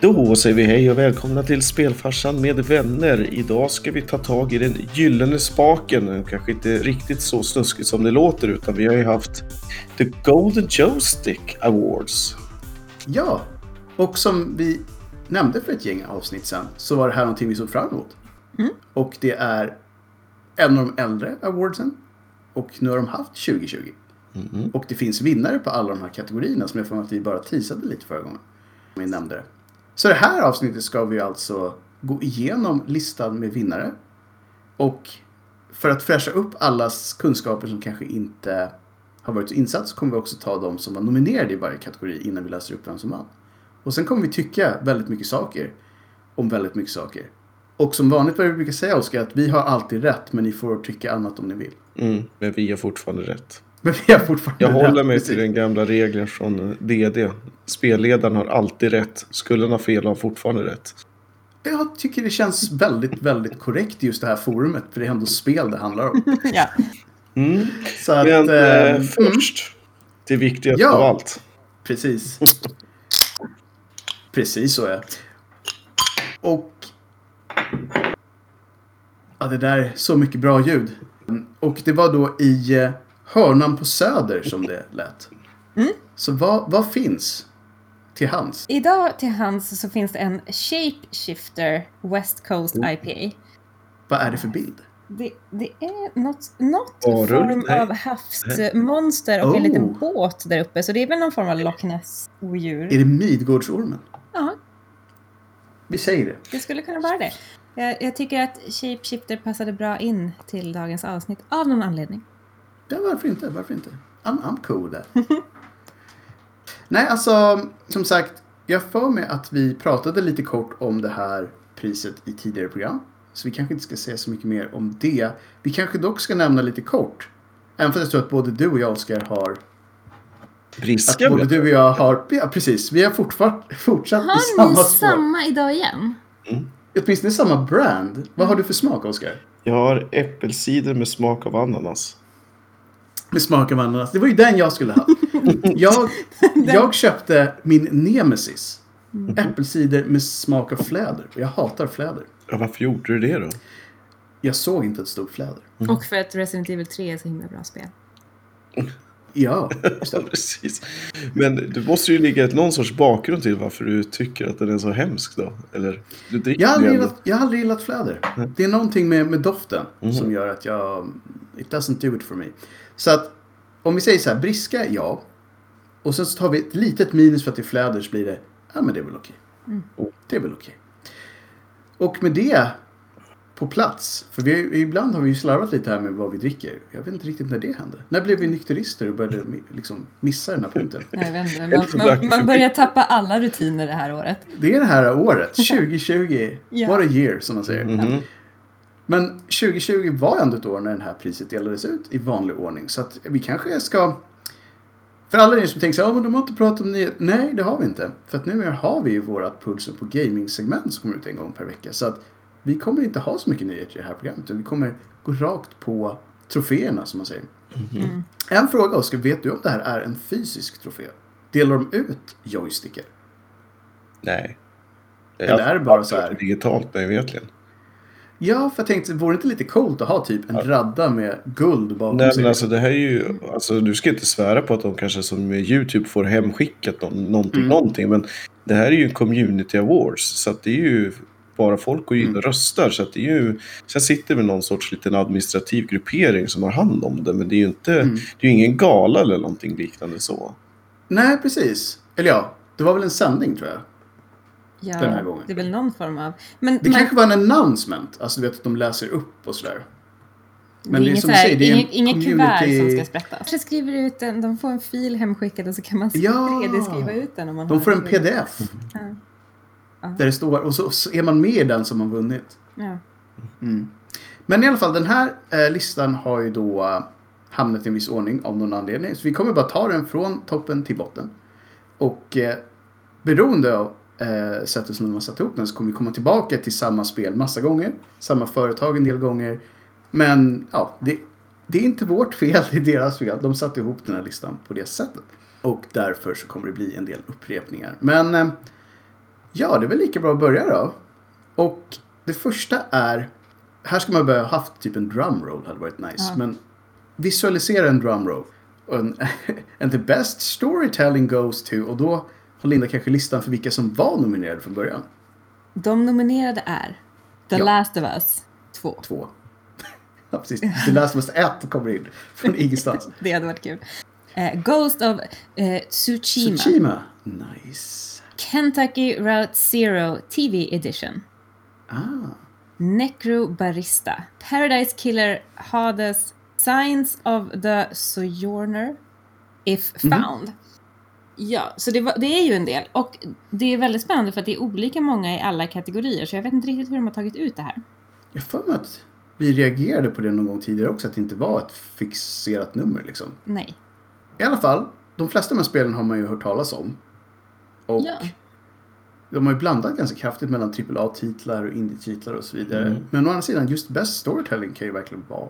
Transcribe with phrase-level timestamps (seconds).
[0.00, 3.34] Då säger vi hej och välkomna till Spelfarsan med vänner.
[3.34, 6.24] Idag ska vi ta tag i den gyllene spaken.
[6.24, 9.44] Kanske inte riktigt så snuskigt som det låter utan vi har ju haft
[9.98, 12.36] The Golden Joystick Awards.
[13.06, 13.40] Ja,
[13.96, 14.80] och som vi
[15.28, 18.16] nämnde för ett gäng avsnitt sen så var det här någonting vi såg fram emot.
[18.58, 18.70] Mm.
[18.94, 19.76] Och det är
[20.56, 21.96] en av de äldre awardsen.
[22.52, 23.76] Och nu har de haft 2020.
[24.34, 24.70] Mm.
[24.70, 27.38] Och det finns vinnare på alla de här kategorierna som jag får att vi bara
[27.38, 28.38] teasade lite förra gången.
[28.94, 29.42] Vi nämnde det.
[29.94, 33.92] Så det här avsnittet ska vi alltså gå igenom listan med vinnare.
[34.76, 35.10] Och
[35.72, 38.72] för att fräscha upp allas kunskaper som kanske inte
[39.22, 41.78] har varit så insatt så kommer vi också ta de som var nominerade i varje
[41.78, 43.26] kategori innan vi läser upp vem som vann.
[43.82, 45.72] Och sen kommer vi tycka väldigt mycket saker
[46.34, 47.30] om väldigt mycket saker.
[47.76, 50.52] Och som vanligt vad vi brukar säga Oskar, att vi har alltid rätt men ni
[50.52, 51.72] får tycka annat om ni vill.
[51.94, 53.62] Mm, men vi har fortfarande rätt.
[53.82, 57.30] Men vi har fortfarande Jag håller mig till den gamla regeln från DD.
[57.66, 59.26] Spelledaren har alltid rätt.
[59.30, 60.94] Skulle han ha fel har han fortfarande rätt.
[61.62, 64.84] Jag tycker det känns väldigt, väldigt korrekt just det här forumet.
[64.92, 66.22] För det är ändå spel det handlar om.
[66.54, 66.68] Ja.
[67.34, 67.66] Mm.
[67.98, 69.76] Så att, Men eh, eh, först,
[70.28, 70.90] det viktigaste Ja.
[70.92, 71.40] av allt.
[71.84, 72.38] Precis.
[74.32, 75.04] Precis så är
[76.40, 76.72] Och...
[79.38, 80.90] Ja, det där är så mycket bra ljud.
[81.60, 82.90] Och det var då i eh,
[83.32, 85.28] hörnan på Söder som det lät.
[86.16, 87.46] Så vad, vad finns
[88.14, 88.64] till hands?
[88.68, 93.36] Idag till hands så finns det en Shapeshifter West Coast IPA.
[94.08, 94.74] Vad är det för bild?
[95.08, 97.28] Det, det är något, något Varulv?
[97.28, 97.80] form Nej.
[97.80, 99.68] av havsmonster och en Oh.
[99.68, 100.82] liten båt där uppe.
[100.82, 102.92] Så det är väl någon form av Loch Ness-odjur.
[102.92, 103.98] Är det Midgårdsormen?
[104.32, 104.54] Ja,
[105.88, 106.36] Vi säger det.
[106.50, 107.32] det skulle kunna vara det.
[107.74, 112.24] Jag, jag tycker att Shapeshifter passade bra in till dagens avsnitt av någon anledning.
[112.90, 113.48] Ja, varför inte?
[113.48, 113.90] Varför inte?
[114.24, 115.04] I'm, I'm cool där.
[116.88, 118.32] Nej, alltså som sagt.
[118.66, 123.00] Jag för mig att vi pratade lite kort om det här priset i tidigare program.
[123.32, 125.30] Så vi kanske inte ska säga så mycket mer om det.
[125.62, 127.28] Vi kanske dock ska nämna lite kort.
[127.76, 129.50] Även fast jag tror att både du och jag, Oskar, har...
[129.50, 132.24] Att Briska både du och jag har...
[132.28, 132.92] Ja, precis.
[132.92, 134.82] Vi har fortfar- fortsatt i Har samma ni spår.
[134.84, 136.14] samma idag igen?
[137.04, 138.28] Åtminstone samma brand.
[138.34, 139.32] Vad har du för smak, Oskar?
[139.64, 142.16] Jag har äppelcider med smak av ananas.
[143.30, 144.12] Med smak av ananas.
[144.12, 145.06] Det var ju den jag skulle ha.
[145.62, 146.10] Jag,
[146.54, 148.80] jag köpte min Nemesis.
[149.36, 151.26] Äppelcider med smak av fläder.
[151.34, 152.24] Jag hatar fläder.
[152.50, 153.48] Ja, varför gjorde du det då?
[154.40, 155.58] Jag såg inte att det stod fläder.
[155.78, 157.86] Och för att Resident Evil 3 är så himla bra spel.
[159.32, 159.70] Ja,
[160.30, 160.82] precis.
[161.34, 164.74] Men det måste ju ligga ett, någon sorts bakgrund till varför du tycker att den
[164.74, 165.52] är så hemsk då.
[165.72, 168.20] Eller, du dricker Jag har aldrig gillat, jag har aldrig gillat fläder.
[168.56, 169.86] Det är någonting med, med doften
[170.18, 171.12] som gör att jag...
[171.58, 172.44] It doesn't do it for me.
[172.96, 173.32] Så att
[173.82, 175.22] om vi säger så här, briska, ja.
[176.02, 178.24] Och sen så tar vi ett litet minus för att det är fläder så blir
[178.24, 178.38] det,
[178.74, 179.36] ja men det är väl okej.
[180.28, 180.76] Det är väl okej.
[181.98, 182.66] Och med det
[183.60, 186.78] på plats, för vi, ibland har vi ju slarvat lite här med vad vi dricker.
[186.90, 187.98] Jag vet inte riktigt när det hände.
[188.08, 191.02] När blev vi nykterister och började liksom missa den här punkten?
[191.10, 194.38] Jag vet inte, man, man, man börjar tappa alla rutiner det här året.
[194.60, 196.56] Det är det här året, 2020.
[196.70, 196.88] Ja.
[196.88, 197.84] What a year, som man säger.
[197.84, 198.18] Mhm.
[199.06, 202.88] Men 2020 var ändå ett år när det här priset delades ut i vanlig ordning.
[202.88, 204.20] Så att vi kanske ska...
[205.28, 207.14] För alla er som tänker så här, "Ja, men de har inte pratat om nyheter.
[207.18, 208.10] Nej, det har vi inte.
[208.26, 211.52] För att nu har vi ju vårat Pulsen på Gaming-segment som kommer ut en gång
[211.52, 211.92] per vecka.
[211.92, 212.20] Så att
[212.62, 214.44] vi kommer inte ha så mycket nyheter i det här programmet.
[214.44, 217.42] Utan vi kommer gå rakt på troféerna, som man säger.
[218.50, 219.18] En fråga, Oskar.
[219.18, 221.02] Vet du om det här är en fysisk trofé?
[221.52, 223.04] Delar de ut joystickar?
[224.20, 224.58] Nej.
[225.38, 226.34] Eller är det bara så här?
[226.40, 227.46] Digitalt mig vetligen.
[228.38, 231.38] Ja, för jag tänkte, vore det inte lite coolt att ha typ en radda med
[231.44, 232.42] guld bakom Nej sig?
[232.42, 235.22] men alltså det här är ju, alltså du ska inte svära på att de kanske
[235.22, 237.68] som med YouTube får hemskickat någon, någonting, Mm.
[237.68, 238.08] någonting.
[238.08, 238.26] Men
[238.64, 240.22] det här är ju en community awards.
[240.42, 241.12] Så att det är ju
[241.60, 242.90] bara folk går in och röstar.
[242.90, 246.70] Så att det är ju, sen sitter väl någon sorts liten administrativ gruppering som har
[246.70, 247.32] hand om det.
[247.32, 248.16] Men det är ju inte, Mm.
[248.40, 250.54] det är ingen gala eller någonting liknande så.
[251.08, 251.98] Nej, precis.
[252.16, 253.78] Eller ja, det var väl en sändning tror jag.
[254.80, 255.42] Ja, Den här gången.
[255.46, 256.32] det är väl någon form av...
[256.60, 258.20] Men, Det men kanske var en announcement.
[258.20, 259.84] Alltså du vet att de läser upp och sådär.
[260.84, 261.92] det Men är det är inget, som så du här, säger, det är en inget,
[261.94, 263.38] inget kuvert community- som ska sprättas.
[263.38, 266.62] Kanske skriver ut en, de får en fil hemskickad och så kan man Ja.
[266.64, 268.60] 3D-skriva ut den om man De får en pdf.
[268.94, 269.00] Ja.
[270.00, 270.08] Ja.
[270.18, 272.58] Där det står, och så, så är man med i den som har vunnit.
[272.74, 272.96] Ja.
[274.46, 277.00] Men i alla fall, den här eh, listan har ju då eh,
[277.50, 279.14] hamnat i en viss ordning av någon anledning.
[279.14, 281.30] Så vi kommer bara ta den från toppen till botten.
[281.98, 282.54] Och eh,
[283.22, 286.58] beroende av eh, sättet som de har satt ihop den så kommer vi komma tillbaka
[286.58, 287.92] till samma spel massa gånger.
[288.18, 289.60] Samma företag en del gånger.
[290.10, 291.18] Men ja, det,
[291.66, 293.38] det är inte vårt fel, det är deras fel.
[293.42, 295.22] De satte ihop den här listan på det sättet.
[295.62, 297.96] Och därför så kommer det bli en del upprepningar.
[298.00, 298.48] Men eh,
[299.52, 300.94] Ja, det är väl lika bra att börja då.
[301.54, 303.28] Och det första är...
[303.82, 306.24] Här ska man börja ha haft typ en drumroll, hade varit nice.
[306.28, 306.36] Ja.
[306.36, 306.58] Men
[307.16, 308.44] visualisera en drumroll.
[308.92, 309.16] En,
[309.80, 311.76] and the best storytelling goes to...
[311.76, 312.26] Och då
[312.60, 315.02] har Linda kanske listan för vilka som var nominerade från början.
[315.74, 316.98] De nominerade är
[317.48, 317.64] The Ja.
[317.64, 319.00] Last of Us 2.
[319.02, 319.28] Två.
[320.30, 320.60] ja, precis.
[320.60, 323.08] The Last of Us 1 kommer in från ingenstans.
[323.18, 323.78] Det hade varit kul.
[324.34, 325.20] Eh, Ghost of
[325.56, 326.56] eh, Tsushima.
[326.56, 327.02] Tsushima.
[327.24, 328.09] Nice.
[328.40, 331.22] Kentucky Route Zero TV Edition.
[331.88, 332.34] Ah.
[332.76, 334.22] Necro Barista.
[334.50, 336.34] Paradise Killer Hades.
[336.56, 338.96] Signs of the Sojourner.
[339.64, 340.10] If Mhm.
[340.22, 340.52] found.
[341.36, 342.88] Ja, så det, var, det är ju en del.
[342.92, 343.18] Och
[343.50, 346.26] det är väldigt spännande för att det är olika många i alla kategorier.
[346.26, 347.74] Så jag vet inte riktigt hur de har tagit ut det här.
[348.32, 349.04] Jag för mig att
[349.36, 351.08] vi reagerade på det någon gång tidigare också.
[351.08, 353.26] Att det inte var ett fixerat nummer liksom.
[353.44, 353.74] Nej.
[354.38, 354.86] I alla fall,
[355.16, 356.96] de flesta av de här spelen har man ju hört talas om.
[357.90, 358.18] Och Ja.
[359.30, 362.86] de har ju blandat ganska kraftigt mellan AAA-titlar och indie-titlar och så vidare.
[362.86, 363.06] Mm.
[363.10, 365.48] Men å andra sidan, just best storytelling kan ju verkligen vara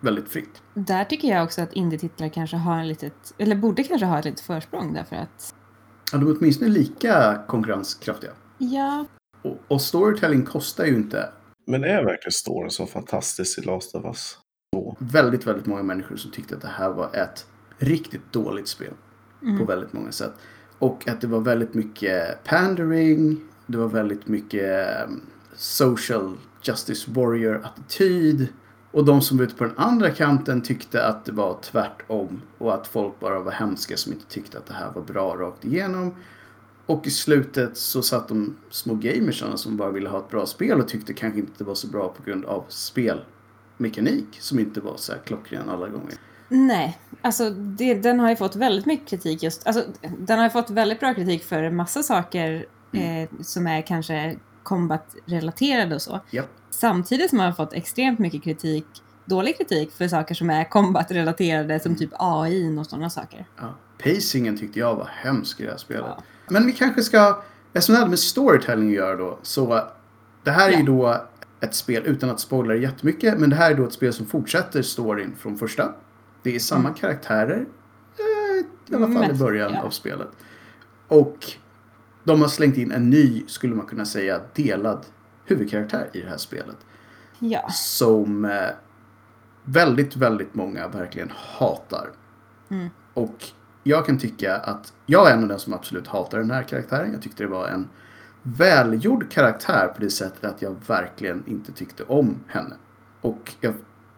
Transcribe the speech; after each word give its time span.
väldigt 0.00 0.28
fritt. 0.28 0.62
Där 0.74 1.04
tycker 1.04 1.28
jag 1.28 1.44
också 1.44 1.62
att 1.62 1.72
indie-titlar 1.72 2.28
kanske 2.28 2.56
har 2.56 2.78
en 2.78 2.88
litet, 2.88 3.34
eller 3.38 3.56
borde 3.56 3.82
kanske 3.82 4.06
ha 4.06 4.18
ett 4.18 4.24
litet 4.24 4.40
försprång 4.40 4.92
därför 4.94 5.16
att 5.16 5.54
Ja, 6.12 6.18
de 6.18 6.28
är 6.30 6.36
åtminstone 6.38 6.70
lika 6.70 7.42
konkurrenskraftiga. 7.48 8.30
ja, 8.58 9.06
Och, 9.42 9.58
och 9.68 9.80
storytelling 9.82 10.44
kostar 10.44 10.84
ju 10.84 10.94
inte 10.96 11.28
Men 11.66 11.84
är 11.84 12.04
verkligen 12.04 12.32
storyn 12.32 12.70
så 12.70 12.86
fantastisk 12.86 13.58
i 13.58 13.62
Last 13.62 13.94
of 13.94 14.04
Us 14.04 14.38
2? 14.74 14.96
väldigt, 14.98 15.46
väldigt 15.46 15.66
många 15.66 15.82
människor 15.82 16.16
som 16.16 16.30
tyckte 16.30 16.54
att 16.54 16.62
det 16.62 16.68
här 16.68 16.90
var 16.90 17.16
ett 17.16 17.46
riktigt 17.78 18.32
dåligt 18.32 18.68
spel. 18.68 18.92
Mm. 19.42 19.58
På 19.58 19.64
väldigt 19.64 19.92
många 19.92 20.12
sätt. 20.12 20.32
Och 20.78 21.08
att 21.08 21.20
det 21.20 21.26
var 21.26 21.40
väldigt 21.40 21.74
mycket 21.74 22.44
pandering. 22.44 23.40
Det 23.66 23.78
var 23.78 23.88
väldigt 23.88 24.28
mycket 24.28 24.88
ehm, 24.88 25.20
social 25.56 26.36
justice 26.62 27.10
warrior-attityd. 27.10 28.48
Och 28.90 29.04
de 29.04 29.22
som 29.22 29.38
var 29.38 29.44
ute 29.44 29.54
på 29.54 29.64
den 29.64 29.76
andra 29.76 30.10
kanten 30.10 30.62
tyckte 30.62 31.06
att 31.06 31.24
det 31.24 31.32
var 31.32 31.58
tvärtom. 31.62 32.42
Och 32.58 32.74
att 32.74 32.86
folk 32.86 33.20
bara 33.20 33.40
var 33.40 33.52
hemska 33.52 33.96
som 33.96 34.12
inte 34.12 34.26
tyckte 34.26 34.58
att 34.58 34.66
det 34.66 34.74
här 34.74 34.92
var 34.94 35.02
bra 35.02 35.36
rakt 35.36 35.64
igenom. 35.64 36.14
Och 36.86 37.06
i 37.06 37.10
slutet 37.10 37.76
så 37.76 38.02
satt 38.02 38.28
de 38.28 38.56
små 38.70 38.94
gamersarna 38.94 39.56
som 39.56 39.76
bara 39.76 39.90
ville 39.90 40.08
ha 40.08 40.18
ett 40.18 40.30
bra 40.30 40.46
spel 40.46 40.80
och 40.80 40.88
tyckte 40.88 41.12
kanske 41.12 41.40
inte 41.40 41.52
det 41.58 41.64
var 41.64 41.74
så 41.74 41.86
bra 41.86 42.08
på 42.08 42.22
grund 42.22 42.44
av 42.44 42.64
spelmekanik 42.68 44.26
som 44.40 44.58
inte 44.58 44.80
var 44.80 44.96
så 44.96 45.12
här 45.12 45.20
klockren 45.24 45.68
alla 45.68 45.88
gånger 45.88 46.14
nej, 46.48 46.98
alltså 47.22 47.50
det, 47.50 47.94
den 47.94 48.20
har 48.20 48.30
ju 48.30 48.36
fått 48.36 48.56
väldigt 48.56 48.86
mycket 48.86 49.08
kritik 49.08 49.42
just, 49.42 49.66
alltså 49.66 49.84
den 50.18 50.38
har 50.38 50.46
ju 50.46 50.50
fått 50.50 50.70
väldigt 50.70 51.00
bra 51.00 51.14
kritik 51.14 51.44
för 51.44 51.70
massa 51.70 52.02
saker 52.02 52.66
eh, 52.92 53.28
som 53.40 53.66
är 53.66 53.82
kanske 53.82 54.36
combat-relaterade 54.62 55.94
och 55.94 56.02
så. 56.02 56.20
Ja. 56.30 56.42
Samtidigt 56.70 57.30
som 57.30 57.36
man 57.36 57.46
har 57.46 57.52
fått 57.52 57.72
extremt 57.72 58.18
mycket 58.18 58.42
kritik, 58.42 58.86
dålig 59.24 59.56
kritik 59.56 59.92
för 59.92 60.08
saker 60.08 60.34
som 60.34 60.50
är 60.50 60.64
combat-relaterade 60.64 61.80
som 61.80 61.96
typ 61.96 62.10
AI 62.18 62.78
och 62.78 62.86
sådana 62.86 63.10
saker. 63.10 63.46
Ja. 63.60 63.74
Pacingen 63.98 64.58
tyckte 64.58 64.78
jag 64.78 64.94
var 64.94 65.08
hemsk 65.12 65.60
i 65.60 65.64
det 65.64 65.70
här 65.70 65.78
spelet. 65.78 66.04
Ja. 66.16 66.22
Men 66.48 66.66
vi 66.66 66.72
kanske 66.72 67.02
ska, 67.02 67.42
eftersom 67.72 67.92
det 67.92 67.98
hade 67.98 68.10
med 68.10 68.18
storytelling 68.18 68.88
att 68.88 68.94
göra 68.94 69.16
då, 69.16 69.38
så 69.42 69.82
det 70.44 70.50
här 70.50 70.68
är 70.68 70.72
ju 70.72 70.78
Ja. 70.78 70.84
då 70.84 71.24
ett 71.60 71.74
spel, 71.74 72.02
utan 72.06 72.30
att 72.30 72.40
spoila 72.40 72.74
jättemycket, 72.74 73.38
men 73.38 73.50
det 73.50 73.56
här 73.56 73.70
är 73.70 73.74
då 73.74 73.84
ett 73.86 73.92
spel 73.92 74.12
som 74.12 74.26
fortsätter 74.26 74.82
storyn 74.82 75.34
från 75.38 75.56
första. 75.58 75.94
Det 76.46 76.54
är 76.54 76.58
samma 76.58 76.90
karaktärer, 76.90 77.66
eh, 78.18 78.92
i 78.92 78.94
alla 78.94 79.12
fall 79.12 79.30
i 79.30 79.34
början 79.34 79.72
ja. 79.74 79.82
av 79.82 79.90
spelet. 79.90 80.28
Och 81.08 81.52
de 82.24 82.40
har 82.40 82.48
slängt 82.48 82.76
in 82.76 82.92
en 82.92 83.10
ny, 83.10 83.44
skulle 83.46 83.74
man 83.74 83.86
kunna 83.86 84.04
säga, 84.04 84.40
delad 84.54 85.06
huvudkaraktär 85.44 86.10
i 86.12 86.20
det 86.20 86.28
här 86.28 86.36
spelet. 86.36 86.76
Ja. 87.38 87.68
Som 87.70 88.44
eh, 88.44 88.68
väldigt, 89.64 90.16
väldigt 90.16 90.54
många 90.54 90.88
verkligen 90.88 91.32
hatar. 91.36 92.10
Mm. 92.68 92.88
Och 93.14 93.44
jag 93.82 94.06
kan 94.06 94.18
tycka 94.18 94.56
att 94.56 94.92
jag 95.06 95.30
är 95.30 95.34
en 95.34 95.42
av 95.42 95.48
de 95.48 95.58
som 95.58 95.72
absolut 95.72 96.06
hatar 96.06 96.38
den 96.38 96.50
här 96.50 96.62
karaktären. 96.62 97.12
Jag 97.12 97.22
tyckte 97.22 97.42
det 97.42 97.48
var 97.48 97.68
en 97.68 97.88
välgjord 98.42 99.30
karaktär 99.30 99.88
på 99.88 100.00
det 100.00 100.10
sättet 100.10 100.44
att 100.44 100.62
jag 100.62 100.76
verkligen 100.86 101.44
inte 101.46 101.72
tyckte 101.72 102.02
om 102.02 102.34
henne. 102.46 102.74
Och 103.20 103.54
jag 103.60 103.74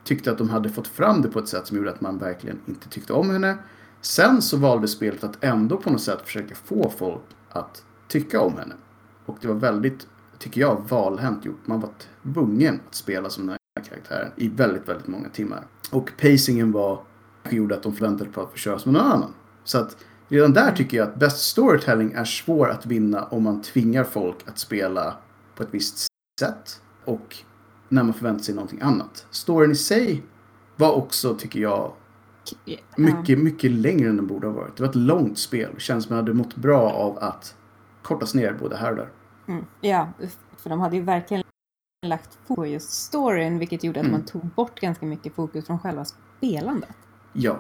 tyckte 0.08 0.30
att 0.30 0.38
de 0.38 0.50
hade 0.50 0.68
fått 0.68 0.86
fram 0.86 1.22
det 1.22 1.28
på 1.28 1.38
ett 1.38 1.48
sätt 1.48 1.66
som 1.66 1.76
gjorde 1.76 1.90
att 1.90 2.00
man 2.00 2.18
verkligen 2.18 2.58
inte 2.66 2.88
tyckte 2.88 3.12
om 3.12 3.30
henne. 3.30 3.58
Sen 4.00 4.42
så 4.42 4.56
valde 4.56 4.88
spelet 4.88 5.24
att 5.24 5.44
ändå 5.44 5.76
på 5.76 5.90
något 5.90 6.00
sätt 6.00 6.20
försöka 6.24 6.54
få 6.54 6.92
folk 6.98 7.22
att 7.48 7.84
tycka 8.08 8.40
om 8.40 8.58
henne. 8.58 8.74
Och 9.26 9.38
det 9.40 9.48
var 9.48 9.54
väldigt, 9.54 10.06
tycker 10.38 10.60
jag, 10.60 10.84
valhänt 10.88 11.44
gjort. 11.44 11.66
Man 11.66 11.80
var 11.80 11.90
tvungen 12.22 12.80
att 12.88 12.94
spela 12.94 13.30
som 13.30 13.46
den 13.46 13.56
här 13.76 13.84
karaktären 13.84 14.32
i 14.36 14.48
väldigt, 14.48 14.88
väldigt 14.88 15.06
många 15.06 15.28
timmar. 15.28 15.66
Och 15.90 16.12
pacingen 16.20 16.72
var, 16.72 17.02
gjorde 17.50 17.74
att 17.74 17.82
de 17.82 17.94
förväntade 17.94 18.30
på 18.30 18.40
att 18.40 18.50
få 18.50 18.56
köra 18.56 18.78
som 18.78 18.92
någon 18.92 19.02
annan. 19.02 19.34
Så 19.64 19.78
att 19.78 19.96
redan 20.28 20.52
där 20.52 20.72
tycker 20.72 20.96
jag 20.96 21.08
att 21.08 21.18
best 21.18 21.38
storytelling 21.38 22.12
är 22.12 22.24
svår 22.24 22.70
att 22.70 22.86
vinna 22.86 23.24
om 23.24 23.42
man 23.42 23.62
tvingar 23.62 24.04
folk 24.04 24.36
att 24.46 24.58
spela 24.58 25.16
på 25.54 25.62
ett 25.62 25.68
visst 25.70 26.06
sätt. 26.40 26.80
Och 27.04 27.36
när 27.88 28.02
man 28.02 28.14
förväntar 28.14 28.44
sig 28.44 28.54
någonting 28.54 28.80
annat. 28.82 29.26
Storyn 29.30 29.70
i 29.70 29.74
sig 29.74 30.22
var 30.76 30.92
också, 30.92 31.34
tycker 31.34 31.60
jag, 31.60 31.92
mycket, 32.96 33.38
mycket 33.38 33.70
längre 33.70 34.08
än 34.08 34.16
den 34.16 34.26
borde 34.26 34.46
ha 34.46 34.54
varit. 34.54 34.76
Det 34.76 34.82
var 34.82 34.90
ett 34.90 34.96
långt 34.96 35.38
spel. 35.38 35.70
Det 35.74 35.80
känns 35.80 36.04
som 36.04 36.12
att 36.16 36.16
man 36.16 36.24
hade 36.24 36.34
mått 36.34 36.56
bra 36.56 36.90
av 36.90 37.18
att 37.18 37.56
kortas 38.02 38.34
ner 38.34 38.52
både 38.60 38.76
här 38.76 38.90
och 38.90 38.96
där. 38.96 39.08
Mm. 39.48 39.64
Ja, 39.80 40.08
för 40.56 40.70
de 40.70 40.80
hade 40.80 40.96
ju 40.96 41.02
verkligen 41.02 41.42
lagt 42.06 42.38
på 42.46 42.66
just 42.66 42.90
storyn, 42.90 43.58
vilket 43.58 43.84
gjorde 43.84 44.00
att 44.00 44.06
Mm. 44.06 44.18
man 44.20 44.26
tog 44.26 44.46
bort 44.46 44.80
ganska 44.80 45.06
mycket 45.06 45.34
fokus 45.34 45.66
från 45.66 45.78
själva 45.78 46.04
spelandet. 46.04 46.96
Ja. 47.32 47.58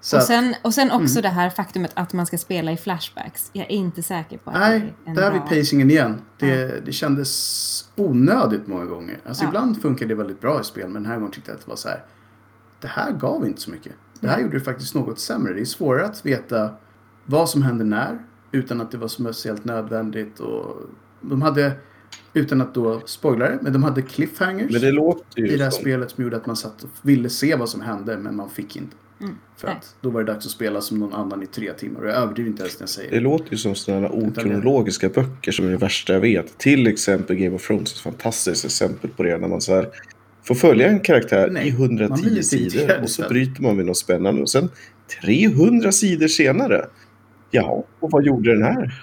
Så 0.00 0.16
och, 0.16 0.22
sen, 0.22 0.54
och 0.62 0.74
sen 0.74 0.90
också 0.90 1.18
Mm. 1.18 1.22
det 1.22 1.28
här 1.28 1.50
faktumet 1.50 1.90
att 1.94 2.12
man 2.12 2.26
ska 2.26 2.38
spela 2.38 2.72
i 2.72 2.76
flashbacks. 2.76 3.50
Jag 3.52 3.66
är 3.66 3.70
inte 3.72 4.02
säker 4.02 4.38
på 4.38 4.50
att 4.50 4.56
nej, 4.58 4.94
det 5.04 5.10
är 5.10 5.14
där 5.14 5.30
har 5.30 5.32
vi 5.32 5.56
pacingen 5.56 5.90
igen. 5.90 6.20
Det, 6.38 6.84
det 6.86 6.92
kändes 6.92 7.90
onödigt 7.96 8.66
många 8.66 8.84
gånger. 8.84 9.18
Alltså 9.26 9.44
Ja. 9.44 9.48
ibland 9.48 9.82
funkar 9.82 10.06
det 10.06 10.14
väldigt 10.14 10.40
bra 10.40 10.60
i 10.60 10.64
spel, 10.64 10.84
men 10.88 11.02
den 11.02 11.06
här 11.12 11.14
gången 11.18 11.32
tyckte 11.32 11.50
jag 11.50 11.56
att 11.58 11.64
det 11.64 11.68
var 11.70 11.76
så 11.76 11.88
här. 11.88 12.04
Det 12.80 12.88
här 12.88 13.12
gav 13.12 13.46
inte 13.46 13.60
så 13.60 13.70
mycket. 13.70 13.92
Det 14.20 14.28
här 14.28 14.36
Nej. 14.36 14.44
gjorde 14.44 14.58
det 14.58 14.64
faktiskt 14.64 14.94
något 14.94 15.18
sämre. 15.18 15.52
Det 15.54 15.60
är 15.60 15.64
svårare 15.64 16.06
att 16.06 16.26
veta 16.26 16.70
vad 17.24 17.48
som 17.48 17.62
händer 17.62 17.84
när, 17.84 18.18
utan 18.52 18.80
att 18.80 18.90
det 18.90 18.98
var 18.98 19.08
speciellt 19.08 19.64
nödvändigt. 19.64 20.40
Och 20.40 20.76
de 21.20 21.42
hade, 21.42 21.72
utan 22.32 22.60
att 22.60 22.74
då 22.74 23.00
spoila 23.06 23.48
det, 23.48 23.58
men 23.62 23.72
de 23.72 23.82
hade 23.84 24.02
cliffhangers. 24.02 24.72
Men 24.72 24.80
det 24.80 24.92
låter 24.92 25.40
i 25.40 25.50
ju 25.50 25.56
det 25.56 25.64
här 25.64 25.70
som... 25.70 25.80
spelet 25.80 26.10
som 26.10 26.24
gjorde 26.24 26.36
att 26.36 26.46
man 26.46 26.56
satt 26.56 26.82
och 26.82 26.90
ville 27.02 27.28
se 27.30 27.56
vad 27.56 27.68
som 27.68 27.80
hände 27.80 28.16
men 28.16 28.36
man 28.36 28.50
fick 28.50 28.76
inte. 28.76 28.96
Mm. 29.20 29.34
För 29.56 29.66
Nej. 29.66 29.76
att 29.76 29.94
då 30.00 30.10
var 30.10 30.24
det 30.24 30.32
dags 30.32 30.46
att 30.46 30.52
spela 30.52 30.80
som 30.80 30.98
någon 30.98 31.14
annan 31.14 31.42
i 31.42 31.46
tre 31.46 31.72
timmar 31.72 32.00
och 32.00 32.08
jag 32.08 32.16
överdriver 32.16 32.50
inte 32.50 32.62
ens 32.62 32.78
när 32.78 32.82
jag 32.82 32.88
säger 32.88 33.10
Det 33.10 33.16
det. 33.16 33.20
låter 33.20 33.50
ju 33.52 33.56
som 33.56 33.74
sådana 33.74 34.08
okronologiska 34.10 35.08
böcker 35.08 35.52
som 35.52 35.66
är 35.66 35.70
det 35.70 35.76
värsta 35.76 36.12
jag 36.12 36.20
vet. 36.20 36.58
Till 36.58 36.86
exempel 36.86 37.36
Game 37.36 37.56
of 37.56 37.66
Thrones 37.66 37.92
är 37.92 37.96
ett 37.96 38.00
fantastiskt 38.02 38.64
exempel 38.64 39.10
på 39.10 39.22
det. 39.22 39.38
När 39.38 39.48
man 39.48 39.60
så 39.60 39.74
här 39.74 39.88
får 40.44 40.54
följa 40.54 40.88
en 40.88 41.00
karaktär 41.00 41.48
Nej, 41.50 41.68
i 41.68 41.72
man 41.78 41.88
blir 41.96 42.04
110 42.06 42.24
lite 42.30 42.42
sidor 42.42 43.00
och 43.02 43.10
så 43.10 43.22
bryter 43.28 43.62
man 43.62 43.76
med 43.76 43.86
något 43.86 43.96
spännande. 43.98 44.42
Och 44.42 44.50
sen 44.50 44.68
300 45.22 45.92
sidor 45.92 46.28
senare. 46.28 46.86
Ja, 47.50 47.84
och 48.00 48.10
vad 48.10 48.24
gjorde 48.24 48.52
den 48.52 48.62
här? 48.62 48.94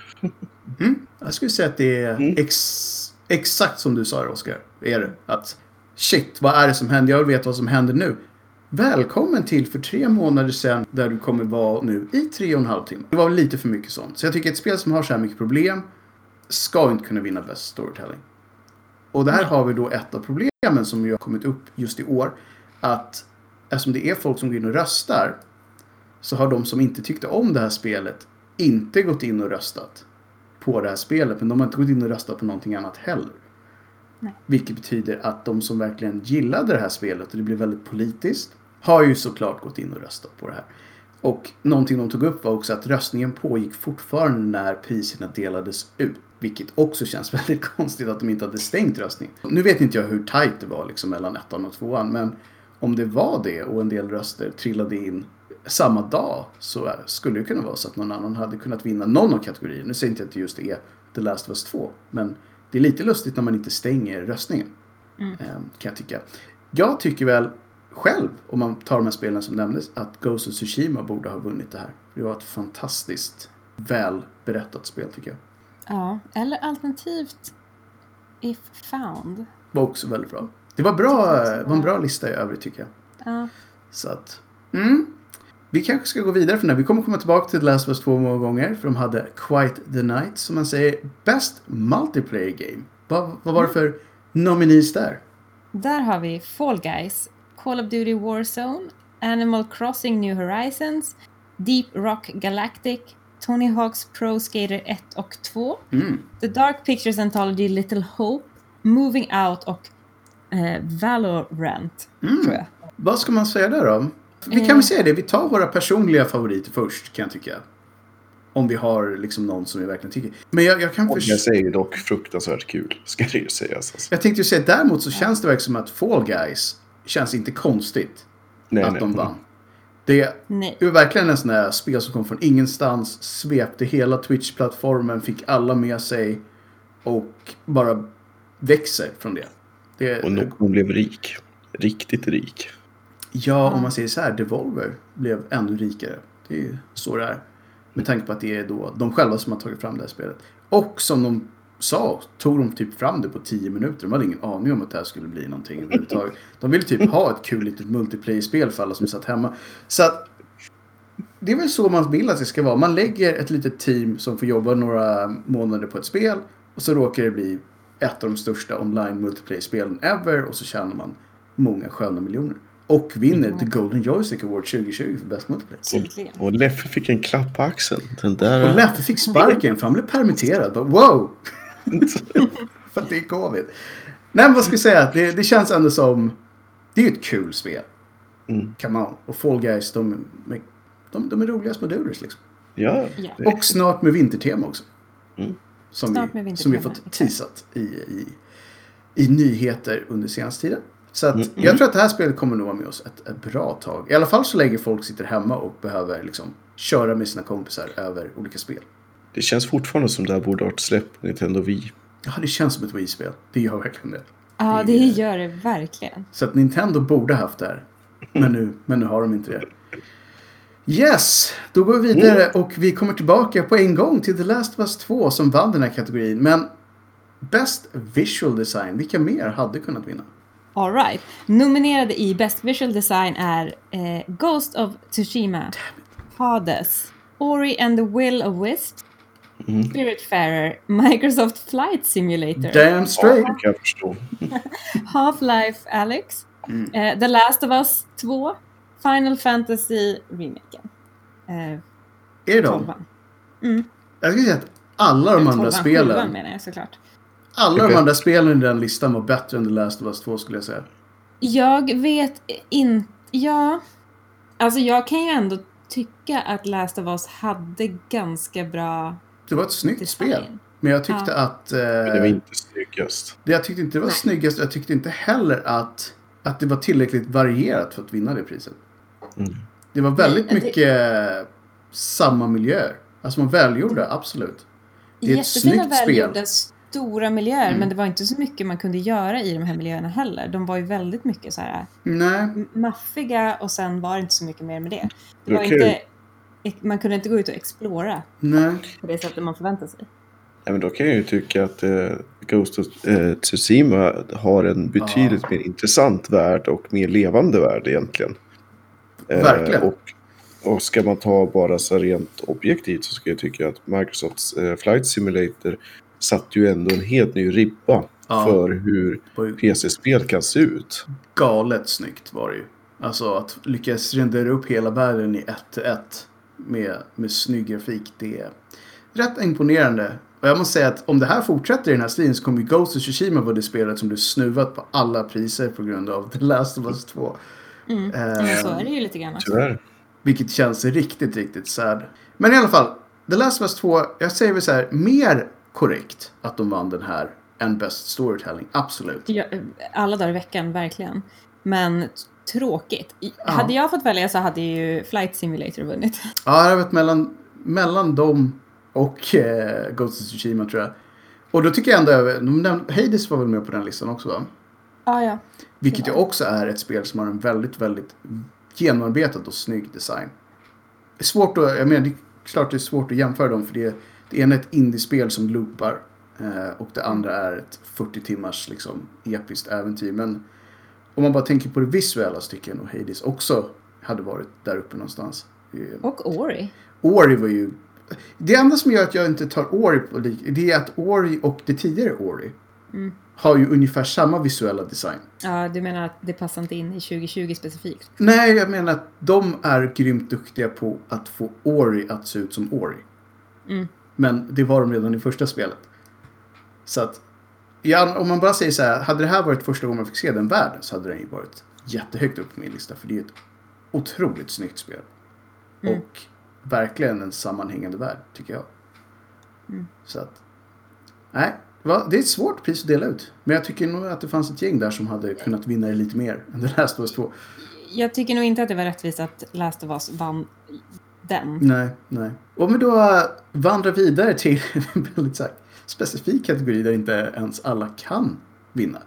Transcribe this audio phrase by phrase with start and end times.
[0.80, 0.96] Mm.
[1.20, 2.34] Jag skulle säga att det är Mm.
[2.38, 4.58] ex, exakt som du sa Oskar.
[4.82, 5.10] Är det.
[5.26, 5.58] Att
[5.96, 7.14] shit, vad är det som händer?
[7.14, 8.16] Jag vill veta vad som händer nu.
[8.70, 12.68] Välkommen till för tre månader sedan där du kommer vara nu i tre och en
[12.68, 13.04] halv timme.
[13.10, 14.18] Det var lite för mycket sånt.
[14.18, 15.82] Så jag tycker ett spel som har så här mycket problem
[16.48, 18.20] ska inte kunna vinna bäst storytelling.
[19.12, 22.04] Och där har vi då ett av problemen som ju har kommit upp just i
[22.04, 22.36] år.
[22.80, 23.26] Att
[23.70, 25.38] eftersom det är folk som går in och röstar
[26.22, 30.06] så har de som inte tyckte om det här spelet inte gått in och röstat
[30.60, 32.98] på det här spelet men de har inte gått in och röstat på någonting annat
[32.98, 33.32] heller.
[34.20, 34.34] Nej.
[34.46, 38.56] Vilket betyder att de som verkligen gillade det här spelet och det blev väldigt politiskt
[38.82, 40.66] har ju såklart gått in och röstat på det här.
[41.22, 46.16] Och någonting de tog upp var också att röstningen pågick fortfarande när priserna delades ut.
[46.40, 49.36] Vilket också känns väldigt konstigt att de inte hade stängt röstningen.
[49.44, 52.36] Nu vet inte jag hur tajt det var liksom mellan ettan och tvåan men
[52.80, 55.26] om det var det och en del röster trillade in
[55.66, 59.34] samma dag så skulle det kunna vara så att någon annan hade kunnat vinna någon
[59.34, 59.88] av kategorierna.
[59.88, 60.78] Nu säger inte jag att det just är
[61.16, 62.36] The Last of Us 2 men
[62.78, 64.68] det är lite lustigt när man inte stänger röstningen.
[65.20, 65.34] Mm.
[65.34, 66.22] eh, Kan jag tycka.
[66.72, 67.50] Jag tycker väl
[67.92, 71.38] själv, om man tar de här spelen som nämndes, att Ghost of Tsushima borde ha
[71.38, 71.90] vunnit det här.
[72.14, 75.38] Det var ett fantastiskt väl berättat spel tycker jag.
[75.98, 77.54] Ja, eller alternativt
[78.42, 79.46] If Found.
[79.72, 80.48] Var också väldigt bra.
[80.76, 82.90] Det var, bra, det var en bra lista i övrigt tycker jag.
[83.34, 83.48] Ja,
[83.92, 84.42] Så att,
[84.72, 85.06] mm.
[85.70, 86.76] Vi kanske ska gå vidare från det.
[86.76, 88.76] Vi kommer komma tillbaka till The Last of Us 2 många gånger.
[88.76, 90.96] För de hade Quite the Night som man säger.
[91.24, 92.84] Best Multiplayer Game.
[93.08, 93.96] Vad, vad var det för
[94.32, 95.20] nominees där?
[95.72, 97.30] där har vi Fall Guys,
[97.64, 98.80] Call of Duty Warzone,
[99.22, 101.16] Animal Crossing New Horizons,
[101.58, 103.00] Deep Rock Galactic,
[103.40, 106.20] Tony Hawk's Pro Skater 1 och 2, Mm.
[106.42, 108.46] The Dark Pictures Anthology Little Hope,
[108.82, 109.82] Moving Out och
[110.58, 112.42] eh, Valorant, Mm.
[112.44, 112.66] tror jag.
[112.96, 114.06] Vad ska man säga där då?
[114.50, 115.14] Vi kan väl säga det.
[115.14, 117.56] Vi tar våra personliga favoriter först kan jag tycka.
[118.54, 120.32] Om vi har liksom någon som vi verkligen tycker.
[120.50, 121.32] Men jag, jag kan Och förstå.
[121.32, 123.94] jag säger dock fruktansvärt kul, ska det ju sägas.
[123.94, 124.14] Alltså.
[124.14, 126.76] Jag tänkte ju säga däremot så känns det verkligen som att Fall Guys
[127.06, 128.26] känns inte konstigt
[128.70, 129.00] Nej, att nej.
[129.00, 129.36] de vann.
[130.06, 130.78] Det Nej.
[130.82, 135.76] Var verkligen en sån där spel som kom från ingenstans, svepte hela Twitch-plattformen, fick alla
[135.76, 136.42] med sig
[137.04, 137.34] och
[137.66, 138.04] bara
[138.60, 139.46] växer från det.
[139.98, 141.36] det Och någon blev rik.
[141.72, 142.70] Riktigt rik.
[143.46, 146.16] Ja, om man säger så här, Devolver blev ännu rikare.
[146.48, 147.40] Det är ju så det är.
[147.94, 150.08] Med tanke på att det är då de själva som har tagit fram det här
[150.08, 150.38] spelet.
[150.70, 151.48] Och som de
[151.80, 154.02] sa, tog de typ fram det på 10 minuter.
[154.02, 156.34] De hade ingen aning om att det här skulle bli någonting överhuvudtaget.
[156.60, 159.54] De ville typ ha ett kul litet multiplayer-spel för alla som satt hemma.
[159.88, 160.30] Så att
[161.40, 162.76] det är väl så man vill att det ska vara.
[162.76, 166.38] Man lägger ett litet team som får jobba några månader på ett spel
[166.76, 167.60] och så råkar det bli
[168.00, 171.16] ett av de största online multiplayer-spelen ever och så tjänar man
[171.56, 172.56] många sköna miljoner.
[172.88, 175.82] Och vinner The Golden Joystick Award 2020 för Best Multiplayer.
[175.92, 176.34] Tydligen.
[176.40, 178.02] Och Leffe fick en klapp på axeln.
[178.22, 178.70] Den där...
[178.70, 180.74] Och Leffe fick sparken för han blev permitterad.
[180.78, 181.32] Wow!
[182.94, 183.66] för att det är covid.
[184.32, 185.12] Nej men vad ska jag säga?
[185.14, 186.32] Det, det känns ändå som...
[186.94, 187.82] Det är ju ett kul spel.
[188.48, 188.76] Mm.
[188.82, 189.14] Come on.
[189.26, 190.62] Och Fall Guys, de, de,
[191.12, 192.40] de, de är roliga små duders liksom.
[192.76, 193.30] Ja, Ja.
[193.38, 194.84] det- Och snart med vintertema också.
[195.38, 195.56] Mm.
[195.92, 198.28] Som, Snart med vi, vintertema, som vi fått teasat i, i,
[199.16, 200.80] i nyheter under senaste tiden.
[201.12, 201.48] Så att Mm.
[201.56, 204.12] jag tror att det här spelet kommer nog vara med oss ett, ett bra tag.
[204.12, 206.46] I alla fall så länge folk sitter hemma och behöver liksom
[206.76, 208.80] köra med sina kompisar över olika spel.
[209.34, 211.92] det känns fortfarande som det här borde ha varit släppt på Nintendo Wii.
[212.26, 213.32] Ja, det känns som ett Wii-spel.
[213.54, 214.22] Det gör verkligen det.
[214.58, 216.26] Ja, det gör det verkligen.
[216.32, 217.84] Så att Nintendo borde haft det här.
[218.34, 219.64] Men nu, men nu har de inte det.
[220.86, 224.74] Yes, då går vi vidare och vi kommer tillbaka på en gång till The Last
[224.74, 226.38] of Us 2 som vann den här kategorin.
[226.40, 226.68] Men
[227.40, 230.24] Best Visual Design, vilka mer hade kunnat vinna?
[230.78, 231.22] All right.
[231.46, 235.72] Nominerade i Best Visual Design är eh, Ghost of Tsushima,
[236.38, 238.98] Hades, Ori and the Will of Wisp,
[239.90, 243.78] Spiritfarer, Microsoft Flight Simulator, Damn straight!
[243.80, 244.16] förstå.
[245.14, 246.46] Half-Life Alyx,
[246.94, 248.56] eh, The Last of Us 2,
[249.02, 250.90] Final Fantasy Remaken.
[251.48, 251.80] Eh, Är
[252.46, 252.68] det de?
[252.68, 253.06] tolvan.
[253.64, 253.84] Mm.
[254.20, 256.98] Jag skulle säga att alla de andra Tolvan, sjuan spelen, menar jag såklart.
[257.58, 260.38] Alla de andra spelen i den listan var bättre än The Last of Us 2
[260.38, 260.84] skulle jag säga.
[261.40, 263.08] Jag vet inte...
[263.32, 263.82] Ja.
[264.58, 265.58] Alltså jag kan ju ändå
[265.90, 269.16] tycka att Last of Us hade ganska bra
[269.50, 270.32] Det var ett snyggt design.
[270.32, 270.44] spel.
[270.80, 271.38] Men jag tyckte Ja.
[271.38, 271.72] att...
[271.72, 273.38] Eh, Men det var inte snyggast.
[273.44, 274.16] Det jag tyckte inte det var Nej.
[274.16, 274.58] snyggast.
[274.58, 278.74] Jag tyckte inte heller att, att det var tillräckligt varierat för att vinna det priset.
[279.38, 279.56] Mm.
[279.94, 281.48] Det var väldigt Nej, det- mycket
[281.92, 282.96] samma miljöer.
[283.22, 284.66] Alltså man välgjorde, absolut.
[285.20, 286.30] Det är ett snyggt spel.
[286.90, 287.80] Stora miljöer Mm.
[287.80, 290.48] men det var inte så mycket man kunde göra i de här miljöerna heller.
[290.48, 294.46] De var ju väldigt mycket så här Nej, maffiga och sen var det inte så
[294.46, 295.10] mycket mer med det.
[295.46, 296.00] det var inte,
[296.80, 298.72] man kunde inte gå ut och explora nej.
[299.02, 300.00] på det sättet man förväntar sig.
[300.66, 302.10] Ja, men då kan jag ju tycka att eh,
[302.48, 305.48] Ghost of eh, Tsushima har en betydligt Ja.
[305.52, 308.36] mer intressant värld och mer levande värld egentligen.
[309.28, 309.82] Eh, Verkligen.
[309.82, 310.00] och,
[310.64, 314.76] och ska man ta bara så rent objektivt så ska jag tycka att Microsofts eh,
[314.76, 315.78] Flight Simulator
[316.20, 318.46] satte ju ändå en helt ny ribba Ja.
[318.46, 319.20] för hur
[319.56, 321.06] PC-spel kan se ut.
[321.36, 322.64] galet snyggt var det ju.
[323.00, 328.14] Alltså att lyckas rendera upp hela världen i ett till ett med, med snygg grafik.
[328.18, 328.50] Det är
[329.14, 330.12] rätt imponerande.
[330.42, 332.60] Och jag måste säga att om det här fortsätter i den här stilen så kommer
[332.60, 336.10] ju Ghost of Tsushima vara det spelet som blir snuvat på alla priser på grund
[336.10, 337.38] av The Last of Us 2.
[337.90, 338.12] Mm.
[338.12, 339.34] Eh, Ja, så är det ju lite grann.
[339.46, 339.82] Tyvärr.
[340.24, 342.04] Vilket känns riktigt, riktigt sad.
[342.38, 342.88] Men i alla fall,
[343.30, 345.48] The Last of Us 2, jag säger väl så här, mer
[345.78, 347.30] korrekt att de vann den här
[347.60, 348.68] än Best Storytelling.
[348.72, 349.30] Absolut.
[349.30, 349.44] Ja,
[349.94, 351.22] alla dagar i veckan, verkligen.
[351.64, 352.06] Men
[352.54, 353.16] tråkigt.
[353.20, 353.32] Ja.
[353.46, 356.22] Hade jag fått välja så hade ju Flight Simulator vunnit.
[356.46, 358.60] Ja, har varit mellan, mellan dem
[358.94, 360.92] och eh, Ghost of Tsushima tror jag.
[361.52, 364.46] Och då tycker jag ändå, de Hades var väl med på den listan också va?
[365.06, 365.38] Ja, ja.
[365.80, 368.16] Vilket ju också är ett spel som har en väldigt, väldigt
[368.76, 370.30] genomarbetad och snygg design.
[371.18, 373.66] Det är svårt att, jag menar, det är klart det är svårt att jämföra dem
[373.66, 373.96] för det,
[374.30, 376.00] det ena är ett indiespel som loopar
[376.40, 380.12] eh, och det andra är ett 40 timmars liksom episkt äventyr.
[380.12, 380.44] Men
[381.16, 383.70] om man bara tänker på det visuella så tycker jag nog Hades också
[384.02, 385.46] hade varit där uppe någonstans.
[385.74, 386.74] Eh, Och Ori.
[387.02, 387.70] Ori var ju...
[388.38, 390.40] Det enda som gör att jag inte tar Ori på lik...
[390.50, 392.52] Det är att Ori och det tidigare Ori
[392.94, 393.12] Mm.
[393.36, 395.20] har ju ungefär samma visuella design.
[395.44, 398.12] Ja, du menar att det passar inte in i 2020 specifikt?
[398.18, 402.54] Nej, jag menar att de är grymt duktiga på att få Ori att se ut
[402.54, 402.96] som Ori.
[403.70, 403.88] Mm.
[404.20, 405.78] Men det var de redan i första spelet.
[406.86, 407.22] Så att,
[407.82, 410.18] ja, om man bara säger så här, hade det här varit första gången man fick
[410.18, 412.96] se den världen så hade den ju varit jättehögt upp på min lista.
[412.96, 413.34] För det är ett
[413.92, 415.02] otroligt snyggt spel.
[415.82, 415.98] Mm.
[415.98, 416.22] Och
[416.64, 418.64] verkligen en sammanhängande värld, tycker jag.
[419.70, 419.88] Mm.
[420.06, 420.42] Så att,
[421.32, 423.32] nej, det är ett svårt pris att dela ut.
[423.44, 425.94] Men jag tycker nog att det fanns ett gäng där som hade kunnat vinna det
[425.94, 427.32] lite mer än The Last of Us 2.
[427.90, 430.48] Jag tycker nog inte att det var rättvist att Last of Us vann
[431.28, 431.58] den.
[431.62, 432.32] Nej, nej.
[432.58, 434.62] Om vi då vandrar vidare till
[434.94, 435.52] en väldigt så här,
[435.86, 438.38] specifik kategori där inte ens alla kan
[438.74, 439.00] vinna.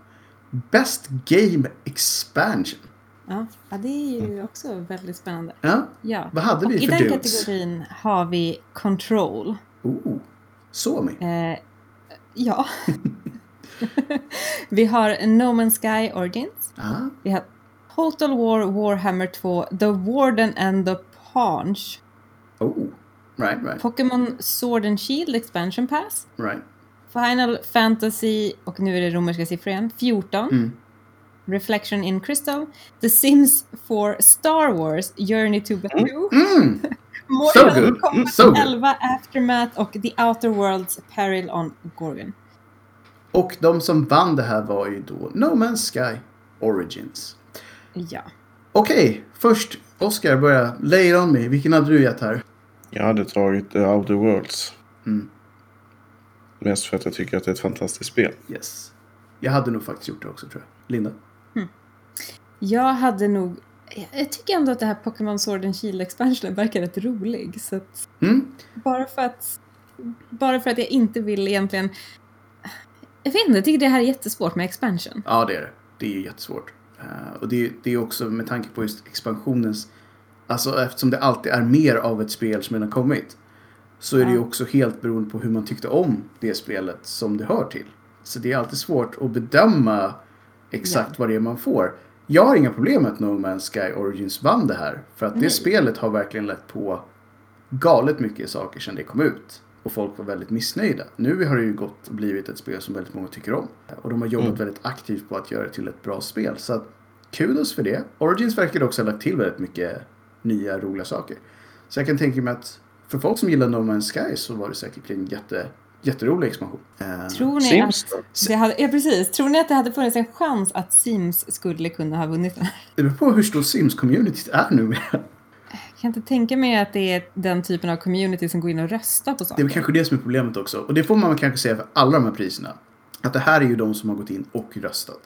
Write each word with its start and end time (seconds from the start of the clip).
Best 0.50 1.08
Game 1.08 1.68
Expansion. 1.84 2.78
Ja, 3.26 3.46
ja 3.70 3.78
det 3.78 3.88
är 3.88 4.26
ju 4.26 4.42
också 4.42 4.74
väldigt 4.88 5.16
spännande. 5.16 5.52
Ja, 5.60 5.86
Ja. 6.02 6.30
vad 6.32 6.44
hade 6.44 6.66
Och 6.66 6.72
vi 6.72 6.76
i 6.84 6.86
för 6.88 6.98
den 6.98 7.02
dudes? 7.08 7.38
kategorin 7.44 7.84
har 7.90 8.24
vi 8.24 8.58
Control. 8.72 9.56
Oh, 9.82 10.16
Suomi. 10.70 11.12
Eh, 11.20 11.58
ja. 12.34 12.66
vi 14.68 14.84
har 14.84 15.26
No 15.26 15.42
Man's 15.52 15.78
Sky 15.80 16.12
Origins. 16.14 16.72
Ah, 16.76 17.08
Vi 17.22 17.30
har 17.30 17.42
Total 17.94 18.30
War 18.38 18.66
Warhammer 18.66 19.26
2, 19.26 19.64
The 19.78 19.86
Warden 19.86 20.52
and 20.56 20.86
the 20.86 20.96
Paunch. 21.32 22.00
Right, 23.40 23.62
right, 23.62 23.80
Pokémon 23.80 24.36
Sword 24.42 24.84
and 24.86 25.00
Shield 25.00 25.36
Expansion 25.36 25.86
Pass. 25.86 26.26
right. 26.36 26.62
Final 27.12 27.58
Fantasy, 27.72 28.52
och 28.64 28.80
nu 28.80 28.96
är 28.96 29.00
det 29.00 29.10
romerska 29.10 29.46
siffror 29.46 29.72
igen, 29.72 29.90
14. 29.98 30.48
Mm. 30.52 30.72
Reflection 31.44 32.04
in 32.04 32.20
Crystal. 32.20 32.66
The 33.00 33.10
Sims 33.10 33.64
4 33.88 34.16
Star 34.20 34.72
Wars 34.72 35.12
Journey 35.16 35.60
to 35.60 35.76
Batuu. 35.76 36.28
Mm. 36.32 36.80
Mortal 37.26 37.74
So 37.74 37.80
good. 37.80 38.00
Kombat 38.00 38.34
So 38.34 38.44
good. 38.44 38.58
11 38.58 38.96
Aftermath 39.00 39.80
och 39.80 39.92
The 39.92 40.22
Outer 40.22 40.48
Worlds 40.48 41.00
Peril 41.14 41.50
on 41.50 41.74
Gorgon. 41.96 42.32
Och 43.32 43.56
de 43.60 43.80
som 43.80 44.04
vann 44.04 44.36
det 44.36 44.42
här 44.42 44.62
var 44.62 44.86
ju 44.86 45.02
då 45.02 45.30
No 45.34 45.54
Man's 45.54 45.92
Sky 45.92 46.18
Origins. 46.60 47.36
Ja. 47.92 48.22
Okej, 48.72 49.24
först 49.38 49.78
Oscar 49.98 50.36
börja. 50.36 50.74
Lay 50.80 51.08
it 51.08 51.16
on 51.16 51.32
me. 51.32 51.48
Vilken 51.48 51.72
hade 51.72 51.86
du 51.90 52.02
gett 52.02 52.20
här? 52.20 52.42
Jag 52.90 53.04
hade 53.04 53.24
tagit 53.24 53.70
The 53.70 53.78
Outer 53.80 54.14
Worlds. 54.14 54.74
Mm. 55.06 55.30
Mest 56.58 56.84
för 56.86 56.96
att 56.96 57.04
jag 57.04 57.14
tycker 57.14 57.36
att 57.36 57.44
det 57.44 57.50
är 57.50 57.52
ett 57.52 57.60
fantastiskt 57.60 58.10
spel. 58.10 58.32
Yes. 58.48 58.92
Jag 59.40 59.52
hade 59.52 59.70
nog 59.70 59.84
faktiskt 59.84 60.08
gjort 60.08 60.22
det 60.22 60.28
också 60.28 60.46
tror 60.48 60.62
jag. 60.62 60.92
Linda? 60.94 61.10
Jag 62.58 62.92
hade 62.92 63.28
nog... 63.28 63.56
Jag 64.12 64.32
tycker 64.32 64.54
ändå 64.56 64.72
att 64.72 64.80
det 64.80 64.86
här 64.86 64.94
Pokémon 64.94 65.38
Sword 65.38 65.64
and 65.64 65.76
Shield 65.76 66.00
expansionen 66.00 66.54
verkar 66.54 66.80
rätt 66.80 66.98
rolig. 66.98 67.60
Så 67.60 67.76
att 67.76 68.08
Mm? 68.20 68.52
bara 68.74 69.04
för 69.06 69.22
att... 69.22 69.60
Bara 70.30 70.60
för 70.60 70.70
att 70.70 70.78
jag 70.78 70.88
inte 70.88 71.20
vill 71.20 71.48
egentligen... 71.48 71.88
Jag 73.22 73.32
vet 73.32 73.46
inte, 73.46 73.58
jag 73.58 73.64
tycker 73.64 73.78
det 73.78 73.88
här 73.88 74.00
är 74.00 74.04
jättesvårt 74.04 74.54
med 74.54 74.64
expansion. 74.64 75.22
Ja, 75.26 75.44
det 75.44 75.56
är 75.56 75.60
det. 75.60 75.70
Det 75.98 76.06
är 76.06 76.10
ju 76.10 76.24
jättesvårt. 76.24 76.72
Eh, 76.98 77.32
och 77.40 77.48
det, 77.48 77.72
det 77.82 77.92
är 77.92 77.96
också 77.96 78.24
med 78.30 78.46
tanke 78.46 78.68
på 78.74 78.82
just 78.82 79.06
expansionens... 79.06 79.88
Alltså 80.50 80.78
eftersom 80.82 81.10
det 81.10 81.18
alltid 81.18 81.52
är 81.52 81.62
mer 81.62 81.96
av 81.96 82.20
ett 82.22 82.30
spel 82.30 82.62
som 82.62 82.74
redan 82.74 82.90
kommit. 82.90 83.36
Så 83.98 84.16
är 84.18 84.24
det 84.24 84.30
ju 84.30 84.36
Ja. 84.36 84.42
också 84.42 84.64
helt 84.64 85.00
beroende 85.02 85.30
på 85.30 85.38
hur 85.38 85.50
man 85.50 85.64
tyckte 85.64 85.88
om 85.88 86.22
det 86.40 86.54
spelet 86.54 86.98
som 87.02 87.36
det 87.36 87.44
hör 87.44 87.64
till. 87.64 87.84
Så 88.22 88.38
det 88.38 88.52
är 88.52 88.56
alltid 88.58 88.78
svårt 88.78 89.16
att 89.20 89.30
bedöma 89.30 90.14
exakt 90.70 91.18
vad 91.18 91.28
det 91.28 91.34
är 91.34 91.40
man 91.40 91.56
får. 91.58 91.94
Jag 92.26 92.44
har 92.46 92.56
inga 92.56 92.70
problem 92.72 93.02
med 93.02 93.12
att 93.12 93.20
No 93.20 93.26
Man's 93.26 93.72
Sky 93.72 93.92
Origins 93.94 94.42
vann 94.42 94.66
det 94.66 94.74
här. 94.74 95.02
För 95.16 95.26
att 95.26 95.34
det 95.34 95.40
Nej. 95.40 95.50
spelet 95.50 95.98
har 95.98 96.10
verkligen 96.10 96.46
lett 96.46 96.66
på 96.68 97.00
galet 97.70 98.20
mycket 98.20 98.50
saker 98.50 98.80
sedan 98.80 98.94
det 98.94 99.02
kom 99.02 99.20
ut. 99.20 99.62
Och 99.82 99.92
folk 99.92 100.12
var 100.18 100.24
väldigt 100.24 100.50
missnöjda. 100.50 101.04
Nu 101.16 101.44
har 101.44 101.56
det 101.56 101.62
ju 101.62 101.72
gått 101.72 102.08
och 102.08 102.14
blivit 102.14 102.48
ett 102.48 102.58
spel 102.58 102.80
som 102.80 102.94
väldigt 102.94 103.14
många 103.14 103.28
tycker 103.28 103.54
om. 103.54 103.68
Och 104.02 104.10
de 104.10 104.22
har 104.22 104.28
jobbat 104.28 104.46
Mm. 104.48 104.58
väldigt 104.58 104.80
aktivt 104.86 105.28
på 105.28 105.36
att 105.36 105.50
göra 105.50 105.62
det 105.62 105.70
till 105.70 105.88
ett 105.88 106.02
bra 106.02 106.20
spel. 106.20 106.54
Så 106.58 106.72
att, 106.72 106.84
kudos 107.30 107.74
för 107.74 107.82
det. 107.82 108.04
Origins 108.18 108.58
verkar 108.58 108.82
också 108.82 109.02
ha 109.02 109.10
lagt 109.10 109.22
till 109.22 109.36
väldigt 109.36 109.58
mycket 109.58 110.02
nya 110.42 110.78
roliga 110.78 111.04
saker. 111.04 111.36
Så 111.88 112.00
jag 112.00 112.06
kan 112.06 112.18
tänka 112.18 112.42
mig 112.42 112.52
att 112.52 112.80
för 113.08 113.18
folk 113.18 113.38
som 113.38 113.50
gillar 113.50 113.68
No 113.68 113.76
Man's 113.76 114.12
Sky 114.28 114.36
så 114.36 114.54
var 114.54 114.68
det 114.68 114.74
säkert 114.74 115.10
en 115.10 115.26
jätte, 115.26 115.66
jätterolig 116.02 116.48
expansion. 116.48 116.80
Eh, 116.98 117.26
Tror 117.26 117.54
ni 117.54 117.60
Sims 117.60 118.04
att... 118.12 118.48
Det 118.48 118.54
hade, 118.54 118.74
ja, 118.78 118.88
precis. 118.88 119.30
Tror 119.30 119.48
ni 119.48 119.60
att 119.60 119.68
det 119.68 119.74
hade 119.74 119.92
funnits 119.92 120.16
en 120.16 120.26
chans 120.32 120.70
att 120.74 120.92
Sims 120.92 121.54
skulle 121.54 121.88
kunna 121.88 122.16
ha 122.16 122.26
vunnit 122.26 122.54
den 122.54 122.64
här? 122.64 122.74
Det 122.94 123.02
beror 123.02 123.14
på 123.14 123.32
hur 123.32 123.42
stor 123.42 123.62
Sims-communityt 123.62 124.48
är 124.52 124.70
nu. 124.70 124.96
Jag 125.72 126.00
kan 126.00 126.08
inte 126.08 126.20
tänka 126.28 126.56
mig 126.56 126.76
att 126.80 126.92
det 126.92 127.12
är 127.12 127.24
den 127.34 127.62
typen 127.62 127.90
av 127.90 127.96
community 127.96 128.48
som 128.48 128.60
går 128.60 128.70
in 128.70 128.78
och 128.78 128.88
röstar 128.90 129.32
på 129.32 129.38
Det 129.38 129.44
är 129.44 129.48
saker. 129.48 129.68
kanske 129.68 129.92
det 129.92 130.04
som 130.04 130.16
är 130.16 130.20
problemet 130.22 130.56
också. 130.56 130.78
Och 130.78 130.94
det 130.94 131.04
får 131.04 131.16
man 131.16 131.36
kanske 131.36 131.58
säga 131.58 131.76
för 131.76 131.86
alla 131.92 132.12
de 132.12 132.24
här 132.24 132.32
priserna. 132.32 132.74
Att 133.22 133.32
det 133.32 133.38
här 133.38 133.60
är 133.60 133.64
ju 133.64 133.76
de 133.76 133.94
som 133.94 134.08
har 134.08 134.16
gått 134.16 134.30
in 134.30 134.44
och 134.52 134.76
röstat. 134.76 135.20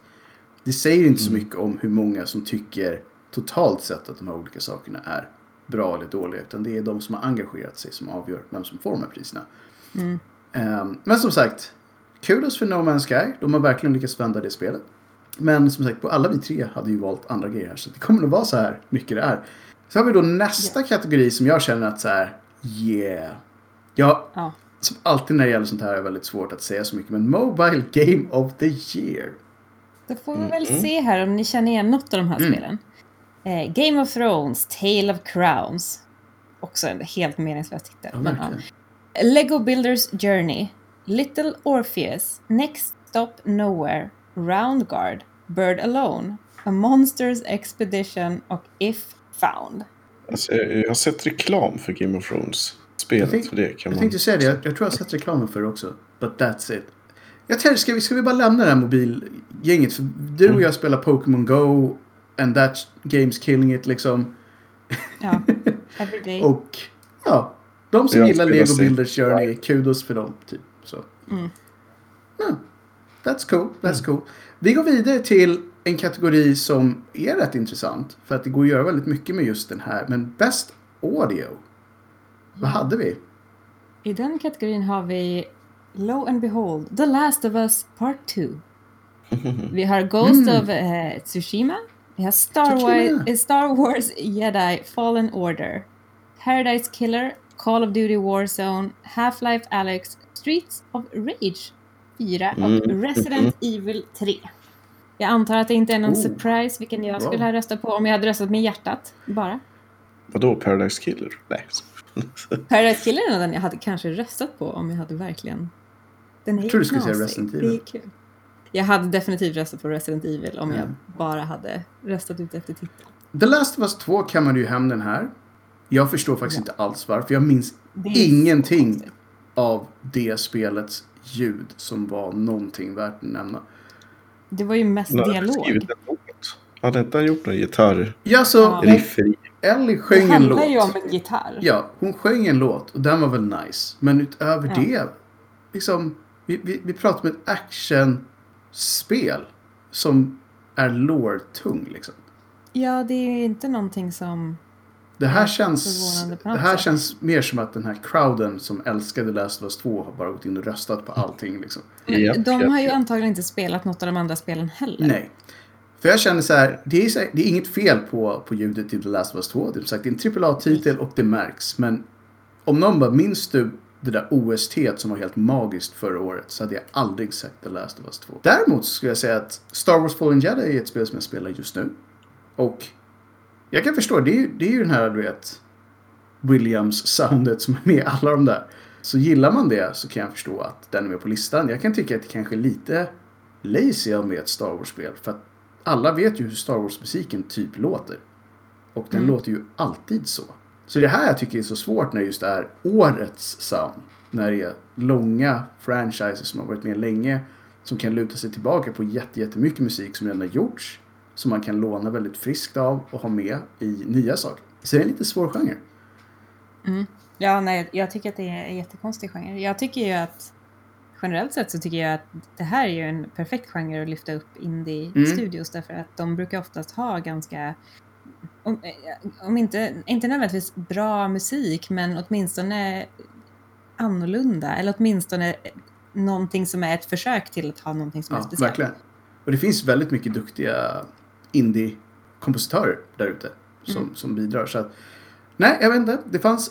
Det 0.64 0.72
säger 0.72 1.06
inte 1.06 1.22
så 1.22 1.32
mycket 1.32 1.54
om 1.56 1.78
hur 1.82 1.88
många 1.88 2.26
som 2.26 2.44
tycker 2.44 3.00
totalt 3.34 3.80
sett 3.80 4.08
att 4.08 4.18
de 4.18 4.28
här 4.28 4.34
olika 4.34 4.60
sakerna 4.60 4.98
är 5.04 5.28
bra 5.66 5.96
eller 5.96 6.06
dåliga. 6.06 6.40
Utan 6.40 6.62
det 6.62 6.78
är 6.78 6.82
de 6.82 7.00
som 7.00 7.14
har 7.14 7.22
engagerat 7.22 7.78
sig 7.78 7.92
som 7.92 8.08
avgör 8.08 8.42
vem 8.50 8.64
som 8.64 8.78
får 8.78 8.90
de 8.90 9.00
här 9.00 9.08
priserna. 9.08 9.40
Mm. 9.94 10.18
Ehm, 10.52 10.98
men 11.04 11.18
som 11.18 11.30
sagt, 11.30 11.72
kudos 12.20 12.58
för 12.58 12.66
No 12.66 12.74
Man's 12.74 13.06
Sky. 13.08 13.32
De 13.40 13.54
har 13.54 13.60
verkligen 13.60 13.92
lyckats 13.92 14.20
vända 14.20 14.40
det 14.40 14.50
spelet. 14.50 14.82
Men 15.38 15.70
som 15.70 15.84
sagt, 15.84 16.00
på 16.00 16.08
alla 16.08 16.28
vi 16.28 16.38
tre 16.38 16.66
hade 16.74 16.90
ju 16.90 16.98
valt 16.98 17.30
andra 17.30 17.48
grejer 17.48 17.68
här. 17.68 17.76
Så 17.76 17.90
det 17.90 17.98
kommer 17.98 18.20
nog 18.20 18.30
vara 18.30 18.44
så 18.44 18.56
här 18.56 18.80
mycket 18.88 19.16
det 19.16 19.22
är. 19.22 19.40
Så 19.88 19.98
har 19.98 20.06
vi 20.06 20.12
då 20.12 20.22
nästa 20.22 20.82
kategori 20.82 21.30
som 21.30 21.46
jag 21.46 21.62
känner 21.62 21.86
att 21.86 22.00
så 22.00 22.08
här, 22.08 22.36
yeah. 22.80 23.32
Ja. 23.94 24.28
som 24.80 24.96
alltid 25.02 25.36
när 25.36 25.44
det 25.44 25.50
gäller 25.50 25.66
sånt 25.66 25.82
här 25.82 25.94
är 25.94 26.02
väldigt 26.02 26.24
svårt 26.24 26.52
att 26.52 26.62
säga 26.62 26.84
så 26.84 26.96
mycket. 26.96 27.10
Men 27.12 27.30
Mobile 27.30 27.82
Game 27.92 28.24
of 28.30 28.52
the 28.58 28.66
Year. 28.66 29.32
Då 30.06 30.14
får 30.14 30.36
vi 30.36 30.46
väl 30.48 30.66
se 30.66 31.00
här 31.00 31.22
om 31.22 31.36
ni 31.36 31.44
känner 31.44 31.72
igen 31.72 31.90
något 31.90 32.14
av 32.14 32.18
de 32.20 32.28
här 32.28 32.36
Mm. 32.38 32.52
spelen. 32.52 32.78
Eh, 33.44 33.72
Game 33.72 34.00
of 34.02 34.12
Thrones, 34.12 34.66
Tale 34.66 35.12
of 35.12 35.18
Crowns. 35.24 36.00
Också 36.60 36.86
en 36.88 37.00
helt 37.00 37.38
meningslös 37.38 37.82
titel. 37.82 38.10
Ja, 38.12 38.18
men, 38.18 38.36
ja. 38.40 39.22
Lego 39.22 39.58
Builders 39.58 40.10
Journey, 40.10 40.68
Little 41.04 41.52
Orpheus, 41.62 42.40
Next 42.46 42.94
Stop 43.08 43.28
Nowhere, 43.44 44.10
Round 44.34 44.88
Guard, 44.88 45.24
Bird 45.46 45.80
Alone, 45.80 46.36
A 46.64 46.70
Monsters 46.70 47.38
Expedition 47.46 48.40
och 48.48 48.64
If 48.78 49.04
Found. 49.32 49.84
Alltså, 50.30 50.52
jag 50.54 50.88
har 50.88 50.94
sett 50.94 51.26
reklam 51.26 51.78
för 51.78 51.92
Game 51.92 52.18
of 52.18 52.28
Thrones. 52.28 52.72
spelet. 52.96 53.30
tänk- 53.30 53.48
för 53.48 53.56
det 53.56 53.68
kan 53.68 53.76
Jag 53.84 53.90
man... 53.90 53.98
tänkte 54.00 54.18
säga 54.18 54.36
det, 54.36 54.44
jag, 54.44 54.54
jag 54.54 54.62
tror 54.62 54.76
jag 54.80 54.86
har 54.86 54.90
sett 54.90 55.14
reklamen 55.14 55.48
för 55.48 55.60
det 55.62 55.68
också. 55.68 55.94
But 56.20 56.38
that's 56.38 56.72
it. 56.78 56.84
Jag 57.46 57.60
tänkte, 57.60 57.80
ska 57.80 57.94
vi, 57.94 58.00
ska 58.00 58.14
vi 58.14 58.22
bara 58.22 58.34
lämna 58.34 58.64
det 58.64 58.70
här 58.70 58.76
mobilgänget? 58.76 59.92
För 59.92 60.02
du 60.18 60.44
Mm. 60.44 60.56
och 60.56 60.62
jag 60.62 60.74
spelar 60.74 60.98
Pokémon 60.98 61.44
Go 61.46 61.96
and 62.38 62.54
that 62.54 62.76
game's 63.02 63.38
killing 63.42 63.72
it 63.74 63.86
liksom. 63.86 64.34
Ja, 65.20 65.42
every 65.98 66.20
day. 66.24 66.42
Och 66.42 66.78
ja, 67.24 67.54
de 67.90 68.08
som 68.08 68.26
gillar 68.26 68.46
Lego 68.46 68.76
Builders 68.78 69.16
Journey, 69.16 69.54
kudos 69.56 70.04
för 70.04 70.14
dem. 70.14 70.34
Typ. 70.46 70.60
Så. 70.84 71.04
Mm. 71.30 71.48
Ja, 72.38 72.56
that's 73.24 73.50
cool, 73.50 73.68
that's 73.80 74.04
cool. 74.04 74.20
Vi 74.58 74.72
går 74.72 74.82
vidare 74.84 75.18
till 75.18 75.62
en 75.84 75.96
kategori 75.96 76.56
som 76.56 77.02
är 77.12 77.36
rätt 77.36 77.54
intressant. 77.54 78.16
För 78.24 78.34
att 78.34 78.44
det 78.44 78.50
går 78.50 78.62
att 78.64 78.70
göra 78.70 78.82
väldigt 78.82 79.06
mycket 79.06 79.34
med 79.36 79.44
just 79.44 79.68
den 79.68 79.80
här. 79.80 80.04
Men 80.08 80.34
Best 80.38 80.74
Audio. 81.02 81.46
Vad 82.54 82.70
hade 82.70 82.96
vi? 82.96 83.16
I 84.02 84.12
den 84.12 84.38
kategorin 84.38 84.82
har 84.82 85.02
vi 85.02 85.44
Lo 85.92 86.26
and 86.26 86.40
Behold, 86.40 86.96
The 86.96 87.06
Last 87.06 87.44
of 87.44 87.54
Us 87.54 87.86
Part 87.98 88.26
2. 88.26 88.40
Vi 89.72 89.84
har 89.84 90.02
Ghost 90.02 90.48
Mm. 90.48 90.62
of 90.62 90.68
eh, 90.68 91.22
Tsushima. 91.22 91.76
Vi 92.16 92.24
har 92.24 92.30
Star. 92.30 92.76
Wars, 92.80 93.28
eh, 93.28 93.34
Star 93.36 93.76
Wars 93.76 94.10
Jedi 94.18 94.82
Fallen 94.94 95.30
Order. 95.32 95.84
Paradise 96.44 96.90
Killer, 96.92 97.34
Call 97.56 97.82
of 97.82 97.88
Duty 97.90 98.16
Warzone, 98.16 98.90
Half-Life 99.02 99.64
Alyx, 99.70 100.18
Streets 100.34 100.82
of 100.92 101.04
Rage 101.12 101.72
4 102.18 102.50
och 102.56 102.58
Mm. 102.64 103.02
Resident 103.02 103.56
Evil 103.60 104.04
3. 104.18 104.36
Jag 105.18 105.28
antar 105.30 105.56
att 105.56 105.68
det 105.68 105.74
inte 105.74 105.92
är 105.94 105.98
någon 105.98 106.10
Oh. 106.12 106.22
surprise 106.22 106.76
vilken 106.78 107.04
jag 107.04 107.22
skulle 107.22 107.44
ha 107.44 107.52
röstat 107.52 107.82
på 107.82 107.88
om 107.88 108.06
jag 108.06 108.12
hade 108.12 108.26
röstat 108.26 108.50
med 108.50 108.62
hjärtat 108.62 109.14
bara. 109.26 109.60
Vadå, 110.26 110.54
Paradise 110.54 111.02
Killer? 111.02 111.28
Nej. 111.48 111.66
Paradise 112.68 113.04
Killer 113.04 113.22
är 113.34 113.38
den 113.38 113.52
jag 113.52 113.60
hade 113.60 113.76
kanske 113.76 114.10
röstat 114.10 114.58
på 114.58 114.70
om 114.70 114.90
jag 114.90 114.96
hade 114.96 115.14
verkligen... 115.14 115.70
Den 116.44 116.58
är 116.58 116.62
Jag 116.62 116.70
tror 116.70 116.78
du 116.80 116.84
skulle 116.84 117.00
säga. 117.02 117.14
Resident 117.14 117.52
Det 117.52 117.58
Evil. 117.58 117.74
är 117.74 117.78
kul. 117.86 118.10
Jag 118.76 118.84
hade 118.84 119.08
definitivt 119.08 119.56
röstat 119.56 119.82
på 119.82 119.88
Resident 119.88 120.24
Evil 120.24 120.58
om 120.58 120.70
jag 120.70 120.78
Mm. 120.80 120.96
bara 121.18 121.40
hade 121.40 121.82
röstat 122.04 122.40
ut 122.40 122.54
efter 122.54 122.72
titel. 122.72 122.88
The 123.40 123.46
Last 123.46 123.78
of 123.78 123.82
Us 123.82 123.98
2 123.98 124.22
kammade 124.22 124.58
ju 124.58 124.66
hem 124.66 124.88
den 124.88 125.00
här. 125.00 125.30
Jag 125.88 126.10
förstår 126.10 126.36
faktiskt 126.36 126.58
inte 126.58 126.72
alls 126.76 127.08
varför. 127.08 127.34
Jag 127.34 127.42
minns 127.42 127.74
Det 127.92 128.08
ingenting 128.08 129.02
så 129.54 129.60
av 129.60 129.86
det 130.02 130.40
spelets 130.40 131.04
ljud 131.22 131.66
som 131.76 132.06
var 132.06 132.32
någonting 132.32 132.94
värt 132.94 133.14
att 133.14 133.22
nämna. 133.22 133.60
Det 134.48 134.64
var 134.64 134.74
ju 134.74 134.84
mest 134.84 135.12
har 135.14 135.32
dialog. 135.32 135.80
låt. 136.06 136.58
Hade 136.82 137.00
inte 137.00 137.18
han 137.18 137.26
gjort 137.26 137.46
någon 137.46 137.54
gitarrriff 137.56 138.14
Ja, 138.22 138.44
så 138.44 138.58
Ja. 138.58 138.82
hon, 138.84 139.34
Ellie 139.60 139.96
Det 139.96 139.98
sjöng 140.02 140.22
en 140.22 140.30
handlar 140.30 140.64
ju 140.64 140.78
om 140.80 140.90
låt. 140.94 141.04
en 141.04 141.10
gitarr. 141.12 141.58
Ja, 141.60 141.90
hon 141.98 142.12
sjöng 142.12 142.46
en 142.46 142.58
låt 142.58 142.90
och 142.90 143.00
den 143.00 143.20
var 143.20 143.28
väl 143.28 143.42
nice. 143.42 143.96
Men 144.00 144.20
utöver 144.20 144.68
Ja. 144.68 144.82
det, 144.82 145.08
liksom, 145.72 146.14
vi, 146.46 146.60
vi, 146.64 146.80
vi 146.84 146.92
pratar 146.92 147.20
om 147.30 147.36
ett 147.36 147.48
actionspel 148.74 149.40
som 149.90 150.40
är 150.76 150.88
lore-tung 150.88 151.88
liksom. 151.92 152.14
Ja, 152.72 153.04
det 153.04 153.14
är 153.14 153.38
ju 153.38 153.44
inte 153.44 153.68
någonting 153.68 154.12
som... 154.12 154.56
Det 155.16 155.26
här 155.26 155.46
känns, 155.46 156.24
det 156.42 156.48
här 156.58 156.76
sätt. 156.76 156.80
känns 156.80 157.20
mer 157.20 157.42
som 157.42 157.58
att 157.58 157.72
den 157.72 157.84
här 157.84 157.98
crowden 158.02 158.60
som 158.60 158.82
älskade 158.86 159.32
Last 159.32 159.62
of 159.62 159.64
Us 159.64 159.76
2 159.76 160.02
har 160.02 160.12
bara 160.12 160.30
gått 160.30 160.44
in 160.44 160.56
och 160.56 160.64
röstat 160.64 161.06
på 161.06 161.12
allting 161.12 161.60
liksom. 161.60 161.82
Japp, 162.06 162.44
de 162.44 162.68
har 162.68 162.80
ju 162.80 162.88
antagligen 162.88 163.28
inte 163.28 163.42
spelat 163.42 163.84
något 163.84 164.02
av 164.02 164.06
de 164.06 164.16
andra 164.16 164.36
spelen 164.36 164.68
heller. 164.68 165.06
Nej. 165.06 165.30
För 166.00 166.08
jag 166.08 166.20
känner 166.20 166.40
så 166.40 166.54
här, 166.54 166.80
det 166.84 167.04
är, 167.04 167.08
så 167.08 167.18
här, 167.18 167.30
det 167.32 167.42
är 167.42 167.48
inget 167.48 167.68
fel 167.68 167.98
på, 167.98 168.42
på 168.46 168.54
ljudet 168.54 168.88
till 168.88 169.02
The 169.02 169.08
Last 169.08 169.30
of 169.30 169.36
Us 169.36 169.48
2. 169.48 169.70
Det 169.70 169.80
är, 169.80 169.84
sagt, 169.84 170.04
det 170.04 170.26
är 170.26 170.36
en 170.36 170.44
AAA-titel 170.44 170.98
och 170.98 171.12
det 171.16 171.22
märks. 171.22 171.78
Men 171.78 172.04
om 172.64 172.80
någon 172.80 173.00
bara, 173.00 173.10
minns 173.10 173.48
du 173.48 173.70
det 174.04 174.10
där 174.10 174.26
OST 174.30 174.78
som 174.96 175.10
var 175.10 175.16
helt 175.18 175.36
magiskt 175.36 175.92
förra 175.94 176.20
året 176.20 176.44
så 176.46 176.64
hade 176.64 176.74
jag 176.74 176.84
aldrig 176.90 177.34
sagt 177.34 177.54
The 177.62 177.68
Last 177.68 177.98
of 178.00 178.06
Us 178.06 178.18
2. 178.18 178.38
Däremot 178.42 178.84
skulle 178.84 179.10
jag 179.10 179.18
säga 179.18 179.36
att 179.36 179.60
Star 179.72 179.98
Wars 180.00 180.14
Fallen 180.14 180.40
Jedi 180.40 180.76
är 180.76 180.80
ett 180.82 180.88
spel 180.88 181.06
som 181.06 181.16
jag 181.16 181.22
spelar 181.22 181.50
just 181.50 181.76
nu. 181.76 181.90
Och 182.56 182.86
jag 183.70 183.84
kan 183.84 183.94
förstå, 183.94 184.20
det 184.20 184.30
är, 184.30 184.40
ju- 184.40 184.52
det 184.58 184.68
är 184.68 184.70
ju 184.72 184.78
den 184.78 184.90
här, 184.90 185.10
du 185.10 185.22
vet, 185.22 185.60
Williams-soundet 186.40 187.58
som 187.58 187.74
är 187.74 187.80
med 187.84 187.96
i 187.96 188.02
alla 188.02 188.30
de 188.30 188.44
där. 188.44 188.66
Så 189.02 189.18
gillar 189.18 189.52
man 189.52 189.68
det 189.68 189.96
så 189.96 190.08
kan 190.08 190.22
jag 190.22 190.32
förstå 190.32 190.60
att 190.60 190.90
den 190.92 191.04
är 191.04 191.08
med 191.08 191.20
på 191.20 191.28
listan. 191.28 191.68
Jag 191.68 191.82
kan 191.82 191.92
tycka 191.94 192.16
att 192.16 192.22
det 192.22 192.28
kanske 192.28 192.54
är 192.54 192.58
lite 192.58 193.08
lazy 193.62 194.16
med 194.22 194.38
ett 194.38 194.48
Star 194.48 194.70
Wars-spel. 194.70 195.12
För 195.22 195.30
att 195.30 195.44
alla 195.84 196.12
vet 196.12 196.40
ju 196.40 196.44
hur 196.44 196.54
Star 196.54 196.78
Wars-musiken 196.78 197.42
typ 197.42 197.78
låter. 197.78 198.18
Och 198.94 199.06
den 199.10 199.22
Mm. 199.22 199.34
låter 199.34 199.50
ju 199.52 199.64
alltid 199.76 200.28
så. 200.28 200.42
Så 200.86 201.00
det 201.00 201.08
här 201.08 201.26
jag 201.26 201.38
tycker 201.38 201.58
är 201.58 201.62
så 201.62 201.76
svårt 201.76 202.12
när 202.12 202.20
det 202.20 202.26
just 202.26 202.42
är 202.42 202.68
årets 202.82 203.60
sound. 203.60 204.02
När 204.30 204.50
det 204.50 204.62
är 204.62 204.74
långa 204.94 205.64
franchises 205.80 206.46
som 206.48 206.60
har 206.60 206.66
varit 206.66 206.82
med 206.84 206.96
länge. 206.98 207.40
Som 207.82 207.98
kan 207.98 208.14
luta 208.14 208.36
sig 208.36 208.50
tillbaka 208.52 208.92
på 208.92 209.04
jätte- 209.04 209.40
jättemycket 209.40 209.78
musik 209.80 210.16
som 210.16 210.26
redan 210.26 210.40
har 210.40 210.48
gjorts. 210.48 211.00
Som 211.34 211.50
man 211.50 211.60
kan 211.60 211.76
låna 211.80 212.10
väldigt 212.10 212.36
friskt 212.36 212.76
av 212.76 213.00
och 213.10 213.20
ha 213.20 213.28
med 213.28 213.58
i 213.78 213.86
nya 214.06 214.36
saker. 214.36 214.62
Så 214.82 214.96
det 214.96 215.00
är 215.00 215.04
en 215.04 215.08
lite 215.10 215.24
svår 215.24 215.48
genre. 215.48 215.76
Ja, 217.38 217.60
nej, 217.60 217.88
jag 217.92 218.10
tycker 218.10 218.28
att 218.28 218.36
det 218.36 218.48
är 218.48 218.64
en 218.64 218.76
jättekonstig 218.76 219.30
genre. 219.30 219.60
Jag 219.60 219.78
tycker 219.78 220.00
ju 220.00 220.12
att 220.12 220.52
generellt 221.22 221.52
sett 221.52 221.70
så 221.70 221.78
tycker 221.78 221.96
jag 221.96 222.14
att 222.14 222.26
det 222.56 222.64
här 222.64 222.84
är 222.88 222.92
ju 222.92 223.00
en 223.02 223.30
perfekt 223.36 223.70
genre 223.70 224.02
att 224.02 224.08
lyfta 224.08 224.32
upp 224.34 224.46
indie-studios 224.60 225.70
därför 225.70 225.94
att 225.94 226.16
de 226.16 226.36
brukar 226.36 226.60
oftast 226.60 226.90
ha 226.90 227.18
ganska, 227.18 227.74
om, 228.62 228.80
eh, 228.82 229.46
om 229.46 229.56
inte, 229.56 230.02
inte 230.06 230.28
nödvändigtvis 230.28 230.74
bra 230.74 231.28
musik, 231.28 231.90
men 231.90 232.24
åtminstone 232.28 233.06
annorlunda 233.96 234.76
eller 234.76 234.94
åtminstone 234.98 235.54
någonting 236.12 236.66
som 236.66 236.84
är 236.84 236.94
ett 236.94 237.04
försök 237.04 237.50
till 237.50 237.68
att 237.68 237.80
ha 237.80 237.92
någonting 237.92 238.22
som 238.22 238.36
är 238.36 238.40
Ja, 238.40 238.42
speciellt. 238.44 238.70
verkligen. 238.70 238.92
Och 239.44 239.52
det 239.52 239.58
finns 239.58 239.84
väldigt 239.84 240.10
mycket 240.10 240.34
duktiga 240.34 241.04
indie-kompositörer 241.52 242.98
där 243.16 243.26
ute 243.26 243.48
som, 243.82 244.02
Mm. 244.02 244.14
som 244.14 244.34
bidrar. 244.34 244.66
Så 244.66 244.78
att, 244.78 244.90
nej, 245.56 245.78
jag 245.80 245.90
vet 245.90 245.96
inte. 245.98 246.18
Det 246.30 246.38
fanns... 246.38 246.70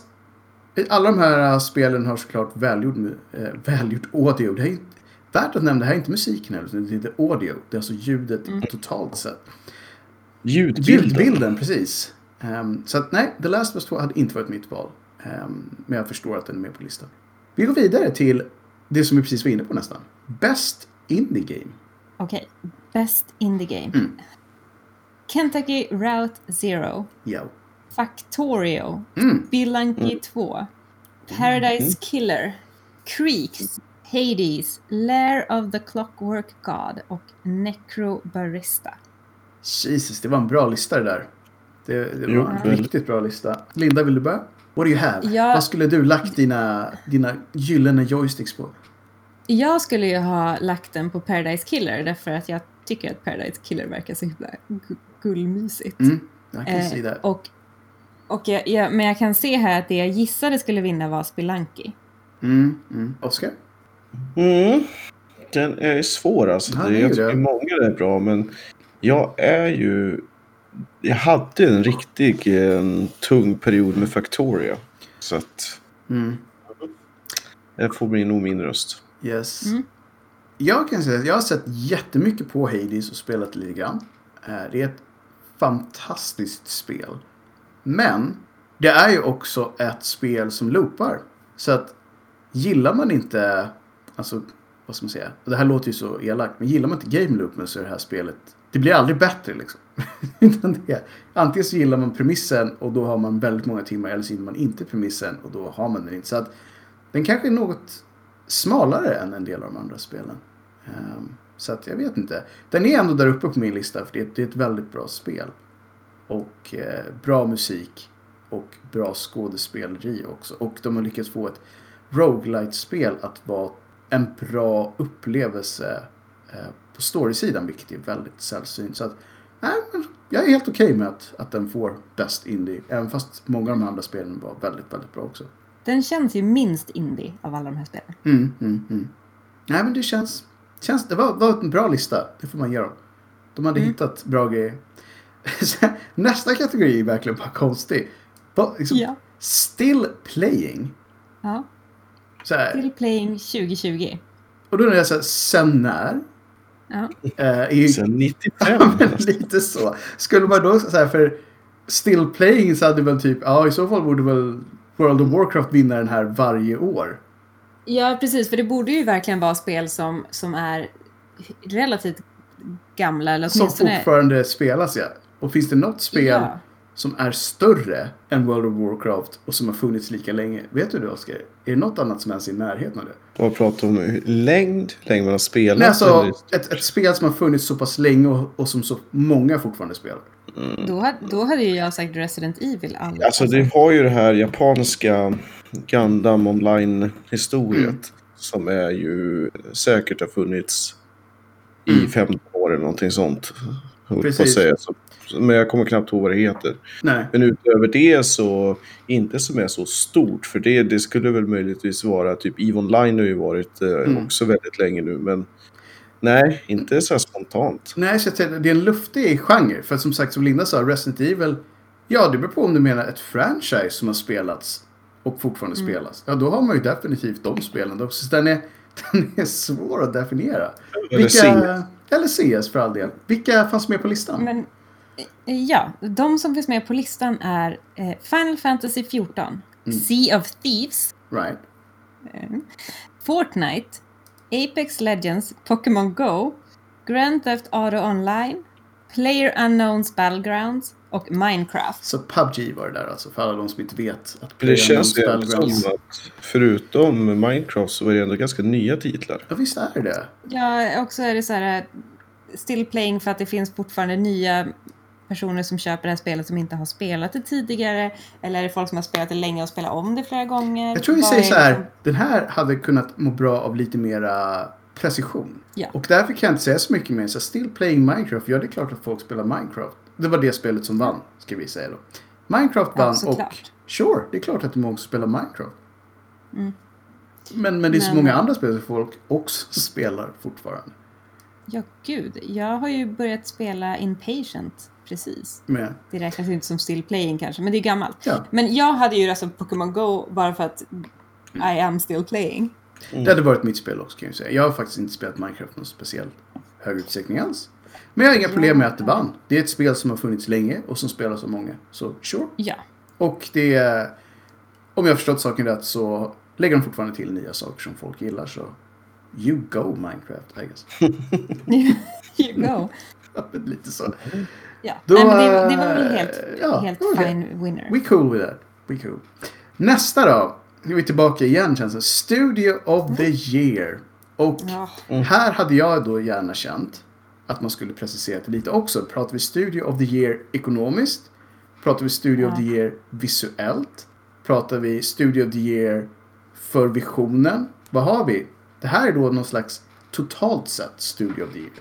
Alla 0.89 1.11
de 1.11 1.19
här 1.19 1.51
äh, 1.53 1.59
spelen 1.59 2.05
har 2.05 2.17
såklart 2.17 2.51
välgjord, 2.53 2.97
eh, 3.31 3.47
välgjord 3.65 4.07
audio. 4.13 4.53
Det 4.53 4.61
är 4.69 4.77
värt 5.31 5.55
att 5.55 5.63
nämna, 5.63 5.79
det 5.79 5.85
här 5.85 5.93
är 5.93 5.97
inte 5.97 6.11
musiken 6.11 6.55
heller, 6.55 6.67
utan 6.67 6.99
det 7.01 7.07
är 7.19 7.29
audio. 7.31 7.53
Det 7.69 7.75
är 7.75 7.79
alltså 7.79 7.93
ljudet 7.93 8.47
Mm. 8.47 8.61
totalt 8.61 9.15
sett. 9.17 9.39
Ljudbilden. 10.43 10.83
Bildbilden, 11.03 11.55
precis. 11.55 12.13
Ehm, 12.39 12.83
så 12.85 12.97
att 12.97 13.11
nej, 13.11 13.33
The 13.41 13.47
Last 13.47 13.71
of 13.71 13.75
Us 13.75 13.85
2 13.85 13.99
hade 13.99 14.19
inte 14.19 14.35
varit 14.35 14.49
mitt 14.49 14.71
val. 14.71 14.89
Ehm, 15.23 15.69
men 15.85 15.97
jag 15.97 16.07
förstår 16.07 16.37
att 16.37 16.45
den 16.45 16.55
är 16.55 16.59
med 16.59 16.73
på 16.73 16.83
listan. 16.83 17.09
Vi 17.55 17.65
går 17.65 17.73
vidare 17.73 18.11
till 18.11 18.43
det 18.89 19.03
som 19.03 19.17
vi 19.17 19.23
precis 19.23 19.43
var 19.45 19.51
inne 19.51 19.63
på 19.63 19.73
nästan. 19.73 20.01
Best 20.25 20.87
Indie 21.07 21.43
Game. 21.43 21.71
Okej, 22.17 22.49
Best 22.93 23.25
Indie 23.39 23.67
Game. 23.67 23.91
Mm. 23.95 24.11
Kentucky 25.27 25.87
Route 25.91 26.53
Zero, 26.53 27.05
Ja. 27.23 27.41
Factorio, 27.89 29.03
Mm. 29.15 29.43
Spelunky 29.47 30.19
2, 30.19 30.67
Paradise 31.37 31.97
Killer, 32.01 32.53
Creeks, 33.05 33.79
Hades, 34.03 34.81
Lair 34.89 35.45
of 35.51 35.71
the 35.71 35.79
Clockwork 35.79 36.47
God 36.63 37.01
och 37.07 37.21
Necro 37.43 38.21
Barista. 38.23 38.93
Jesus, 39.63 40.21
det 40.21 40.27
var 40.27 40.37
en 40.37 40.47
bra 40.47 40.67
lista 40.67 40.97
det 40.97 41.03
där. 41.03 41.25
Det, 41.85 41.93
det 42.19 42.27
var 42.27 42.33
Jo, 42.33 42.41
en 42.47 42.55
väldigt. 42.63 42.79
riktigt 42.79 43.07
bra 43.07 43.19
lista. 43.19 43.59
Linda, 43.73 44.03
vill 44.03 44.15
du 44.15 44.21
börja? 44.21 44.37
What 44.73 44.85
do 44.85 44.87
you 44.87 44.97
have? 44.99 45.27
Ja. 45.27 45.45
Vad 45.53 45.63
skulle 45.63 45.87
du 45.87 46.03
lagt 46.03 46.35
dina, 46.35 46.91
dina 47.05 47.33
gyllene 47.53 48.03
joysticks 48.03 48.53
på? 48.57 48.69
Jag 49.47 49.81
skulle 49.81 50.07
ju 50.07 50.17
ha 50.17 50.57
lagt 50.61 50.93
den 50.93 51.09
på 51.09 51.19
Paradise 51.19 51.65
Killer 51.67 52.03
därför 52.03 52.31
att 52.31 52.49
jag 52.49 52.61
tycker 52.85 53.11
att 53.11 53.23
Paradise 53.23 53.59
Killer 53.63 53.87
verkar 53.87 54.13
så 54.13 54.25
himla 54.25 54.47
gu- 54.67 54.95
gullmysigt. 55.23 55.99
Mm, 55.99 56.19
jag 56.51 56.65
kan 56.67 56.75
Eh, 56.75 56.89
se 56.89 57.01
det. 57.01 57.17
och, 57.21 57.49
och 58.27 58.47
jag, 58.47 58.67
jag, 58.67 58.93
men 58.93 59.05
jag 59.05 59.17
kan 59.19 59.35
se 59.35 59.57
här 59.57 59.79
att 59.79 59.87
det 59.87 59.95
jag 59.97 60.07
gissade 60.07 60.59
skulle 60.59 60.81
vinna 60.81 61.09
var 61.09 61.23
Spelunky. 61.23 61.91
Mm, 62.41 62.79
mm. 62.91 63.15
Oscar? 63.21 63.49
Mm. 64.35 64.83
Den 65.53 65.79
är 65.79 66.01
svår 66.01 66.49
alltså. 66.49 66.73
Ja, 66.77 66.83
det, 66.83 66.89
det 66.89 66.95
är 66.97 67.01
jag 67.01 67.09
ju 67.09 67.15
tycker 67.15 67.27
det. 67.27 67.35
många 67.35 67.75
är 67.91 67.95
bra 67.97 68.19
men 68.19 68.49
jag 69.03 69.33
är 69.37 69.67
ju... 69.67 70.21
Jag 71.01 71.15
hade 71.15 71.65
en 71.67 71.83
riktig 71.83 72.47
eh, 72.63 72.83
tung 73.19 73.55
period 73.57 73.97
med 73.97 74.09
Factoria. 74.09 74.77
Så 75.19 75.35
att 75.35 75.79
Mm. 76.09 76.37
det 77.75 77.93
får 77.95 78.07
bli 78.07 78.25
nog 78.25 78.41
min 78.41 78.61
röst. 78.61 79.03
Yes. 79.23 79.65
Mm. 79.65 79.83
Jag 80.57 80.89
kan 80.89 81.03
säga 81.03 81.19
att 81.19 81.25
jag 81.25 81.33
har 81.33 81.41
sett 81.41 81.63
jättemycket 81.65 82.49
på 82.51 82.67
Hades 82.67 83.09
och 83.09 83.15
spelat 83.15 83.55
lite 83.55 83.73
grann. 83.73 84.05
Eh, 84.47 84.53
Det 84.71 84.81
är 84.81 84.85
ett 84.85 85.03
fantastiskt 85.57 86.67
spel. 86.67 87.17
Men 87.83 88.37
det 88.77 88.87
är 88.89 89.09
ju 89.09 89.21
också 89.21 89.73
ett 89.79 90.03
spel 90.03 90.51
som 90.51 90.69
loopar. 90.69 91.19
Så 91.55 91.71
att 91.71 91.95
gillar 92.51 92.93
man 92.93 93.11
inte 93.11 93.69
alltså, 94.15 94.41
vad 94.85 94.95
ska 94.95 95.03
man 95.05 95.09
säga? 95.09 95.31
Det 95.45 95.55
här 95.55 95.65
låter 95.65 95.87
ju 95.87 95.93
så 95.93 96.21
elakt, 96.21 96.53
men 96.59 96.67
gillar 96.67 96.89
man 96.89 97.01
inte 97.01 97.19
game 97.19 97.37
loopen 97.37 97.67
så 97.67 97.79
är 97.79 97.83
det 97.83 97.89
här 97.89 97.97
spelet, 97.97 98.35
det 98.73 98.79
blir 98.79 98.93
aldrig 98.93 99.17
bättre 99.17 99.53
liksom. 99.53 99.79
Antingen 101.33 101.63
så 101.63 101.77
gillar 101.77 101.97
man 101.97 102.13
premissen 102.13 102.75
och 102.75 102.91
då 102.91 103.05
har 103.05 103.17
man 103.17 103.39
väldigt 103.39 103.65
många 103.65 103.81
timmar, 103.81 104.09
eller 104.09 104.23
så 104.23 104.33
gillar 104.33 104.45
man 104.45 104.55
inte 104.55 104.85
premissen 104.85 105.37
och 105.43 105.51
då 105.51 105.69
har 105.69 105.89
man 105.89 106.05
den 106.05 106.13
inte. 106.13 106.27
Så 106.27 106.35
att 106.35 106.53
den 107.11 107.23
kanske 107.23 107.47
är 107.47 107.51
något 107.51 108.03
smalare 108.47 109.15
än 109.15 109.33
en 109.33 109.45
del 109.45 109.63
av 109.63 109.73
de 109.73 109.79
andra 109.79 109.97
spelen. 109.97 110.37
Um, 110.85 111.37
så 111.57 111.73
att 111.73 111.87
jag 111.87 111.95
vet 111.95 112.17
inte. 112.17 112.43
Den 112.69 112.85
är 112.85 112.99
ändå 112.99 113.13
där 113.13 113.27
uppe 113.27 113.47
på 113.47 113.59
min 113.59 113.73
lista 113.73 114.05
för 114.05 114.13
det 114.13 114.19
är, 114.19 114.29
det 114.35 114.41
är 114.41 114.47
ett 114.47 114.55
väldigt 114.55 114.91
bra 114.91 115.07
spel. 115.07 115.47
Och 116.27 116.75
eh, 116.75 117.05
bra 117.23 117.47
musik. 117.47 118.09
Och 118.49 118.75
bra 118.91 119.13
skådespeleri 119.13 120.25
också. 120.29 120.55
Och 120.57 120.79
de 120.83 120.95
har 120.95 121.03
lyckats 121.03 121.29
få 121.29 121.47
ett 121.47 121.61
roguelite-spel 122.09 123.15
att 123.21 123.47
vara 123.47 123.71
en 124.09 124.27
bra 124.39 124.93
upplevelse 124.97 126.03
eh, 126.53 126.69
på 126.95 127.01
storysidan, 127.01 127.65
vilket 127.67 127.91
är 127.91 127.97
väldigt 127.97 128.41
sällsynt. 128.41 128.97
Så 128.97 129.03
att, 129.03 129.15
nej, 129.59 129.73
jag 130.29 130.43
är 130.43 130.49
helt 130.49 130.67
okej 130.67 130.85
okay 130.85 130.97
med 130.97 131.07
att, 131.07 131.33
att 131.37 131.51
den 131.51 131.69
får 131.69 131.97
Best 132.15 132.47
Indie, 132.47 132.81
även 132.89 133.09
fast 133.09 133.47
många 133.47 133.71
av 133.71 133.79
de 133.79 133.87
andra 133.87 134.01
spelen 134.01 134.39
var 134.39 134.55
väldigt, 134.61 134.93
väldigt 134.93 135.13
bra 135.13 135.23
också. 135.23 135.43
Den 135.83 136.03
känns 136.03 136.35
ju 136.35 136.41
minst 136.41 136.89
indie 136.89 137.33
av 137.41 137.55
alla 137.55 137.65
de 137.65 137.77
här 137.77 137.85
spelen. 137.85 138.13
Mm, 138.23 138.53
mm, 138.61 138.85
mm. 138.89 139.09
Nej, 139.65 139.83
men 139.83 139.93
det 139.93 140.03
känns... 140.03 140.43
känns 140.81 141.07
det 141.07 141.15
var, 141.15 141.33
var 141.33 141.59
en 141.59 141.69
bra 141.69 141.87
lista, 141.87 142.27
det 142.41 142.47
får 142.47 142.57
man 142.57 142.71
ge 142.71 142.79
dem. 142.79 142.91
De 143.55 143.65
hade 143.65 143.79
mm. 143.79 143.91
hittat 143.91 144.25
bra 144.25 144.47
grejer. 144.47 144.77
Nästa 146.15 146.55
kategori 146.55 146.99
är 146.99 147.03
verkligen 147.03 147.37
bara 147.37 147.49
konstig. 147.49 148.11
Liksom, 148.77 148.97
ja. 148.97 149.15
Still 149.39 150.07
playing. 150.23 150.93
Ja. 151.41 151.63
Still 152.43 152.91
playing 152.97 153.29
2020. 153.29 154.17
Och 154.69 154.77
då 154.77 154.89
är 154.89 154.95
jag 154.95 155.07
så 155.07 155.13
här, 155.13 155.21
sen 155.21 155.81
när? 155.81 156.21
Ja. 156.93 157.09
Äh, 157.37 157.79
i, 157.79 157.89
sen 157.89 158.17
95? 158.17 158.51
ja, 158.99 159.07
lite 159.17 159.61
så. 159.61 159.95
Skulle 160.17 160.47
man 160.47 160.63
då 160.63 160.79
så 160.79 160.97
här, 160.97 161.07
för 161.07 161.37
still 161.87 162.25
playing 162.25 162.75
så 162.75 162.85
hade 162.85 163.01
väl 163.01 163.21
typ, 163.21 163.37
ja 163.41 163.67
i 163.67 163.71
så 163.71 163.87
fall 163.87 164.01
borde 164.01 164.23
väl 164.23 164.59
World 164.97 165.21
of 165.21 165.27
Warcraft 165.27 165.73
vinna 165.73 165.95
den 165.95 166.07
här 166.07 166.23
varje 166.23 166.77
år. 166.77 167.19
Ja, 167.85 168.17
precis. 168.19 168.49
För 168.49 168.57
det 168.57 168.63
borde 168.63 168.91
ju 168.91 169.03
verkligen 169.03 169.39
vara 169.39 169.55
spel 169.55 169.89
som, 169.89 170.25
som 170.29 170.55
är 170.55 170.89
relativt 171.63 172.17
gamla. 172.95 173.31
Eller 173.31 173.49
Som 173.49 173.69
fortfarande 173.69 174.43
spelas, 174.43 174.97
ja. 174.97 175.05
Och 175.39 175.51
finns 175.51 175.69
det 175.69 175.75
något 175.75 176.01
spel 176.01 176.25
ja. 176.25 176.59
Som 176.95 177.15
är 177.17 177.31
större 177.31 178.09
än 178.29 178.45
World 178.45 178.65
of 178.65 178.73
Warcraft 178.73 179.39
och 179.45 179.55
som 179.55 179.67
har 179.67 179.75
funnits 179.75 180.11
lika 180.11 180.33
länge? 180.33 180.61
Vet 180.69 180.91
du 180.91 180.99
det, 180.99 181.07
Oskar? 181.07 181.35
Är 181.35 181.41
det 181.71 181.75
något 181.75 181.99
annat 181.99 182.21
som 182.21 182.31
ens 182.31 182.47
är 182.47 182.51
i 182.51 182.55
närheten 182.55 182.99
av 182.99 183.05
det? 183.05 183.43
Vad 183.43 183.55
pratar 183.55 183.87
du 183.87 183.87
om? 183.87 184.21
Längd? 184.25 184.93
Hur 185.01 185.09
länge 185.09 185.23
man 185.23 185.31
har 185.31 185.37
spelat? 185.37 185.79
Nej, 185.79 185.87
alltså 185.87 186.31
ett, 186.51 186.73
ett 186.73 186.83
spel 186.83 187.15
som 187.15 187.27
har 187.27 187.33
funnits 187.33 187.65
så 187.65 187.75
pass 187.75 187.97
länge 187.97 188.27
och, 188.27 188.51
och 188.55 188.69
som 188.69 188.83
så 188.83 188.99
många 189.11 189.59
fortfarande 189.59 189.95
spelar. 189.95 190.19
Mm. 190.57 190.85
Då, 190.87 191.11
då 191.29 191.43
hade 191.43 191.63
ju 191.63 191.75
jag 191.75 191.93
sagt 191.93 192.15
Resident 192.15 192.57
Evil. 192.61 192.97
Alla. 192.99 193.25
Alltså 193.25 193.45
det 193.45 193.73
har 193.73 193.91
ju 193.91 194.03
det 194.03 194.09
här 194.09 194.33
japanska 194.33 195.33
Gundam 195.87 196.47
online-historiet. 196.47 197.83
Mm. 197.83 198.01
Som 198.35 198.67
är 198.67 198.89
ju 198.89 199.49
säkert 199.73 200.21
har 200.21 200.27
funnits 200.27 200.95
i 201.85 201.91
mm. 201.91 202.09
15 202.09 202.39
år 202.51 202.69
eller 202.71 202.81
någonting 202.81 203.11
sånt. 203.11 203.53
Precis. 204.21 204.53
Säga. 204.53 204.75
Så, 204.77 204.93
men 205.39 205.55
jag 205.55 205.69
kommer 205.69 205.85
knappt 205.85 206.13
ihåg 206.13 206.21
vad 206.21 206.31
det 206.31 206.37
heter. 206.37 206.75
Nej. 207.03 207.25
Men 207.31 207.43
utöver 207.43 207.87
det 207.87 208.25
så, 208.25 208.77
inte 209.07 209.39
som 209.39 209.59
är 209.59 209.67
så 209.67 209.85
stort. 209.85 210.45
För 210.45 210.59
det, 210.59 210.83
det 210.83 210.99
skulle 210.99 211.31
väl 211.31 211.47
möjligtvis 211.47 212.03
vara, 212.03 212.35
typ 212.35 212.59
EVE 212.59 212.79
Online 212.79 213.19
har 213.19 213.25
ju 213.25 213.33
varit 213.33 213.81
eh, 213.81 213.89
mm. 213.89 214.25
också 214.25 214.45
väldigt 214.45 214.79
länge 214.79 215.01
nu. 215.01 215.17
Men 215.17 215.45
Nej, 216.23 216.63
inte 216.67 217.01
så 217.01 217.19
spontant. 217.19 217.93
Nej, 217.95 218.19
så 218.19 218.29
det 218.29 218.43
är 218.43 218.67
en 218.67 218.83
luftig 218.83 219.39
genre. 219.41 219.83
För 219.83 219.97
som 219.97 220.13
sagt, 220.13 220.33
som 220.33 220.43
Linda 220.43 220.65
sa, 220.65 220.81
Resident 220.81 221.21
Evil. 221.21 221.55
Ja, 222.07 222.27
det 222.27 222.37
beror 222.37 222.51
på 222.51 222.65
om 222.65 222.73
du 222.73 222.79
menar 222.79 223.05
ett 223.05 223.19
franchise 223.19 223.89
som 223.89 224.07
har 224.07 224.15
spelats 224.15 224.83
och 225.23 225.41
fortfarande 225.41 225.79
mm. 225.79 225.93
spelas. 225.93 226.23
Ja, 226.25 226.35
då 226.35 226.49
har 226.49 226.61
man 226.61 226.75
ju 226.75 226.81
definitivt 226.81 227.43
de 227.43 227.61
spelen 227.61 228.01
också. 228.01 228.25
Så 228.25 228.35
den 228.35 228.47
är, 228.47 228.61
den 229.11 229.31
är 229.35 229.45
svår 229.45 230.03
att 230.03 230.13
definiera. 230.13 230.71
Eller 231.11 231.17
Vilka, 231.17 231.29
CS. 231.29 232.13
Eller 232.15 232.59
CS 232.61 232.71
för 232.71 232.79
all 232.79 232.93
del. 232.93 233.09
Vilka 233.27 233.67
fanns 233.67 233.89
med 233.89 234.01
på 234.01 234.07
listan? 234.07 234.43
Men, 234.43 234.65
ja, 235.45 235.91
de 235.99 236.39
som 236.39 236.55
finns 236.55 236.67
med 236.67 236.87
på 236.87 236.93
listan 236.93 237.37
är 237.41 237.79
eh, 237.95 238.17
Final 238.21 238.57
Fantasy 238.57 239.03
14, 239.03 239.61
mm. 239.85 239.99
Sea 239.99 240.37
of 240.37 240.51
Thieves, 240.51 241.15
right. 241.29 241.57
eh, 242.33 242.49
Fortnite, 243.23 243.89
Apex 244.51 245.01
Legends, 245.01 245.53
Pokémon 245.67 246.13
Go, 246.13 246.53
Grand 247.05 247.43
Theft 247.43 247.65
Auto 247.69 247.97
Online, 247.97 248.63
Player 249.13 249.65
Unknowns 249.65 250.15
Battlegrounds 250.15 250.95
och 251.09 251.31
Minecraft. 251.31 252.03
Så 252.03 252.19
PubG 252.19 252.75
var 252.75 252.87
det 252.87 252.93
där 252.93 253.07
alltså, 253.07 253.29
för 253.29 253.41
alla 253.41 253.53
de 253.53 253.69
som 253.69 253.81
inte 253.81 253.95
vet. 253.95 254.37
Att 254.41 254.59
det 254.59 254.77
känns 254.77 255.17
ju 255.17 255.21
som 255.41 255.93
att 255.93 256.31
förutom 256.41 257.25
Minecraft 257.25 257.93
så 257.93 258.05
var 258.05 258.13
det 258.13 258.21
ändå 258.21 258.35
ganska 258.35 258.63
nya 258.63 258.97
titlar. 258.97 259.45
Ja, 259.49 259.55
visst 259.55 259.77
är 259.77 260.01
det 260.01 260.27
Ja, 260.49 261.01
också 261.01 261.21
är 261.21 261.33
det 261.35 261.43
så 261.43 261.53
här 261.53 261.85
still 262.53 262.85
playing 262.85 263.19
för 263.19 263.31
att 263.31 263.37
det 263.37 263.45
finns 263.45 263.75
fortfarande 263.75 264.15
nya 264.15 264.67
personer 265.33 265.63
som 265.63 265.77
köper 265.77 266.03
det 266.03 266.09
här 266.09 266.15
spelet 266.15 266.47
som 266.47 266.57
inte 266.57 266.75
har 266.75 266.85
spelat 266.85 267.33
det 267.33 267.41
tidigare? 267.41 268.11
Eller 268.41 268.59
är 268.59 268.63
det 268.63 268.69
folk 268.69 268.89
som 268.89 268.97
har 268.97 269.03
spelat 269.03 269.29
det 269.29 269.35
länge 269.35 269.63
och 269.63 269.69
spelat 269.69 269.91
om 269.91 270.15
det 270.15 270.23
flera 270.23 270.45
gånger? 270.45 270.93
Jag 270.95 271.03
tror 271.03 271.15
vi 271.15 271.23
säger 271.23 271.43
så 271.43 271.55
här, 271.55 271.69
liksom... 271.69 271.85
den 272.03 272.15
här 272.15 272.47
hade 272.47 272.75
kunnat 272.75 273.17
må 273.17 273.31
bra 273.31 273.59
av 273.59 273.75
lite 273.75 273.97
mera 273.97 274.67
precision. 274.95 275.59
Ja. 275.75 275.87
Och 275.93 276.05
därför 276.07 276.33
kan 276.33 276.47
jag 276.47 276.53
inte 276.53 276.63
säga 276.63 276.79
så 276.79 276.93
mycket 276.93 277.15
mer. 277.15 277.27
Så 277.27 277.39
still 277.39 277.69
playing 277.69 278.05
Minecraft, 278.05 278.47
ja 278.47 278.57
det 278.57 278.65
är 278.65 278.71
klart 278.71 278.91
att 278.91 279.03
folk 279.03 279.21
spelar 279.21 279.43
Minecraft. 279.43 279.97
Det 280.17 280.27
var 280.27 280.37
det 280.37 280.53
spelet 280.53 280.85
som 280.85 280.97
vann, 280.97 281.21
ska 281.39 281.55
vi 281.55 281.67
säga 281.67 281.89
då. 281.89 281.97
Minecraft 282.47 282.97
vann 282.97 283.15
ja, 283.23 283.29
och 283.29 283.55
sure, 283.87 284.23
det 284.31 284.37
är 284.37 284.41
klart 284.41 284.63
att 284.63 284.73
det 284.73 284.79
är 284.79 284.81
många 284.81 284.97
som 284.97 285.07
spelar 285.07 285.27
Minecraft. 285.27 285.75
Mm. 286.53 286.73
Men, 287.53 287.81
men 287.81 287.91
det 287.91 287.97
är 287.97 287.99
så 287.99 288.15
många 288.15 288.33
andra 288.33 288.53
spel 288.53 288.73
som 288.73 288.81
folk 288.81 289.09
också 289.27 289.79
spelar 289.79 290.29
fortfarande. 290.41 290.91
Ja, 291.65 291.81
gud. 292.05 292.37
Jag 292.43 292.77
har 292.77 292.89
ju 292.89 293.05
börjat 293.05 293.47
spela 293.47 293.97
Inpatient 293.97 294.91
precis. 295.05 295.61
Med. 295.65 295.93
Det 296.11 296.19
räknas 296.19 296.49
inte 296.49 296.65
som 296.65 296.79
still 296.79 297.03
playing 297.03 297.37
kanske, 297.37 297.61
men 297.61 297.71
det 297.71 297.77
är 297.77 297.83
gammalt. 297.83 298.17
Ja. 298.23 298.45
Men 298.49 298.75
jag 298.75 298.93
hade 298.93 299.15
ju 299.15 299.35
på 299.35 299.49
Pokémon 299.49 299.93
Go 299.93 300.27
bara 300.31 300.53
för 300.53 300.63
att 300.63 300.83
I 301.55 301.79
am 301.79 301.99
still 301.99 302.23
playing. 302.23 302.69
Mm. 303.11 303.23
Det 303.23 303.31
hade 303.31 303.41
varit 303.41 303.63
mitt 303.63 303.77
spel 303.77 304.01
också 304.01 304.17
kan 304.17 304.27
jag 304.27 304.35
säga. 304.35 304.51
Jag 304.51 304.63
har 304.63 304.71
faktiskt 304.71 304.97
inte 304.97 305.13
spelat 305.13 305.37
Minecraft 305.37 305.77
någon 305.77 305.85
speciell 305.85 306.27
hög 306.79 306.97
utsträckning 306.97 307.37
alls. 307.37 307.69
Men 308.13 308.25
jag 308.25 308.33
har 308.33 308.39
inga 308.39 308.49
problem 308.49 308.77
med 308.77 308.87
att 308.87 308.97
det 308.97 309.03
vann. 309.03 309.33
Det 309.47 309.57
är 309.57 309.63
ett 309.63 309.69
spel 309.69 309.95
som 309.95 310.09
har 310.09 310.17
funnits 310.17 310.47
länge 310.47 310.81
och 310.87 310.97
som 310.97 311.09
spelas 311.09 311.43
av 311.43 311.49
många. 311.49 311.73
Så 311.91 312.15
sure. 312.21 312.47
Ja. 312.55 312.75
Och 313.17 313.49
det 313.53 313.75
är... 313.75 314.09
Om 314.93 315.05
jag 315.05 315.11
har 315.11 315.15
förstått 315.15 315.41
saken 315.41 315.65
rätt 315.65 315.85
så 315.85 316.35
lägger 316.57 316.75
de 316.77 316.83
fortfarande 316.83 317.15
till 317.15 317.33
nya 317.33 317.53
saker 317.53 317.81
som 317.81 317.95
folk 317.95 318.21
gillar. 318.21 318.45
Så 318.45 318.65
you 319.37 319.61
go 319.69 319.95
Minecraft, 319.95 320.57
I 320.57 320.65
guess. 320.65 320.85
you 322.37 322.53
go. 322.67 322.89
Lite 323.65 323.91
så. 323.91 324.13
Ja, 324.85 324.93
Då, 325.05 325.15
Nej, 325.15 325.25
men 325.25 325.37
det, 325.37 325.43
det, 325.69 325.77
var 325.77 325.95
väl 325.95 326.17
helt, 326.17 326.43
ja, 326.61 326.79
helt 326.79 327.01
okay. 327.01 327.27
fine 327.27 327.63
winner. 327.63 327.89
We 327.91 327.99
cool 327.99 328.33
with 328.33 328.45
that. 328.45 328.59
We 328.87 328.97
cool. 328.97 329.19
Nästa 329.77 330.25
då. 330.25 330.55
Nu 330.81 330.93
är 330.93 330.95
vi 330.95 331.03
tillbaka 331.03 331.45
igen 331.45 331.75
känns 331.75 331.93
det. 331.93 332.01
Studio 332.01 332.73
of 332.85 333.17
the 333.17 333.29
year. 333.29 333.99
Och 334.35 334.59
ja. 335.07 335.15
här 335.21 335.51
hade 335.51 335.75
jag 335.75 336.03
då 336.03 336.21
gärna 336.21 336.53
känt 336.53 337.03
att 337.47 337.61
man 337.61 337.69
skulle 337.69 337.93
precisera 337.93 338.39
det 338.45 338.51
lite 338.51 338.69
också. 338.69 339.01
Pratar 339.01 339.33
vi 339.33 339.39
Studio 339.39 339.83
of 339.83 339.97
the 339.97 340.03
year 340.03 340.37
ekonomiskt? 340.51 341.31
Pratar 341.83 342.03
vi 342.03 342.09
Studio 342.09 342.47
ja. 342.47 342.51
of 342.51 342.57
the 342.57 342.63
year 342.63 342.93
visuellt? 343.09 344.07
Pratar 344.45 344.79
vi 344.79 345.01
Studio 345.01 345.47
of 345.47 345.53
the 345.53 345.59
year 345.59 346.09
för 346.53 346.87
visionen? 346.87 347.69
Vad 347.89 348.03
har 348.03 348.25
vi? 348.25 348.47
Det 348.81 348.87
här 348.87 349.07
är 349.07 349.11
då 349.11 349.19
någon 349.19 349.45
slags 349.45 349.81
totalt 350.11 350.67
sett 350.67 350.93
Studio 350.97 351.43
of 351.43 351.53
the 351.53 351.59
year. 351.59 351.71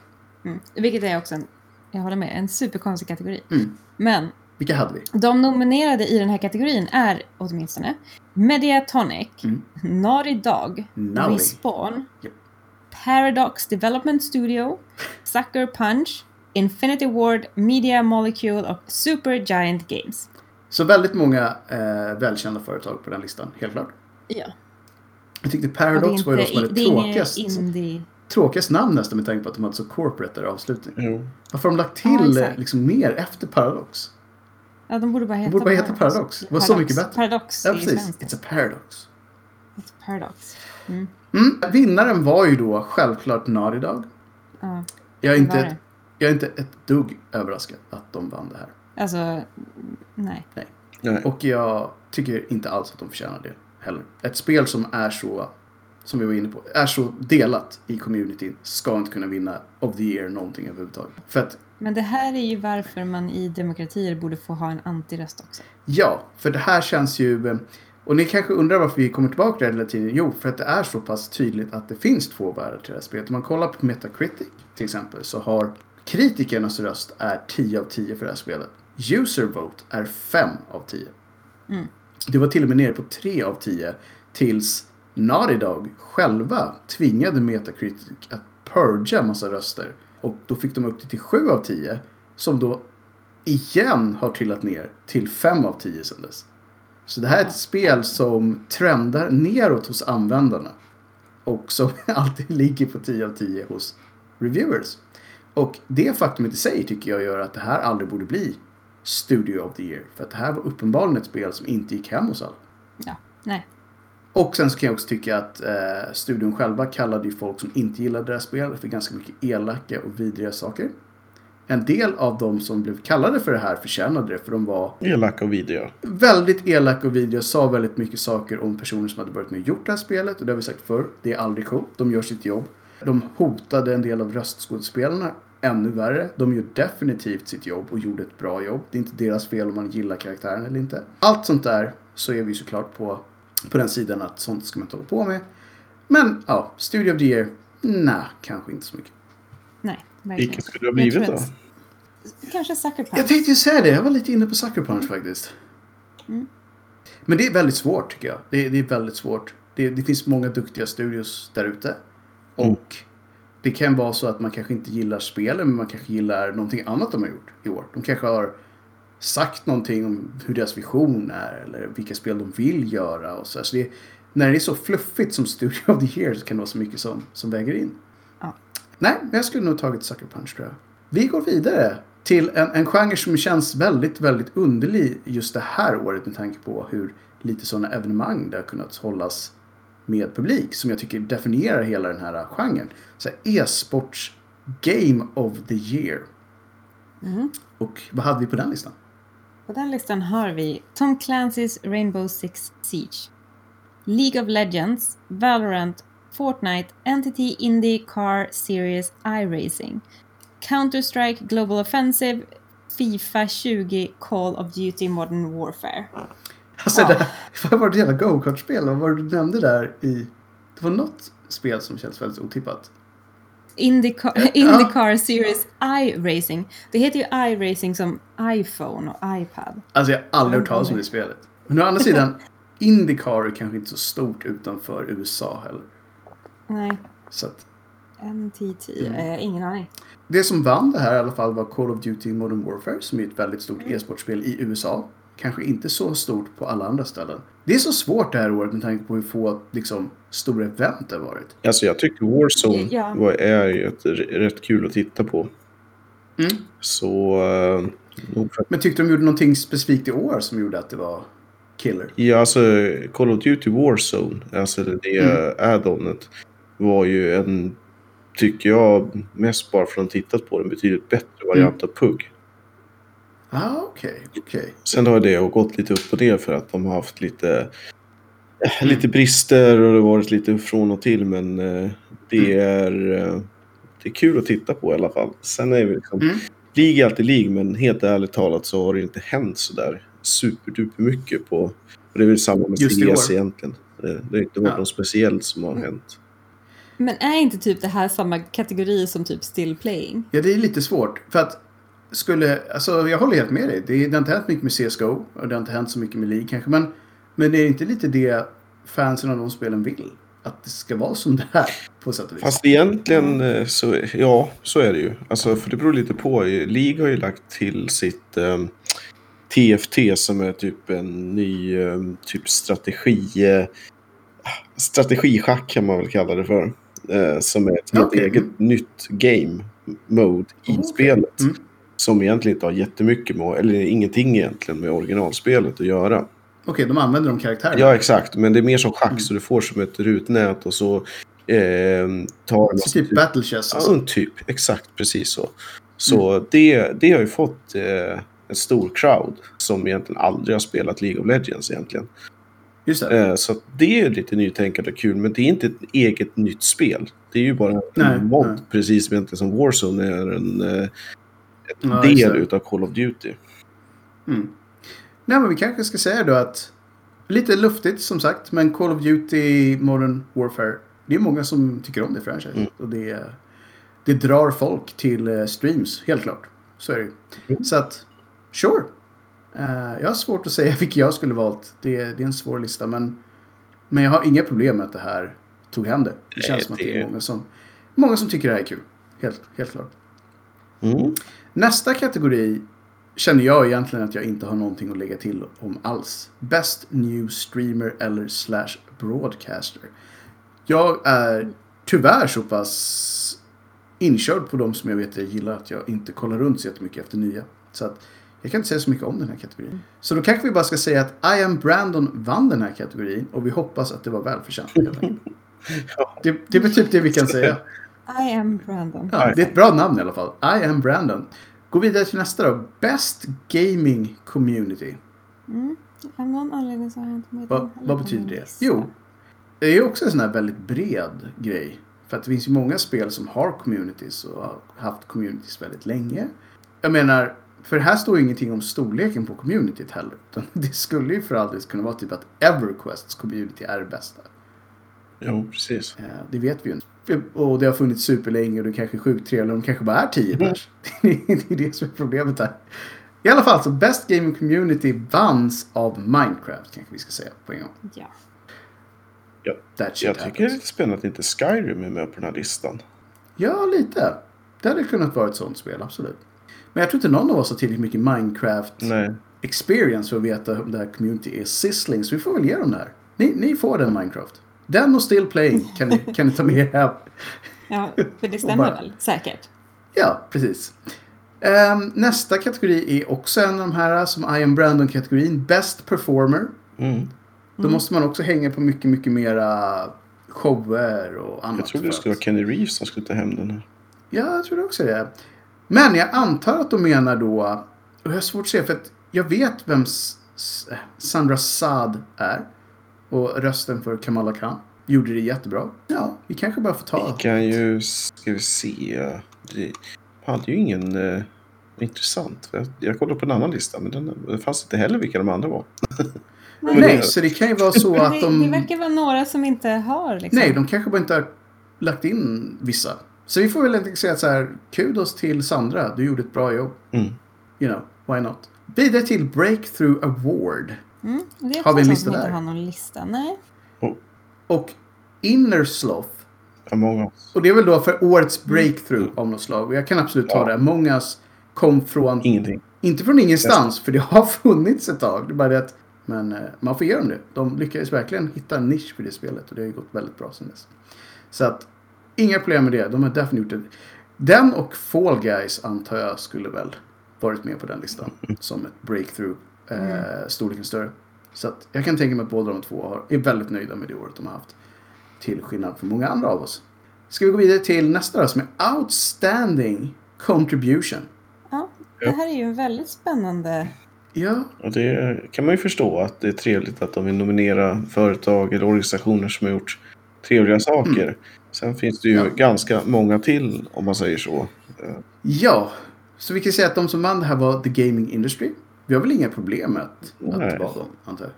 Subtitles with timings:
[0.44, 0.60] Mm.
[0.74, 1.46] Vilket är också en
[1.92, 2.32] jag håller med.
[2.38, 3.40] En superkonstig kategori.
[3.50, 3.78] Mm.
[3.96, 4.28] Men
[4.58, 5.18] vilka hade vi?
[5.18, 7.94] De nominerade i den här kategorin är åtminstone
[8.34, 9.62] Mediatonic, mm.
[9.82, 11.34] Naughty Dog, Naughty.
[11.34, 12.32] Respawn, yep.
[13.04, 14.78] Paradox Development Studio,
[15.24, 20.30] Sucker Punch, Infinity Ward, Media Molecule och Super Giant Games.
[20.68, 23.90] Så väldigt många eh, välkända företag på den listan, helt klart.
[24.28, 24.46] Ja.
[25.42, 27.38] Jag tyckte Paradox var ju de som hade tråkigast.
[27.38, 30.94] Indie tråkigast namn nästan med tanke på att de hade så corporate där avslutning.
[30.98, 31.26] Jo.
[31.52, 34.10] Varför har de lagt till ja, liksom mer efter Paradox?
[34.88, 36.40] Ja, de borde bara heta, de borde bara heta Paradox.
[36.40, 37.12] Det var så mycket bättre.
[37.14, 38.18] Paradox ja, precis.
[38.18, 39.08] It's a paradox.
[39.78, 40.56] Ett paradox.
[40.86, 41.08] Mm.
[41.32, 41.72] Mm.
[41.72, 44.04] Vinnaren var ju då självklart Naughty Dog.
[44.60, 44.84] Ja.
[45.20, 45.76] Jag är, inte,
[46.18, 48.68] jag är inte ett dugg överraskad att de vann det här.
[49.02, 49.44] Alltså, mm,
[50.14, 50.46] nej.
[50.54, 51.22] Nej.
[51.24, 54.02] Och jag tycker inte alls att de förtjänar det heller.
[54.22, 55.48] Ett spel som är så,
[56.04, 59.96] som vi var inne på, är så delat i communityn ska inte kunna vinna of
[59.96, 61.12] the year någonting överhuvudtaget.
[61.28, 64.80] För att, Men det här är ju varför man i demokratier borde få ha en
[64.84, 65.62] antiröst också.
[65.84, 67.56] ja, för det här känns ju, eh,
[68.04, 70.10] och ni kanske undrar varför vi kommer tillbaka till det hela tiden.
[70.14, 72.94] Jo, för att det är så pass tydligt att det finns två världar till det
[72.94, 73.28] här spelet.
[73.28, 75.72] Om man kollar på Metacritic till exempel så har
[76.04, 78.70] kritikernas röst är 10 av 10 för det här spelet.
[79.12, 81.06] User vote är 5 av 10.
[81.68, 81.86] Mm.
[82.28, 83.94] Det var till och med nere på 3 av 10
[84.32, 89.94] tills Naughty Dog själva tvingade Metacritic att purga massa röster.
[90.20, 92.00] Och då fick de upp det till 7 av 10
[92.36, 92.80] som då
[93.44, 96.44] igen har trillat ner till 5 av 10 sedan dess.
[97.06, 100.70] Så det här är ett spel som trendar neråt hos användarna.
[101.44, 103.96] Och som alltid ligger på 10 av 10 hos
[104.38, 104.98] reviewers.
[105.54, 108.56] Och det faktumet i sig tycker jag gör att det här aldrig borde bli
[109.02, 110.02] Studio of the Year.
[110.14, 112.54] För att det här var uppenbarligen ett spel som inte gick hem hos alla.
[112.96, 113.66] Ja, nej.
[114.32, 117.70] Och sen så kan jag också tycka att eh, studion själva kallade ju folk som
[117.74, 120.88] inte gillade det här spelet för ganska mycket elaka och vidriga saker.
[121.66, 124.94] En del av de som blev kallade för det här förtjänade det för de var
[125.00, 125.90] Elaka och vidriga.
[126.02, 129.68] väldigt elaka och vidriga, sa väldigt mycket saker om personer som hade börjat med och
[129.68, 130.40] gjort det här spelet.
[130.40, 131.88] Och det har vi sagt förr, det är aldrig coolt.
[131.96, 132.64] De gör sitt jobb.
[133.04, 136.28] De hotade en del av röstskådespelarna ännu värre.
[136.36, 138.80] De gör definitivt sitt jobb och gjorde ett bra jobb.
[138.90, 141.02] Det är inte deras fel om man gillar karaktären eller inte.
[141.18, 143.20] Allt sånt där så är vi såklart på,
[143.70, 145.40] på den sidan att sånt ska man inte hålla på med.
[146.08, 147.48] Men ja, Studio of the Year,
[147.80, 149.12] nej, kanske inte så mycket.
[149.80, 150.48] Nej, verkligen.
[150.48, 151.38] Vilket skulle det ha blivit då?
[152.52, 153.18] Kanske Sucker Punch.
[153.18, 155.52] Jag tänkte ju säga det, jag var lite inne på Sucker Punch faktiskt.
[156.28, 156.46] Mm.
[157.24, 158.38] Men det är väldigt svårt tycker jag.
[158.50, 159.54] Det är, det är väldigt svårt.
[159.74, 161.96] Det, det finns många duktiga studios där ute.
[162.56, 162.70] Mm.
[162.70, 162.96] Och
[163.62, 166.82] det kan vara så att man kanske inte gillar spelen men man kanske gillar någonting
[166.86, 167.84] annat de har gjort i år.
[167.94, 168.54] De kanske har
[169.22, 173.34] sagt någonting om hur deras vision är eller vilka spel de vill göra.
[173.34, 173.64] Och så.
[173.64, 173.90] Så det,
[174.32, 176.78] när det är så fluffigt som Studio of the Year så kan det vara så
[176.78, 177.94] mycket som, som väger in.
[178.40, 178.54] Ja.
[178.98, 180.74] Nej, men jag skulle nog tagit Sucker Punch tror jag.
[181.10, 185.96] Vi går vidare till en, en genre som känns väldigt, väldigt underlig just det här
[185.96, 189.52] året med tanke på hur lite sådana evenemang det har kunnat hållas
[190.06, 192.88] med publik som jag tycker definierar hela den här genren.
[193.18, 194.32] Så E-sports
[194.80, 196.22] Game of the Year.
[197.20, 197.50] Mhm.
[197.78, 198.92] Och vad hade vi på den listan?
[199.66, 203.30] På den listan har vi Tom Clancy's Rainbow Six Siege,
[204.04, 210.00] League of Legends, Valorant, Fortnite, Entity Indie Car Series iRacing,
[210.60, 212.42] Counter-Strike Global Offensive,
[212.98, 216.04] Fifa 20, Call of Duty Modern Warfare.
[216.84, 217.08] Alltså Ja.
[217.08, 217.26] det,
[217.70, 218.86] vad var det jävla go-kart-spel?
[218.86, 220.26] Vad var det du nämnde där i...
[220.74, 222.90] Det var något spel som känns väldigt otippat.
[223.76, 226.68] IndyCar, IndyCar Series iRacing.
[226.90, 229.82] Det heter ju iRacing som iPhone och iPad.
[229.92, 231.36] Alltså jag har aldrig hört talas om det spelet.
[231.66, 232.34] Men å andra sidan,
[232.78, 235.82] Indycar är kanske inte så stort utanför USA heller.
[236.66, 236.96] Nej,
[237.30, 237.66] Så att
[238.22, 238.88] NTT.
[239.06, 239.14] Mm.
[239.14, 239.90] Eh, ingen aning.
[240.28, 243.20] Det som vann det här i alla fall var Call of Duty Modern Warfare som
[243.20, 245.08] är ett väldigt stort e-sportspel i USA.
[245.36, 247.38] Kanske inte så stort på alla andra ställen.
[247.64, 251.08] Det är så svårt det här året med tanke på hur få liksom, stora event
[251.08, 251.46] det har varit.
[251.64, 253.14] Alltså jag tycker Warzone Ja.
[253.16, 255.48] var, är ju ett, rätt kul att titta på.
[256.38, 256.52] Mm.
[256.80, 257.42] Så...
[257.76, 257.86] Uh,
[258.68, 261.20] Men tyckte de gjorde någonting specifikt i år som gjorde att det var
[261.76, 262.06] killer?
[262.14, 262.60] ja, alltså
[263.12, 265.54] Call of Duty Warzone, alltså det Mm.
[265.58, 266.28] add-onet,
[266.76, 267.76] var ju en,
[268.36, 272.31] tycker jag, mest bara för att tittat på den, betydligt bättre variant av PUG.
[273.54, 274.74] Ah, okej, okej.
[274.84, 277.70] Sen har det gått lite upp och ner för att de har haft lite,
[278.80, 281.24] eh, lite brister och det har varit lite från och till.
[281.24, 281.90] Men eh,
[282.28, 283.40] det, är, eh,
[284.02, 285.30] det är kul att titta på i alla fall.
[285.40, 286.36] Sen är vi liksom, Mm.
[286.74, 291.02] League är alltid League, men helt ärligt talat så har det inte hänt sådär superduper
[291.02, 291.56] mycket på...
[292.12, 293.74] Och det är väl samma med CS egentligen.
[294.02, 294.78] Det, det har inte varit Ja.
[294.78, 296.18] något speciellt som har hänt.
[296.96, 300.24] Men är inte typ det här samma kategori som typ still playing?
[300.30, 301.22] Ja, det är lite svårt.
[301.30, 301.60] För att
[302.12, 303.82] skulle, alltså jag håller helt med dig.
[303.86, 306.16] Det, det har inte hänt mycket med CSGO och det har inte hänt så mycket
[306.16, 306.70] med League kanske.
[306.70, 306.92] Men,
[307.34, 308.48] men det är inte lite det
[308.86, 310.10] fansen av de spelen vill?
[310.42, 311.66] Att det ska vara som det här
[312.04, 312.42] på sätt och vis.
[312.42, 315.12] Fast egentligen eh, så, ja, så är det ju.
[315.28, 316.42] Alltså, för det beror lite på.
[316.66, 318.68] League har ju lagt till sitt um,
[319.54, 323.20] TFT som är typ en ny um, typ strategi...
[323.36, 323.66] Uh,
[324.76, 326.72] strategischack kan man väl kalla det för.
[327.08, 328.20] eh, som är ett Okej.
[328.20, 329.64] eget nytt game
[330.06, 330.84] mode i Okej.
[330.84, 331.40] spelet.
[331.40, 331.56] Mm.
[332.02, 336.24] Som egentligen inte har jättemycket med, eller ingenting egentligen med originalspelet att göra.
[336.64, 337.80] Okej, de använder de karaktärerna.
[337.80, 338.36] Ja, exakt.
[338.36, 340.96] Men det är mer som schack, så du får som ett rutnät och så
[341.46, 342.08] eh,
[342.46, 342.76] tar...
[342.76, 343.70] Så typ Battle Chess.
[343.74, 344.32] Ja, typ.
[344.46, 345.48] Exakt, precis så.
[345.96, 351.02] Så det, det har ju fått eh, en stor crowd som egentligen aldrig har spelat
[351.02, 352.08] League of Legends egentligen.
[352.84, 353.18] Just det.
[353.18, 356.62] Eh, så det är lite nytänkande och kul, men det är inte ett eget nytt
[356.62, 357.10] spel.
[357.32, 360.88] Det är ju bara en mod, precis som egentligen som Warzone är en
[361.80, 363.34] Ja, del utav Call of Duty.
[364.26, 364.48] Mm.
[365.24, 366.72] Nej, men vi kanske ska säga då att
[367.28, 370.74] lite luftigt som sagt, men Call of Duty Modern Warfare.
[371.06, 372.54] Det är många som tycker om det franchise.
[372.56, 372.68] Mm.
[372.76, 373.24] Och det,
[374.04, 376.46] det drar folk till eh, streams, helt klart.
[376.78, 377.10] Så är det.
[377.52, 377.64] Mm.
[377.64, 378.06] Så att,
[378.52, 378.84] sure.
[379.54, 381.74] Eh, jag har svårt att säga vilken jag skulle valt.
[381.80, 383.22] Det, det är en svår lista, men,
[383.88, 385.34] men jag har inga problem med att det här
[385.70, 386.10] tog hem det.
[386.10, 387.42] Det Nej, känns som att det är många som,
[387.94, 388.80] många som tycker det här är kul.
[389.20, 389.90] Helt, helt klart.
[390.80, 391.14] Mm.
[391.52, 392.60] Nästa kategori
[393.16, 396.30] känner jag egentligen att jag inte har någonting att lägga till om alls.
[396.38, 399.82] Best New Streamer eller slash Broadcaster.
[400.66, 401.52] Jag är
[401.84, 403.38] tyvärr så pass
[403.98, 407.04] inkörd på de som jag vet jag gillar att jag inte kollar runt så jättemycket
[407.04, 407.44] efter nya.
[407.72, 408.06] Så att
[408.42, 409.80] jag kan inte säga så mycket om den här kategorin.
[410.00, 413.26] Så då kanske vi bara ska säga att I am Brandon vann den här kategorin
[413.32, 414.70] och vi hoppas att det var välförtjänt.
[416.22, 417.56] Det, det är typ det vi kan säga.
[418.08, 419.08] I am Brandon.
[419.12, 420.32] Ja, det är ett bra namn i alla fall.
[420.42, 421.26] I am Brandon.
[421.70, 422.64] Gå vidare till nästa då.
[422.80, 424.96] Best Gaming Community.
[426.16, 428.40] Av någon anledning så har jag inte med heller vad betyder det?
[428.40, 428.64] lista.
[428.64, 428.86] Jo,
[429.58, 431.80] det är ju också en sån här väldigt bred grej.
[432.08, 435.86] För att det finns ju många spel som har communities och har haft communities väldigt
[435.86, 436.28] länge.
[436.80, 440.14] Jag menar, för här står ju ingenting om storleken på communityt heller.
[440.30, 444.22] Utan det skulle ju för alldeles kunna vara typ att Everquests community är det bästa.
[445.20, 445.96] Jo, precis.
[445.98, 446.86] Eh, Det vet vi ju inte.
[447.32, 449.54] Och det har funnits superlänge och det kanske är sjukt trevligt.
[449.54, 450.68] De kanske bara är 10 pers.
[451.02, 451.08] Det
[451.50, 452.52] är det som är problemet här.
[453.22, 457.52] I alla fall så Best Gaming Community vanns av Minecraft kanske vi ska säga på
[457.52, 457.70] en gång.
[457.94, 458.06] Ja.
[459.42, 459.52] Ja.
[459.76, 460.52] Jag tycker det är happens.
[460.52, 462.82] lite spännande att inte Skyrim är med på den här listan.
[463.36, 464.14] Ja, lite.
[464.60, 466.18] Det hade kunnat vara ett sånt spel, absolut.
[466.72, 469.14] Men jag tror inte någon av oss har tillräckligt mycket Minecraft Nej.
[469.42, 472.04] experience för att veta om det här community är sizzling.
[472.04, 472.92] Så vi får väl ge dem det här.
[473.16, 474.40] Ni, ni får den Minecraft.
[474.72, 476.90] Den och Still Playing kan ni, kan ni ta med hem.
[477.68, 479.48] ja, för det stämmer bara- väl säkert.
[479.94, 480.74] Ja, precis.
[481.40, 485.44] Ehm, nästa kategori är också en av de här som I am Brandon-kategorin.
[485.44, 486.46] Best Performer.
[486.78, 487.08] Mm.
[487.56, 489.74] Då måste man också hänga på mycket, mycket mera
[490.28, 491.58] shower och annat.
[491.58, 493.66] Jag trodde det skulle vara Kenny Reeves som skulle ta hem den här.
[494.10, 495.06] Ja, jag tror det också det.
[495.68, 497.42] Men jag antar att de menar då,
[498.02, 500.66] och jag har svårt att se för att jag vet vem S- S-
[500.98, 502.40] Sandra Saad är.
[503.12, 504.58] Och rösten för Kamala Khan.
[504.86, 505.70] Gjorde det jättebra.
[505.86, 507.14] Ja, vi kanske bara får ta.
[507.16, 509.10] Vi kan ju, ska vi se.
[509.54, 509.72] Det
[510.24, 511.22] hade ju ingen eh,
[511.78, 512.48] intressant.
[512.52, 515.28] Jag, jag kollade på en annan lista men den, det fanns inte heller vilka de
[515.28, 515.64] andra var.
[516.60, 518.42] Nej, Nej, så det kan ju vara så att de...
[518.42, 520.38] det verkar vara några som inte har liksom.
[520.38, 521.28] Nej, de kanske bara inte har
[521.78, 522.90] lagt in vissa.
[523.26, 526.32] Så vi får väl enkelt säga att så här, kudos till Sandra, du gjorde ett
[526.32, 526.72] bra jobb.
[526.90, 527.06] Mm.
[527.58, 528.50] You know, why not?
[528.74, 530.74] Vidare till Breakthrough Award.
[531.04, 531.22] Mm,
[531.64, 532.30] Har vi en lista där?
[532.30, 533.04] har någon lista.
[533.04, 533.38] Nej.
[534.46, 534.70] Och
[535.20, 536.08] Inner Sloth.
[536.70, 537.34] Among Us.
[537.34, 539.66] Och det är väl då för årets breakthrough av något slag.
[539.68, 540.44] Och jag kan absolut ta Ja.
[540.44, 540.58] det.
[540.58, 541.20] Mångas
[541.54, 542.60] kom från, Ingenting.
[542.80, 545.28] inte från ingenstans, för det har funnits ett tag.
[545.28, 545.74] Det är bara det att,
[546.06, 547.18] men eh, man får ge dem det.
[547.34, 550.18] De lyckades verkligen hitta en nisch för det spelet och det har ju gått väldigt
[550.18, 550.68] bra sen dess.
[551.30, 551.66] Så att,
[552.16, 552.88] inga problem med det.
[552.88, 553.76] De har definitivt gjort det.
[554.16, 556.76] Den och Fall Guys antar jag skulle väl
[557.20, 558.10] varit med på den listan.
[558.40, 559.36] Som ett breakthrough.
[559.70, 560.90] Eh, storleken större.
[561.34, 563.88] Så att jag kan tänka mig att båda de två har, är väldigt nöjda med
[563.88, 564.56] det året de har haft.
[565.20, 566.62] Till skillnad från många andra av oss.
[567.08, 570.98] Ska vi gå vidare till nästa då, som är Outstanding Contribution.
[571.50, 571.68] Ja,
[572.00, 573.68] det här är ju en väldigt spännande...
[574.12, 577.82] Ja, Och det kan man ju förstå att det är trevligt att de vill nominera
[577.90, 579.78] företag eller organisationer som har gjort
[580.28, 581.16] trevliga saker.
[581.50, 582.26] Sen finns det ju Mm.
[582.28, 582.34] Ja.
[582.46, 584.46] ganska många till om man säger så.
[585.22, 585.70] Ja.
[586.18, 588.50] Så vi kan säga att de som vann det här var The Gaming Industry.
[588.92, 590.52] Vi har väl inga problem med att, Nej.
[590.52, 591.32] att vara dem, antar jag.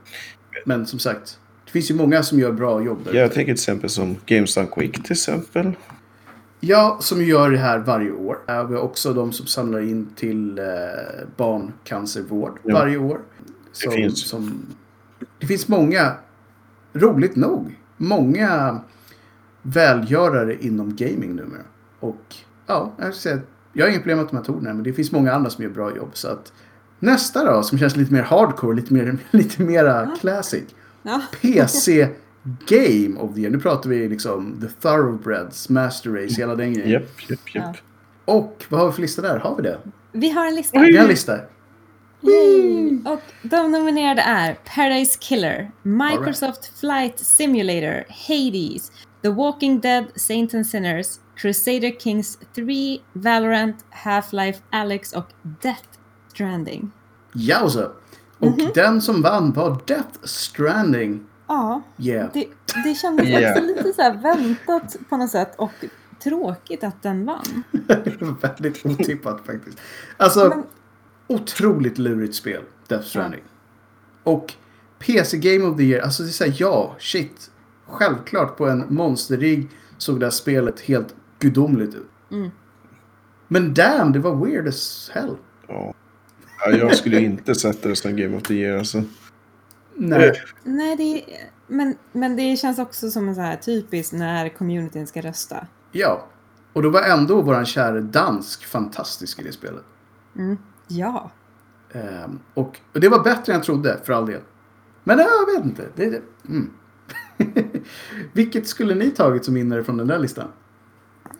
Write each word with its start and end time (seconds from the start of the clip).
Men 0.66 0.86
som 0.86 0.98
sagt, 0.98 1.38
det 1.64 1.70
finns 1.70 1.90
ju 1.90 1.94
många 1.94 2.22
som 2.22 2.38
gör 2.38 2.52
bra 2.52 2.82
jobb 2.82 2.98
där 3.04 3.14
Jag 3.14 3.32
tänker 3.32 3.44
till 3.44 3.52
exempel 3.52 3.90
som 3.90 4.16
Games 4.26 4.54
Done 4.54 4.68
Quick 4.74 5.02
till 5.02 5.12
exempel. 5.12 5.72
Ja, 6.60 6.98
som 7.00 7.24
gör 7.24 7.50
det 7.50 7.58
här 7.58 7.78
varje 7.78 8.12
år. 8.12 8.38
Äh, 8.48 8.66
Vi 8.66 8.74
har 8.74 8.80
också 8.82 9.12
de 9.12 9.32
som 9.32 9.46
samlar 9.46 9.80
in 9.80 10.06
till 10.16 10.58
eh, 10.58 10.64
barncancervård 11.36 12.58
Ja. 12.62 12.74
varje 12.74 12.96
år. 12.98 13.20
Som, 13.72 13.92
finns. 13.92 14.28
Som, 14.28 14.66
det 15.38 15.46
finns 15.46 15.68
många, 15.68 16.12
roligt 16.92 17.36
nog, 17.36 17.78
många 17.96 18.80
välgörare 19.62 20.56
inom 20.60 20.96
gaming 20.96 21.36
numera. 21.36 21.62
Och 22.00 22.34
ja, 22.66 22.92
jag, 22.98 23.14
säga, 23.14 23.38
jag 23.72 23.84
har 23.84 23.90
inget 23.90 24.02
problem 24.02 24.16
med 24.18 24.24
att 24.24 24.30
de 24.46 24.54
här 24.54 24.66
här, 24.66 24.74
men 24.74 24.82
det 24.82 24.92
finns 24.92 25.12
många 25.12 25.32
andra 25.32 25.50
som 25.50 25.64
gör 25.64 25.70
bra 25.70 25.96
jobb. 25.96 26.10
Så 26.12 26.28
att 26.28 26.52
nästa 27.04 27.44
då, 27.44 27.62
som 27.62 27.78
känns 27.78 27.96
lite 27.96 28.12
mer 28.12 28.22
hardcore, 28.22 28.76
lite 28.76 28.94
mer 28.94 29.18
lite 29.30 29.62
mera 29.62 30.16
classic. 30.20 30.64
Ja, 31.02 31.22
PC 31.40 32.08
Game 32.66 33.20
of 33.20 33.34
the 33.34 33.40
Year. 33.40 33.52
Nu 33.52 33.60
pratar 33.60 33.90
vi 33.90 34.08
liksom 34.08 34.60
The 34.60 34.68
Thoroughbreds, 34.68 35.68
Master 35.68 36.10
Race, 36.10 36.34
hela 36.34 36.54
den 36.54 36.72
grejen. 36.72 36.90
Japp, 36.90 37.30
japp, 37.30 37.54
japp. 37.54 37.76
Och 38.24 38.64
vad 38.68 38.80
har 38.80 38.86
vi 38.86 38.92
för 38.92 39.02
lista 39.02 39.22
där? 39.22 39.38
Har 39.38 39.56
vi 39.56 39.62
det? 39.62 39.78
vi 40.14 40.30
har 40.30 40.46
en 40.46 40.54
lista. 40.54 40.80
Vi 40.80 40.96
har 40.96 41.04
en 41.04 41.10
lista. 41.10 41.38
Yay! 42.22 42.98
Och 43.04 43.20
de 43.42 43.72
nominerade 43.72 44.22
är 44.22 44.58
Paradise 44.74 45.18
Killer, 45.20 45.70
Microsoft 45.82 46.80
Flight 46.80 47.18
Simulator, 47.18 48.04
Hades, 48.28 48.92
The 49.22 49.28
Walking 49.28 49.80
Dead, 49.80 50.04
Saints 50.16 50.54
and 50.54 50.66
Sinners, 50.66 51.06
Crusader 51.36 51.90
Kings 52.00 52.38
3, 52.54 52.98
Valorant, 53.12 53.76
Half-Life 53.90 54.58
Alyx 54.70 55.12
och 55.12 55.26
Death 55.42 55.88
Stranding. 56.34 56.90
Jausa! 57.32 57.90
Och 58.38 58.58
den 58.74 59.00
som 59.02 59.22
vann 59.22 59.52
var 59.52 59.78
Death 59.86 60.18
Stranding. 60.22 61.26
Ja, 61.46 61.82
Yeah. 61.98 62.28
det, 62.34 62.46
det 62.84 62.94
kändes 62.94 63.28
Ja. 63.28 63.50
också 63.50 63.62
lite 63.64 63.92
så 63.92 64.02
här 64.02 64.16
väntat 64.22 64.96
på 65.08 65.16
något 65.16 65.30
sätt 65.30 65.54
och 65.56 65.70
tråkigt 66.22 66.84
att 66.84 67.02
den 67.02 67.24
vann. 67.26 67.62
Väldigt 68.40 68.86
otippat 68.86 69.46
faktiskt. 69.46 69.78
Alltså, 70.16 70.48
Men- 70.48 70.62
otroligt 71.26 71.98
lurigt 71.98 72.34
spel, 72.34 72.62
Death 72.88 73.04
Stranding. 73.06 73.42
Och 74.22 74.52
PC 74.98 75.36
Game 75.38 75.64
of 75.64 75.76
the 75.76 75.82
Year, 75.82 76.02
alltså 76.02 76.22
det 76.22 76.28
är 76.28 76.32
såhär, 76.32 76.54
ja, 76.58 76.96
shit. 76.98 77.50
Självklart 77.86 78.56
på 78.56 78.66
en 78.68 78.84
monsterrigg 78.94 79.68
såg 79.98 80.20
det 80.20 80.26
här 80.26 80.30
spelet 80.30 80.80
helt 80.80 81.14
gudomligt 81.38 81.94
ut. 81.94 82.10
Mm. 82.30 82.50
Men 83.48 83.74
damn, 83.74 84.12
det 84.12 84.18
var 84.18 84.46
weird 84.46 84.68
as 84.68 85.10
hell. 85.14 85.36
Ja. 85.68 85.94
Ja, 86.58 86.70
jag 86.70 86.96
skulle 86.96 87.20
inte 87.20 87.54
sätta 87.54 87.88
det 87.88 87.96
som 87.96 88.16
Game 88.16 88.36
of 88.36 88.42
the 88.42 88.54
Year 88.54 88.78
alltså. 88.78 89.02
Nej. 89.94 90.32
Nej, 90.64 90.96
det, 90.96 91.24
men, 91.66 91.96
men 92.12 92.36
det 92.36 92.56
känns 92.56 92.78
också 92.78 93.10
som 93.10 93.28
en 93.28 93.34
så 93.34 93.40
här 93.40 93.56
typiskt 93.56 94.12
när 94.12 94.48
communityn 94.48 95.06
ska 95.06 95.20
rösta. 95.20 95.66
Ja. 95.92 96.26
Och 96.72 96.82
då 96.82 96.90
var 96.90 97.02
ändå 97.02 97.42
våran 97.42 97.66
kära 97.66 98.00
dansk 98.00 98.64
fantastisk 98.64 99.40
i 99.40 99.42
det 99.42 99.52
spelet. 99.52 99.84
Ja. 100.88 101.30
Ehm, 101.92 102.38
och, 102.54 102.80
och 102.94 103.00
det 103.00 103.08
var 103.08 103.24
bättre 103.24 103.52
än 103.52 103.58
jag 103.58 103.64
trodde, 103.64 104.00
för 104.04 104.12
all 104.12 104.26
del. 104.26 104.40
Men 105.04 105.18
ja, 105.18 105.28
jag 105.46 105.54
vet 105.56 105.64
inte. 105.64 105.88
Det, 105.94 106.10
det, 106.10 106.22
mm. 106.48 106.70
Vilket 108.32 108.68
skulle 108.68 108.94
ni 108.94 109.10
tagit 109.10 109.44
som 109.44 109.54
vinnare 109.54 109.84
från 109.84 109.96
den 109.96 110.06
där 110.06 110.18
listan? 110.18 110.48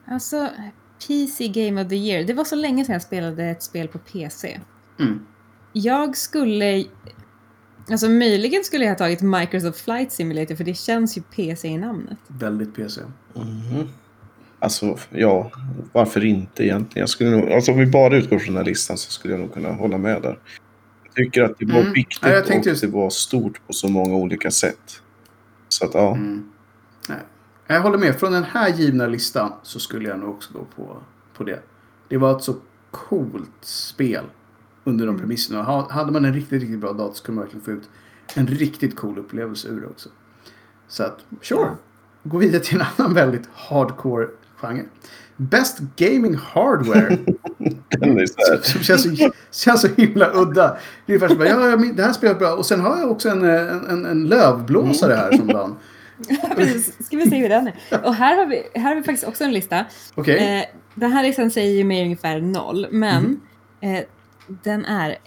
Alltså, 0.07 0.49
PC 1.07 1.49
Game 1.49 1.83
of 1.83 1.89
the 1.89 1.97
Year. 1.97 2.25
Det 2.25 2.33
var 2.33 2.45
så 2.45 2.57
länge 2.57 2.85
sedan 2.85 2.93
jag 2.93 3.03
spelade 3.03 3.45
ett 3.45 3.63
spel 3.63 3.89
på 3.89 3.99
PC. 3.99 4.61
Mm. 5.01 5.21
Jag 5.73 6.17
skulle... 6.17 6.85
Alltså 7.91 8.09
möjligen 8.09 8.65
skulle 8.65 8.85
jag 8.85 8.91
ha 8.93 8.99
tagit 8.99 9.23
Microsoft 9.23 9.81
Flight 9.81 10.13
Simulator 10.13 10.55
för 10.55 10.65
det 10.65 10.75
känns 10.75 11.19
ju 11.19 11.23
PC 11.23 11.69
i 11.69 11.79
namnet. 11.79 12.19
Väldigt 12.29 12.75
PC. 12.77 13.01
Alltså, 14.59 14.99
ja, 15.11 15.51
varför 15.93 16.25
inte 16.25 16.65
egentligen? 16.65 17.03
Jag 17.03 17.09
skulle 17.09 17.31
nog, 17.31 17.53
alltså 17.53 17.73
om 17.73 17.79
vi 17.79 17.87
bara 17.87 18.17
utgår 18.17 18.39
från 18.39 18.55
den 18.55 18.65
här 18.65 18.71
listan 18.71 18.99
så 18.99 19.11
skulle 19.11 19.35
jag 19.35 19.41
nog 19.41 19.55
kunna 19.55 19.73
hålla 19.73 19.99
med 19.99 20.23
där. 20.23 20.39
Jag 21.05 21.15
tycker 21.15 21.43
att 21.43 21.59
det 21.59 21.67
var 21.67 21.81
Mm. 21.81 21.93
viktigt 21.93 22.19
Ja, 22.23 22.29
jag 22.29 22.47
tänkte 22.47 22.71
och 22.71 22.77
det 22.81 22.87
var 22.87 23.11
stort 23.11 23.67
på 23.67 23.73
så 23.73 23.89
många 23.89 24.15
olika 24.15 24.51
sätt. 24.51 25.03
Så 25.69 25.85
att 25.85 25.95
ja, 25.95 26.15
Mm. 26.15 26.51
Nej. 27.09 27.19
Jag 27.67 27.81
håller 27.83 27.99
med. 27.99 28.21
Från 28.21 28.33
den 28.33 28.45
här 28.45 28.69
givna 28.69 29.07
listan 29.07 29.53
så 29.63 29.81
skulle 29.81 30.09
jag 30.09 30.19
nog 30.19 30.31
också 30.31 30.53
gå 30.53 30.65
på, 30.77 30.97
på 31.37 31.45
det. 31.45 31.63
Det 32.09 32.17
var 32.17 32.37
ett 32.37 32.43
så 32.43 32.55
coolt 32.91 33.51
spel 33.61 34.25
under 34.85 35.07
de 35.07 35.19
premisserna. 35.19 35.63
Ha- 35.63 35.91
Hade 35.91 36.13
man 36.13 36.25
en 36.25 36.35
riktigt, 36.35 36.63
riktigt 36.63 36.79
bra 36.79 36.93
dator 36.93 37.15
så 37.15 37.25
kunde 37.25 37.37
man 37.37 37.45
verkligen 37.45 37.65
få 37.65 37.71
ut 37.71 37.89
en 38.35 38.47
riktigt 38.47 38.97
cool 38.97 39.19
upplevelse 39.19 39.69
ur 39.69 39.81
det 39.81 39.87
också. 39.87 40.09
Så 40.89 41.03
att, 41.03 41.19
sure. 41.43 41.71
Gå 42.23 42.39
vidare 42.39 42.63
till 42.63 42.81
en 42.81 42.87
annan 42.97 43.15
väldigt 43.15 43.49
hardcore 43.55 44.29
genre. 44.57 44.85
Best 45.37 45.79
Gaming 45.97 46.35
Hardware. 46.35 47.19
som 48.63 48.81
känns 48.81 49.03
så, 49.03 49.31
känns 49.53 49.81
så 49.81 49.89
himla 49.97 50.31
udda. 50.35 50.77
Det 51.07 51.13
är 51.13 51.17
ungefär 51.17 51.29
som 51.29 51.39
bara, 51.39 51.49
ja, 51.49 51.71
ja, 51.71 51.77
det 51.77 52.03
här 52.03 52.13
spelet 52.13 52.37
är 52.37 52.39
bra. 52.39 52.55
Och 52.55 52.67
sen 52.67 52.81
har 52.81 52.99
jag 52.99 53.11
också 53.11 53.29
en, 53.29 53.45
en, 53.45 54.07
en, 54.07 54.29
lövblåsare 54.29 55.15
här 55.15 55.33
som 55.37 55.47
vann. 55.47 55.77
Ska 57.05 57.17
vi 57.17 57.31
se 57.31 57.37
hur 57.37 57.49
den 57.49 57.67
är. 57.67 57.75
Och 58.05 58.15
här 58.15 58.37
har 58.37 58.47
vi, 58.47 58.63
här 58.75 58.89
har 58.89 58.95
vi 58.95 59.03
faktiskt 59.03 59.29
också 59.29 59.45
en 59.45 59.53
lista. 59.53 59.85
Okej. 60.15 60.59
Eh, 60.59 60.65
den 60.95 61.13
här 61.13 61.23
listan 61.23 61.51
säger 61.51 61.73
ju 61.77 61.85
mig 61.85 62.05
ungefär 62.05 62.41
noll, 62.41 62.87
men 62.91 63.41
eh, 63.81 64.05
den 64.65 64.85
är 64.85 65.19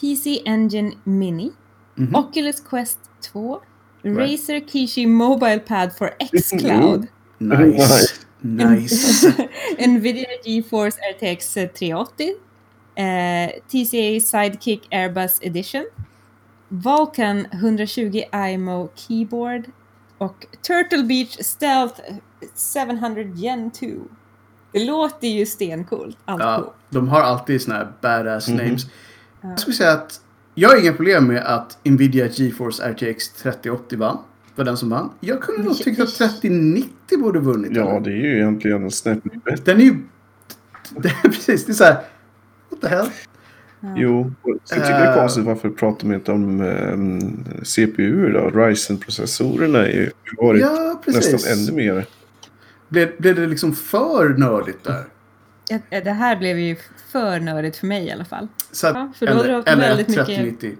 PC 0.00 0.42
Engine 0.44 0.92
Mini, 1.04 1.50
Mhm. 1.94 2.14
Oculus 2.14 2.60
Quest 2.60 2.98
2, 3.32 3.60
Right. 4.02 4.18
Razer 4.18 4.60
Kishi 4.68 5.06
Mobile 5.06 5.58
Pad 5.58 5.92
for 5.96 6.10
Xcloud, 6.36 7.06
Nice. 7.38 8.14
Nice. 8.40 9.32
Nvidia 9.78 10.26
GeForce 10.44 10.96
RTX 11.12 11.54
380, 11.54 12.34
eh, 12.94 13.50
TCA 13.68 14.20
Sidekick 14.20 14.86
Airbus 14.90 15.38
Edition, 15.42 15.84
Vulkan 16.68 17.46
120 17.52 18.22
IMO 18.52 18.88
Keyboard 18.94 19.64
och 20.18 20.46
Turtle 20.62 21.02
Beach 21.02 21.36
Stealth 21.40 22.00
700 22.74 23.22
Gen 23.34 23.70
2. 23.70 23.86
Det 24.72 24.84
låter 24.84 25.28
ju 25.28 25.46
stencoolt 25.46 26.16
Ja, 26.26 26.74
de 26.90 27.08
har 27.08 27.20
alltid 27.20 27.62
såna 27.62 27.76
här 27.76 27.88
badass 28.00 28.48
Mhm. 28.48 28.56
names. 28.56 28.82
Jag 29.42 29.58
skulle 29.60 29.76
säga 29.76 29.92
att 29.92 30.20
jag 30.54 30.68
har 30.68 30.76
inga 30.82 30.92
problem 30.92 31.26
med 31.26 31.42
att 31.46 31.78
Nvidia 31.82 32.26
GeForce 32.26 32.82
RTX 32.82 33.28
3080 33.32 33.98
vann. 33.98 34.18
Var 34.54 34.64
den 34.64 34.76
som 34.76 34.90
vann. 34.90 35.10
Jag 35.20 35.40
kunde 35.42 35.62
nog 35.62 35.76
tycka 35.78 36.02
att 36.02 36.14
3090 36.14 37.18
borde 37.18 37.38
vunnit. 37.40 37.70
ja, 37.76 38.00
det 38.04 38.10
är 38.10 38.14
ju 38.14 38.36
egentligen 38.36 38.82
en 38.82 38.90
snäpp. 38.90 39.18
Den 39.64 39.80
är 39.80 39.84
ju... 39.84 39.94
Det 40.96 41.08
är 41.08 41.28
precis, 41.28 41.66
det 41.66 41.72
är 41.72 41.74
så 41.74 41.84
här... 41.84 41.96
What 42.70 42.80
the 42.80 42.88
hell? 42.88 43.06
Jo, 43.96 44.32
och 44.42 44.56
så 44.64 44.74
tycker 44.74 44.90
jag 44.90 45.00
det 45.00 45.04
är 45.06 45.12
Eh. 45.12 45.18
konstigt 45.20 45.44
varför 45.44 45.70
pratar 45.70 46.06
man 46.06 46.14
inte 46.16 46.32
om 46.32 46.60
um, 46.60 47.44
CPU 47.62 48.32
då? 48.32 48.50
Ryzen-processorerna 48.50 49.78
har 49.78 49.86
ju 49.86 50.10
varit 50.38 50.60
Ja, 50.60 51.02
nästan 51.06 51.52
ännu 51.52 51.72
mer. 51.72 52.06
Blev, 52.90 53.10
blev 53.18 53.34
det 53.36 53.46
liksom 53.46 53.72
för 53.72 54.28
nördigt 54.28 54.84
där? 54.84 55.04
Det 56.04 56.10
här 56.10 56.36
blev 56.36 56.58
ju 56.58 56.76
för 57.12 57.40
nördigt 57.40 57.76
för 57.76 57.86
mig 57.86 58.06
i 58.06 58.10
alla 58.12 58.24
fall. 58.24 58.48
Så 58.72 58.86
att, 58.86 58.94
Ja, 58.94 59.12
för 59.18 59.26
då 59.26 59.32
har 59.32 59.38
du 59.42 59.48
eller 59.48 59.56
haft 59.56 59.68
eller 59.68 59.88
väldigt 59.88 60.08
mycket- 60.08 60.26
3090. 60.26 60.76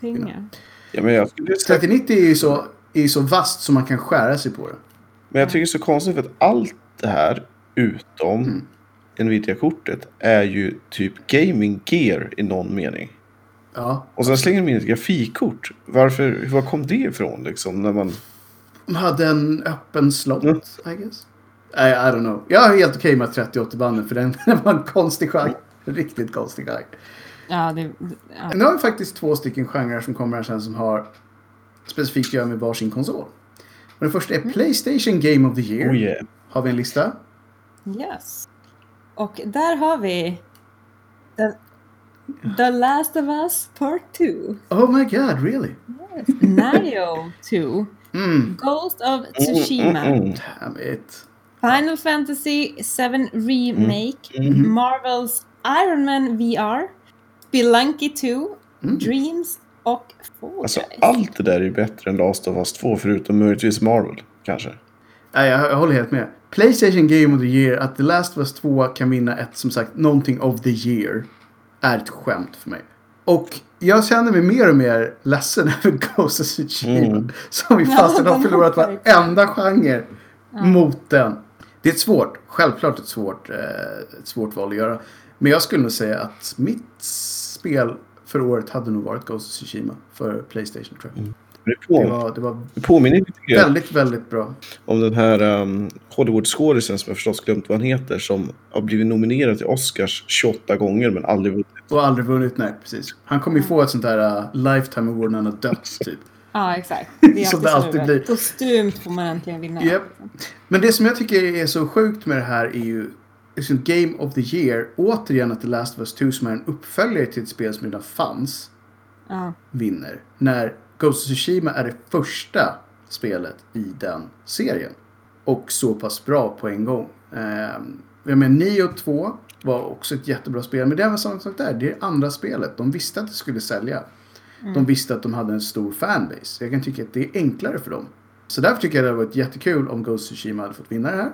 Pengar. 0.00 0.44
Ja, 0.92 1.02
men 1.02 1.14
jag 1.14 1.28
skulle 1.28 1.56
säga 1.56 1.78
3090 1.78 2.16
är 2.16 2.28
ju 2.28 2.34
så, 2.34 2.64
är 2.92 3.08
så 3.08 3.20
vast 3.20 3.60
som 3.60 3.74
man 3.74 3.84
kan 3.84 3.98
skära 3.98 4.38
sig 4.38 4.52
på 4.52 4.68
det. 4.68 4.74
Men 5.28 5.40
jag 5.40 5.48
tycker 5.48 5.58
det 5.58 5.64
är 5.64 5.66
så 5.66 5.78
konstigt 5.78 6.14
för 6.14 6.20
att 6.22 6.30
allt 6.38 6.74
det 7.00 7.08
här 7.08 7.46
utom 7.74 8.42
Mm. 8.42 8.66
Nvidia-kortet 9.18 10.08
är 10.18 10.42
ju 10.42 10.74
typ 10.90 11.26
gaming 11.26 11.80
gear 11.86 12.30
i 12.36 12.42
någon 12.42 12.74
mening. 12.74 13.12
Ja. 13.74 14.06
Och 14.14 14.26
sen 14.26 14.38
slänger 14.38 14.60
de 14.62 14.68
in 14.70 14.76
ett 14.76 14.84
grafikkort. 14.86 15.72
Varför, 15.86 16.46
var 16.50 16.62
kom 16.62 16.86
det 16.86 16.94
ifrån 16.94 17.42
liksom? 17.44 17.82
När 17.82 17.92
man... 17.92 18.12
De 18.86 18.94
hade 18.94 19.26
en 19.26 19.62
öppen 19.62 20.12
slott, 20.12 20.42
Mm. 20.44 20.60
I 20.86 21.02
guess. 21.02 21.26
Nej, 21.76 21.92
I 21.92 21.94
don't 21.94 22.20
know. 22.20 22.44
Jag 22.48 22.74
är 22.74 22.78
helt 22.78 22.96
okej 22.96 23.16
med 23.16 23.28
3080-banden 23.28 24.08
för 24.08 24.14
den, 24.14 24.36
den 24.46 24.62
var 24.62 24.74
en 24.74 24.82
konstig 24.82 25.30
genre. 25.30 25.54
En 25.84 25.94
riktigt 25.94 26.32
konstig 26.32 26.66
genre. 26.66 26.84
Ja, 27.48 27.72
det, 27.72 27.90
ja. 28.36 28.50
Nu 28.54 28.64
har 28.64 28.72
vi 28.72 28.78
faktiskt 28.78 29.16
två 29.16 29.36
stycken 29.36 29.68
genrer 29.68 30.00
som 30.00 30.14
kommer 30.14 30.36
här 30.36 30.44
sen 30.44 30.60
som 30.60 30.74
har 30.74 31.06
specifikt 31.86 32.28
att 32.28 32.32
göra 32.32 32.46
med 32.46 32.58
varsin 32.58 32.90
konsol. 32.90 33.24
Och 33.88 33.98
den 33.98 34.10
första 34.10 34.34
är 34.34 34.40
Playstation 34.40 35.20
Game 35.20 35.48
of 35.48 35.54
the 35.54 35.60
Year. 35.60 35.90
Oh 35.90 35.96
yeah. 35.96 36.26
Har 36.48 36.62
vi 36.62 36.70
en 36.70 36.76
lista? 36.76 37.12
Yes. 37.98 38.48
Och 39.14 39.40
där 39.44 39.76
har 39.76 39.98
vi 39.98 40.42
The, 41.36 41.52
The 42.56 42.70
Last 42.70 43.16
of 43.16 43.24
Us 43.24 43.68
Part 43.78 44.02
2. 44.18 44.24
Oh 44.70 44.90
my 44.90 45.04
god, 45.04 45.42
really? 45.44 45.74
Mario 46.40 47.32
2. 47.50 47.86
Mm, 48.14 48.56
Ghost 48.60 49.00
of 49.00 49.26
Tsushima. 49.32 50.04
Mm, 50.04 50.12
mm, 50.12 50.22
mm. 50.22 50.34
damn 50.60 50.76
it. 50.80 51.26
Final 51.62 51.96
Fantasy 51.96 52.74
7 52.76 53.30
Remake. 53.32 54.34
Mm. 54.34 54.70
Marvels 54.70 55.46
Iron 55.64 56.04
Man 56.04 56.36
VR. 56.36 56.88
Spelunky 57.48 58.08
2. 58.08 58.26
Mm. 58.82 58.98
Dreams 58.98 59.58
och 59.82 60.06
Fall 60.40 60.60
Alltså 60.62 60.80
allt 61.00 61.36
det 61.36 61.42
där 61.42 61.60
är 61.60 61.64
ju 61.64 61.70
bättre 61.70 62.10
än 62.10 62.16
Last 62.16 62.48
of 62.48 62.56
Us 62.56 62.72
2 62.72 62.96
förutom 62.96 63.38
möjligtvis 63.38 63.80
Marvel. 63.80 64.22
Kanske. 64.42 64.70
Nej, 65.34 65.50
jag, 65.50 65.70
jag 65.70 65.76
håller 65.76 65.92
helt 65.92 66.10
med. 66.10 66.28
Playstation 66.50 67.08
Game 67.08 67.34
of 67.34 67.40
the 67.40 67.46
Year, 67.46 67.76
att 67.78 67.96
The 67.96 68.02
Last 68.02 68.32
of 68.32 68.38
Us 68.38 68.52
2 68.52 68.84
kan 68.84 69.10
vinna 69.10 69.38
ett, 69.38 69.56
som 69.56 69.70
sagt, 69.70 69.90
någonting 69.96 70.40
of 70.40 70.60
the 70.60 70.70
year, 70.70 71.24
är 71.80 71.98
ett 71.98 72.08
skämt 72.08 72.56
för 72.56 72.70
mig. 72.70 72.80
Och 73.24 73.60
jag 73.78 74.04
känner 74.04 74.32
mig 74.32 74.42
mer 74.42 74.68
och 74.68 74.76
mer 74.76 75.14
ledsen 75.22 75.68
över 75.84 75.98
Ghost 76.16 76.40
of 76.40 76.46
Tsushima. 76.46 77.06
Mm. 77.06 77.28
Som 77.50 77.78
vi 77.78 77.86
fastän 77.86 78.26
har 78.26 78.38
förlorat 78.38 78.76
varenda 78.76 79.46
genre 79.46 80.02
mot 80.50 81.10
den. 81.10 81.36
Det 81.82 81.88
är 81.88 81.92
ett 81.92 82.00
svårt, 82.00 82.38
självklart 82.46 82.98
ett 82.98 83.06
svårt, 83.06 83.50
eh, 83.50 83.56
ett 84.20 84.28
svårt 84.28 84.56
val 84.56 84.68
att 84.68 84.76
göra. 84.76 85.00
Men 85.38 85.52
jag 85.52 85.62
skulle 85.62 85.82
nog 85.82 85.92
säga 85.92 86.20
att 86.20 86.54
mitt 86.56 87.02
spel 87.02 87.94
för 88.26 88.40
året 88.40 88.70
hade 88.70 88.90
nog 88.90 89.02
varit 89.02 89.24
Ghost 89.24 89.46
of 89.46 89.52
Tsushima 89.52 89.96
för 90.12 90.42
Playstation 90.42 90.98
tror 91.00 91.12
jag. 91.16 91.24
Det, 91.24 91.32
Det 91.64 91.86
på, 91.86 92.08
var, 92.08 92.34
det 92.34 92.40
var 92.40 92.58
det 92.74 92.80
påminner 92.80 93.18
lite 93.18 93.62
väldigt, 93.62 93.92
väldigt 93.92 94.30
bra. 94.30 94.54
om 94.84 95.00
den 95.00 95.14
här 95.14 95.42
um, 95.42 95.90
Hollywood-skådisen 96.08 96.98
som 96.98 97.10
jag 97.10 97.16
förstås 97.16 97.40
glömt 97.40 97.68
vad 97.68 97.78
han 97.78 97.86
heter 97.86 98.18
som 98.18 98.52
har 98.70 98.82
blivit 98.82 99.06
nominerad 99.06 99.58
till 99.58 99.66
Oscars 99.66 100.24
28 100.26 100.76
gånger 100.76 101.10
men 101.10 101.24
aldrig 101.24 101.52
vunnit. 101.52 101.66
Och 101.88 102.06
aldrig 102.06 102.26
vunnit, 102.26 102.56
nej 102.56 102.74
precis. 102.82 103.14
Han 103.24 103.40
kommer 103.40 103.56
ju 103.56 103.62
få 103.62 103.82
ett 103.82 103.90
sånt 103.90 104.02
där 104.02 104.38
uh, 104.38 104.44
lifetime 104.52 105.10
award 105.10 105.30
när 105.30 105.38
han 105.38 105.46
har 105.46 105.56
dött, 105.60 105.98
typ. 106.00 106.18
Ja, 106.52 106.76
exakt. 106.76 107.10
Det 107.20 107.46
Som 107.48 107.62
det 107.62 107.72
alltid 107.72 108.04
blir. 108.04 108.18
Postumt 108.18 108.92
får 109.04 109.10
man 109.10 109.26
äntligen 109.26 109.60
vinna. 109.60 109.82
Japp. 109.84 110.02
Men 110.68 110.80
det 110.80 110.92
som 110.92 111.06
jag 111.06 111.16
tycker 111.16 111.42
är 111.42 111.66
så 111.66 111.88
sjukt 111.88 112.26
med 112.26 112.36
det 112.36 112.42
här 112.44 112.64
är 112.66 112.84
ju 112.84 113.10
liksom 113.56 113.80
Game 113.84 114.12
of 114.18 114.34
the 114.34 114.56
Year. 114.56 114.88
Återigen 114.96 115.52
att 115.52 115.60
The 115.60 115.66
Last 115.66 115.94
of 115.94 116.00
Us 116.00 116.14
2 116.14 116.32
som 116.32 116.46
är 116.46 116.52
en 116.52 116.64
uppföljare 116.66 117.26
till 117.26 117.42
ett 117.42 117.48
spel 117.48 117.74
som 117.74 117.84
redan 117.84 118.02
fanns 118.02 118.70
Ja. 119.28 119.52
vinner. 119.70 120.20
När 120.38 120.74
Ghost 120.98 121.24
of 121.30 121.36
Tsushima 121.36 121.70
är 121.70 121.84
det 121.84 121.94
första 122.08 122.74
spelet 123.08 123.56
i 123.72 123.84
den 124.00 124.22
serien. 124.44 124.92
Och 125.44 125.72
så 125.72 125.94
pass 125.94 126.24
bra 126.24 126.56
på 126.60 126.68
en 126.68 126.84
gång. 126.84 127.08
Ehm, 127.36 128.02
jag 128.24 128.38
menar, 128.38 128.56
Nio 128.56 128.88
2 128.88 129.36
var 129.62 129.82
också 129.82 130.14
ett 130.14 130.28
jättebra 130.28 130.62
spel. 130.62 130.86
Men 130.88 130.96
det 130.96 131.02
är 131.02 131.08
väl 131.08 131.18
samma 131.18 131.40
sak 131.40 131.58
där. 131.58 131.72
Det 131.74 131.90
är 131.90 131.96
andra 132.00 132.30
spelet. 132.30 132.76
De 132.76 132.90
visste 132.90 133.20
att 133.20 133.26
det 133.26 133.32
skulle 133.32 133.60
sälja. 133.60 134.02
De 134.74 134.84
visste 134.84 135.14
att 135.14 135.22
de 135.22 135.34
hade 135.34 135.52
en 135.52 135.60
stor 135.60 135.92
fanbase. 135.92 136.64
Jag 136.64 136.72
kan 136.72 136.82
tycka 136.82 137.02
att 137.02 137.12
det 137.12 137.24
är 137.24 137.30
enklare 137.34 137.78
för 137.78 137.90
dem. 137.90 138.06
Så 138.46 138.60
därför 138.60 138.82
tycker 138.82 138.96
jag 138.96 139.04
det 139.04 139.08
hade 139.08 139.24
varit 139.24 139.36
jättekul 139.36 139.88
om 139.88 140.02
Ghost 140.02 140.32
of 140.32 140.36
Tsushima 140.36 140.62
hade 140.62 140.74
fått 140.74 140.92
vinna 140.92 141.10
det 141.10 141.16
här. 141.16 141.32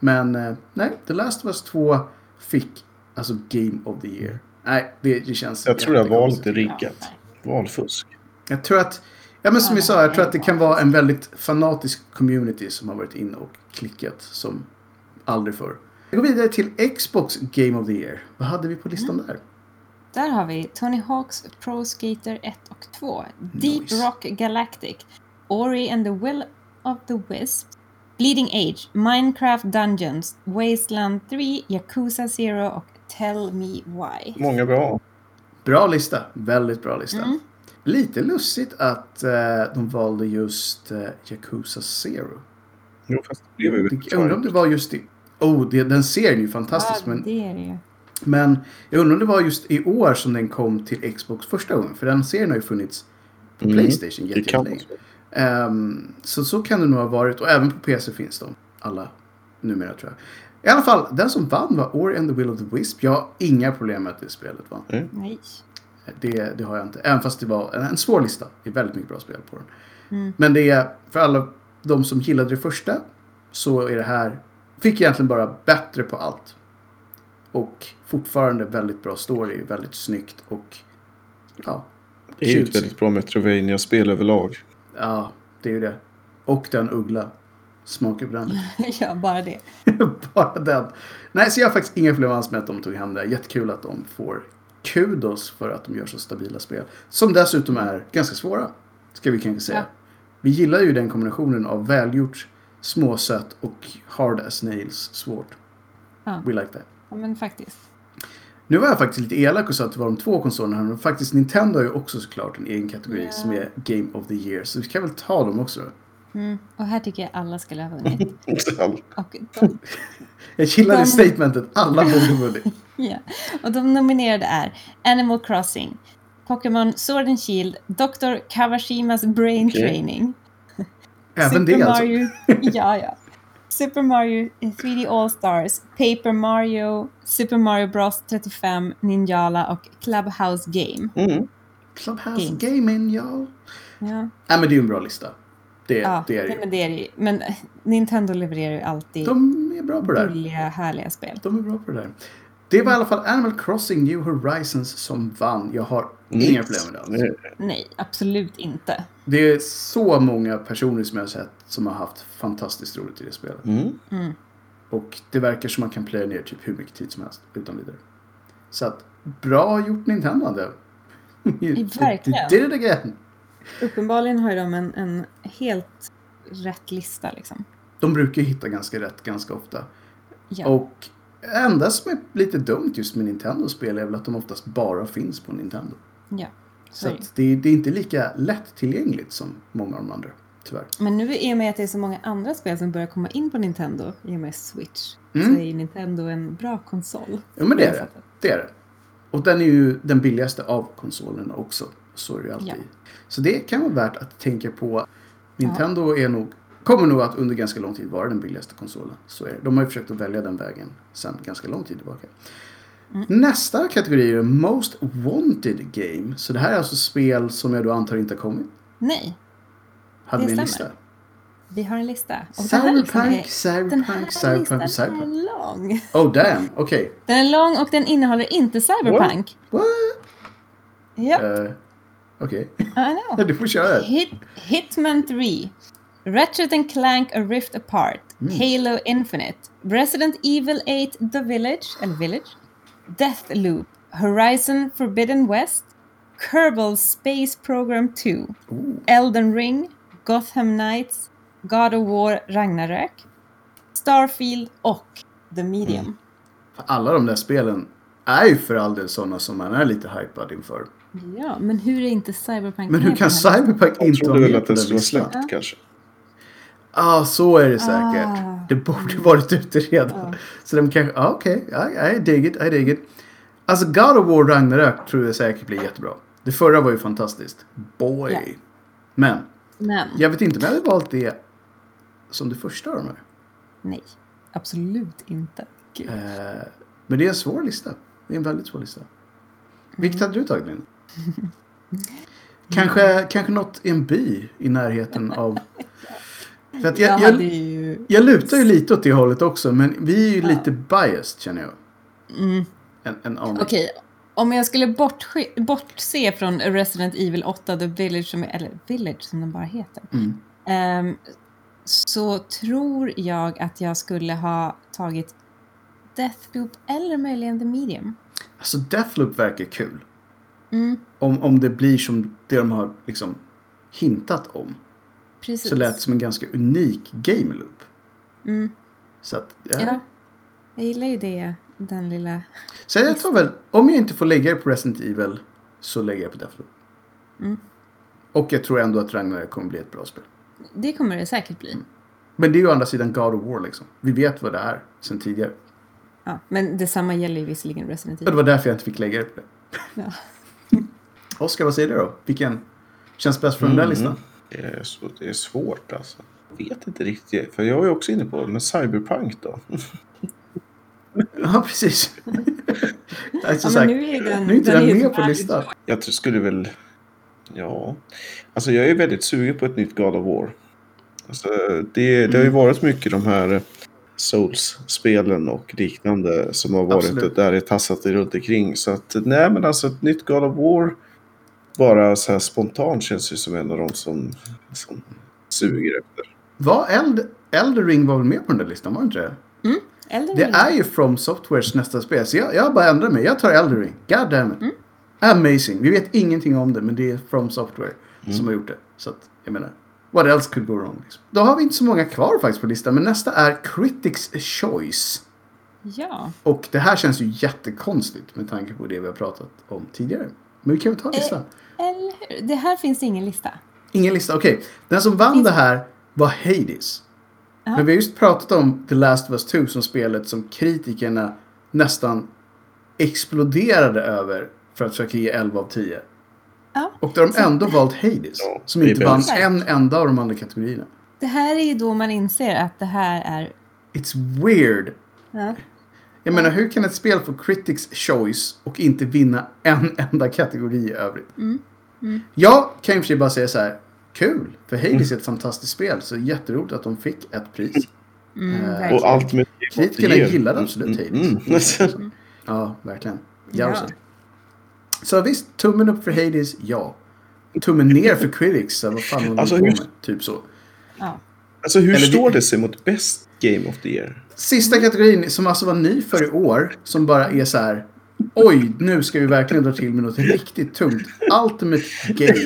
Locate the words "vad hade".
18.36-18.68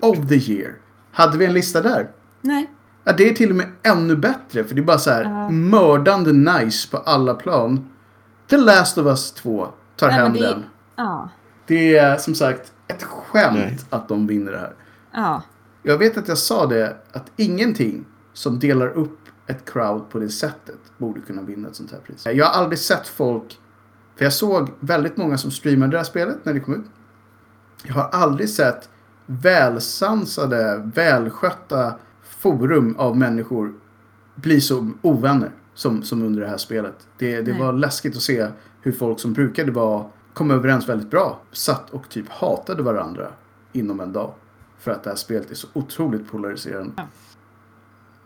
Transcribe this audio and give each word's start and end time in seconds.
of 0.00 0.28
the 0.28 0.52
Year. 0.52 0.72
Hade 1.12 1.38
vi 1.38 1.44
en 1.44 1.52
lista 1.52 1.80
där? 1.82 2.08
Nej. 2.40 2.70
Ja, 3.04 3.12
det 3.12 3.28
är 3.28 3.34
till 3.34 3.50
och 3.50 3.56
med 3.56 3.66
ännu 3.82 4.16
bättre. 4.16 4.64
För 4.64 4.74
det 4.74 4.80
är 4.80 4.84
bara 4.84 4.98
så 4.98 5.10
här 5.10 5.24
Ja. 5.24 5.50
mördande 5.50 6.32
nice 6.32 6.90
på 6.90 6.96
alla 6.96 7.34
plan. 7.34 7.88
The 8.50 8.56
Last 8.56 8.98
of 8.98 9.06
Us 9.06 9.32
2 9.32 9.68
tar 9.96 10.08
Nej, 10.08 10.16
hem 10.16 10.32
det- 10.32 10.40
den. 10.40 10.62
Ja. 10.96 11.30
Det 11.66 11.96
är 11.96 12.16
som 12.16 12.34
sagt 12.34 12.72
ett 12.88 13.02
skämt 13.02 13.54
Nej. 13.58 13.78
att 13.90 14.08
de 14.08 14.26
vinner 14.26 14.52
det 14.52 14.58
här. 14.58 14.72
Ja. 15.12 15.42
Jag 15.82 15.98
vet 15.98 16.16
att 16.18 16.28
jag 16.28 16.38
sa 16.38 16.66
det, 16.66 16.96
att 17.12 17.30
ingenting 17.36 18.04
som 18.34 18.58
delar 18.58 18.88
upp 18.88 19.18
ett 19.46 19.64
crowd 19.64 20.10
på 20.10 20.18
det 20.18 20.28
sättet 20.28 20.78
borde 20.98 21.20
kunna 21.20 21.42
vinna 21.42 21.68
ett 21.68 21.76
sånt 21.76 21.92
här 21.92 21.98
pris. 21.98 22.26
Jag 22.26 22.46
har 22.46 22.52
aldrig 22.62 22.78
sett 22.78 23.08
folk, 23.08 23.58
för 24.16 24.24
jag 24.24 24.32
såg 24.32 24.70
väldigt 24.80 25.16
många 25.16 25.38
som 25.38 25.50
streamade 25.50 25.92
det 25.92 25.96
här 25.96 26.04
spelet 26.04 26.44
när 26.44 26.54
det 26.54 26.60
kom 26.60 26.74
ut. 26.74 26.86
Jag 27.82 27.94
har 27.94 28.08
aldrig 28.08 28.48
sett 28.48 28.88
välsansade, 29.26 30.90
välskötta 30.94 31.94
forum 32.22 32.96
av 32.98 33.16
människor 33.16 33.74
bli 34.34 34.60
så 34.60 34.90
ovänner 35.02 35.50
som, 35.74 36.02
som 36.02 36.22
under 36.22 36.42
det 36.42 36.48
här 36.48 36.56
spelet. 36.56 37.06
Det, 37.18 37.40
det 37.40 37.52
Nej. 37.52 37.60
var 37.60 37.72
läskigt 37.72 38.16
att 38.16 38.22
se 38.22 38.48
hur 38.80 38.92
folk 38.92 39.20
som 39.20 39.32
brukade 39.32 39.72
vara, 39.72 40.04
kom 40.34 40.50
överens 40.50 40.88
väldigt 40.88 41.10
bra, 41.10 41.40
satt 41.52 41.90
och 41.90 42.08
typ 42.08 42.28
hatade 42.28 42.82
varandra 42.82 43.28
inom 43.72 44.00
en 44.00 44.12
dag. 44.12 44.34
För 44.78 44.90
att 44.90 45.02
det 45.02 45.10
här 45.10 45.16
spelet 45.16 45.50
är 45.50 45.54
så 45.54 45.66
otroligt 45.72 46.30
polariserande. 46.30 46.92
Ja. 46.96 47.02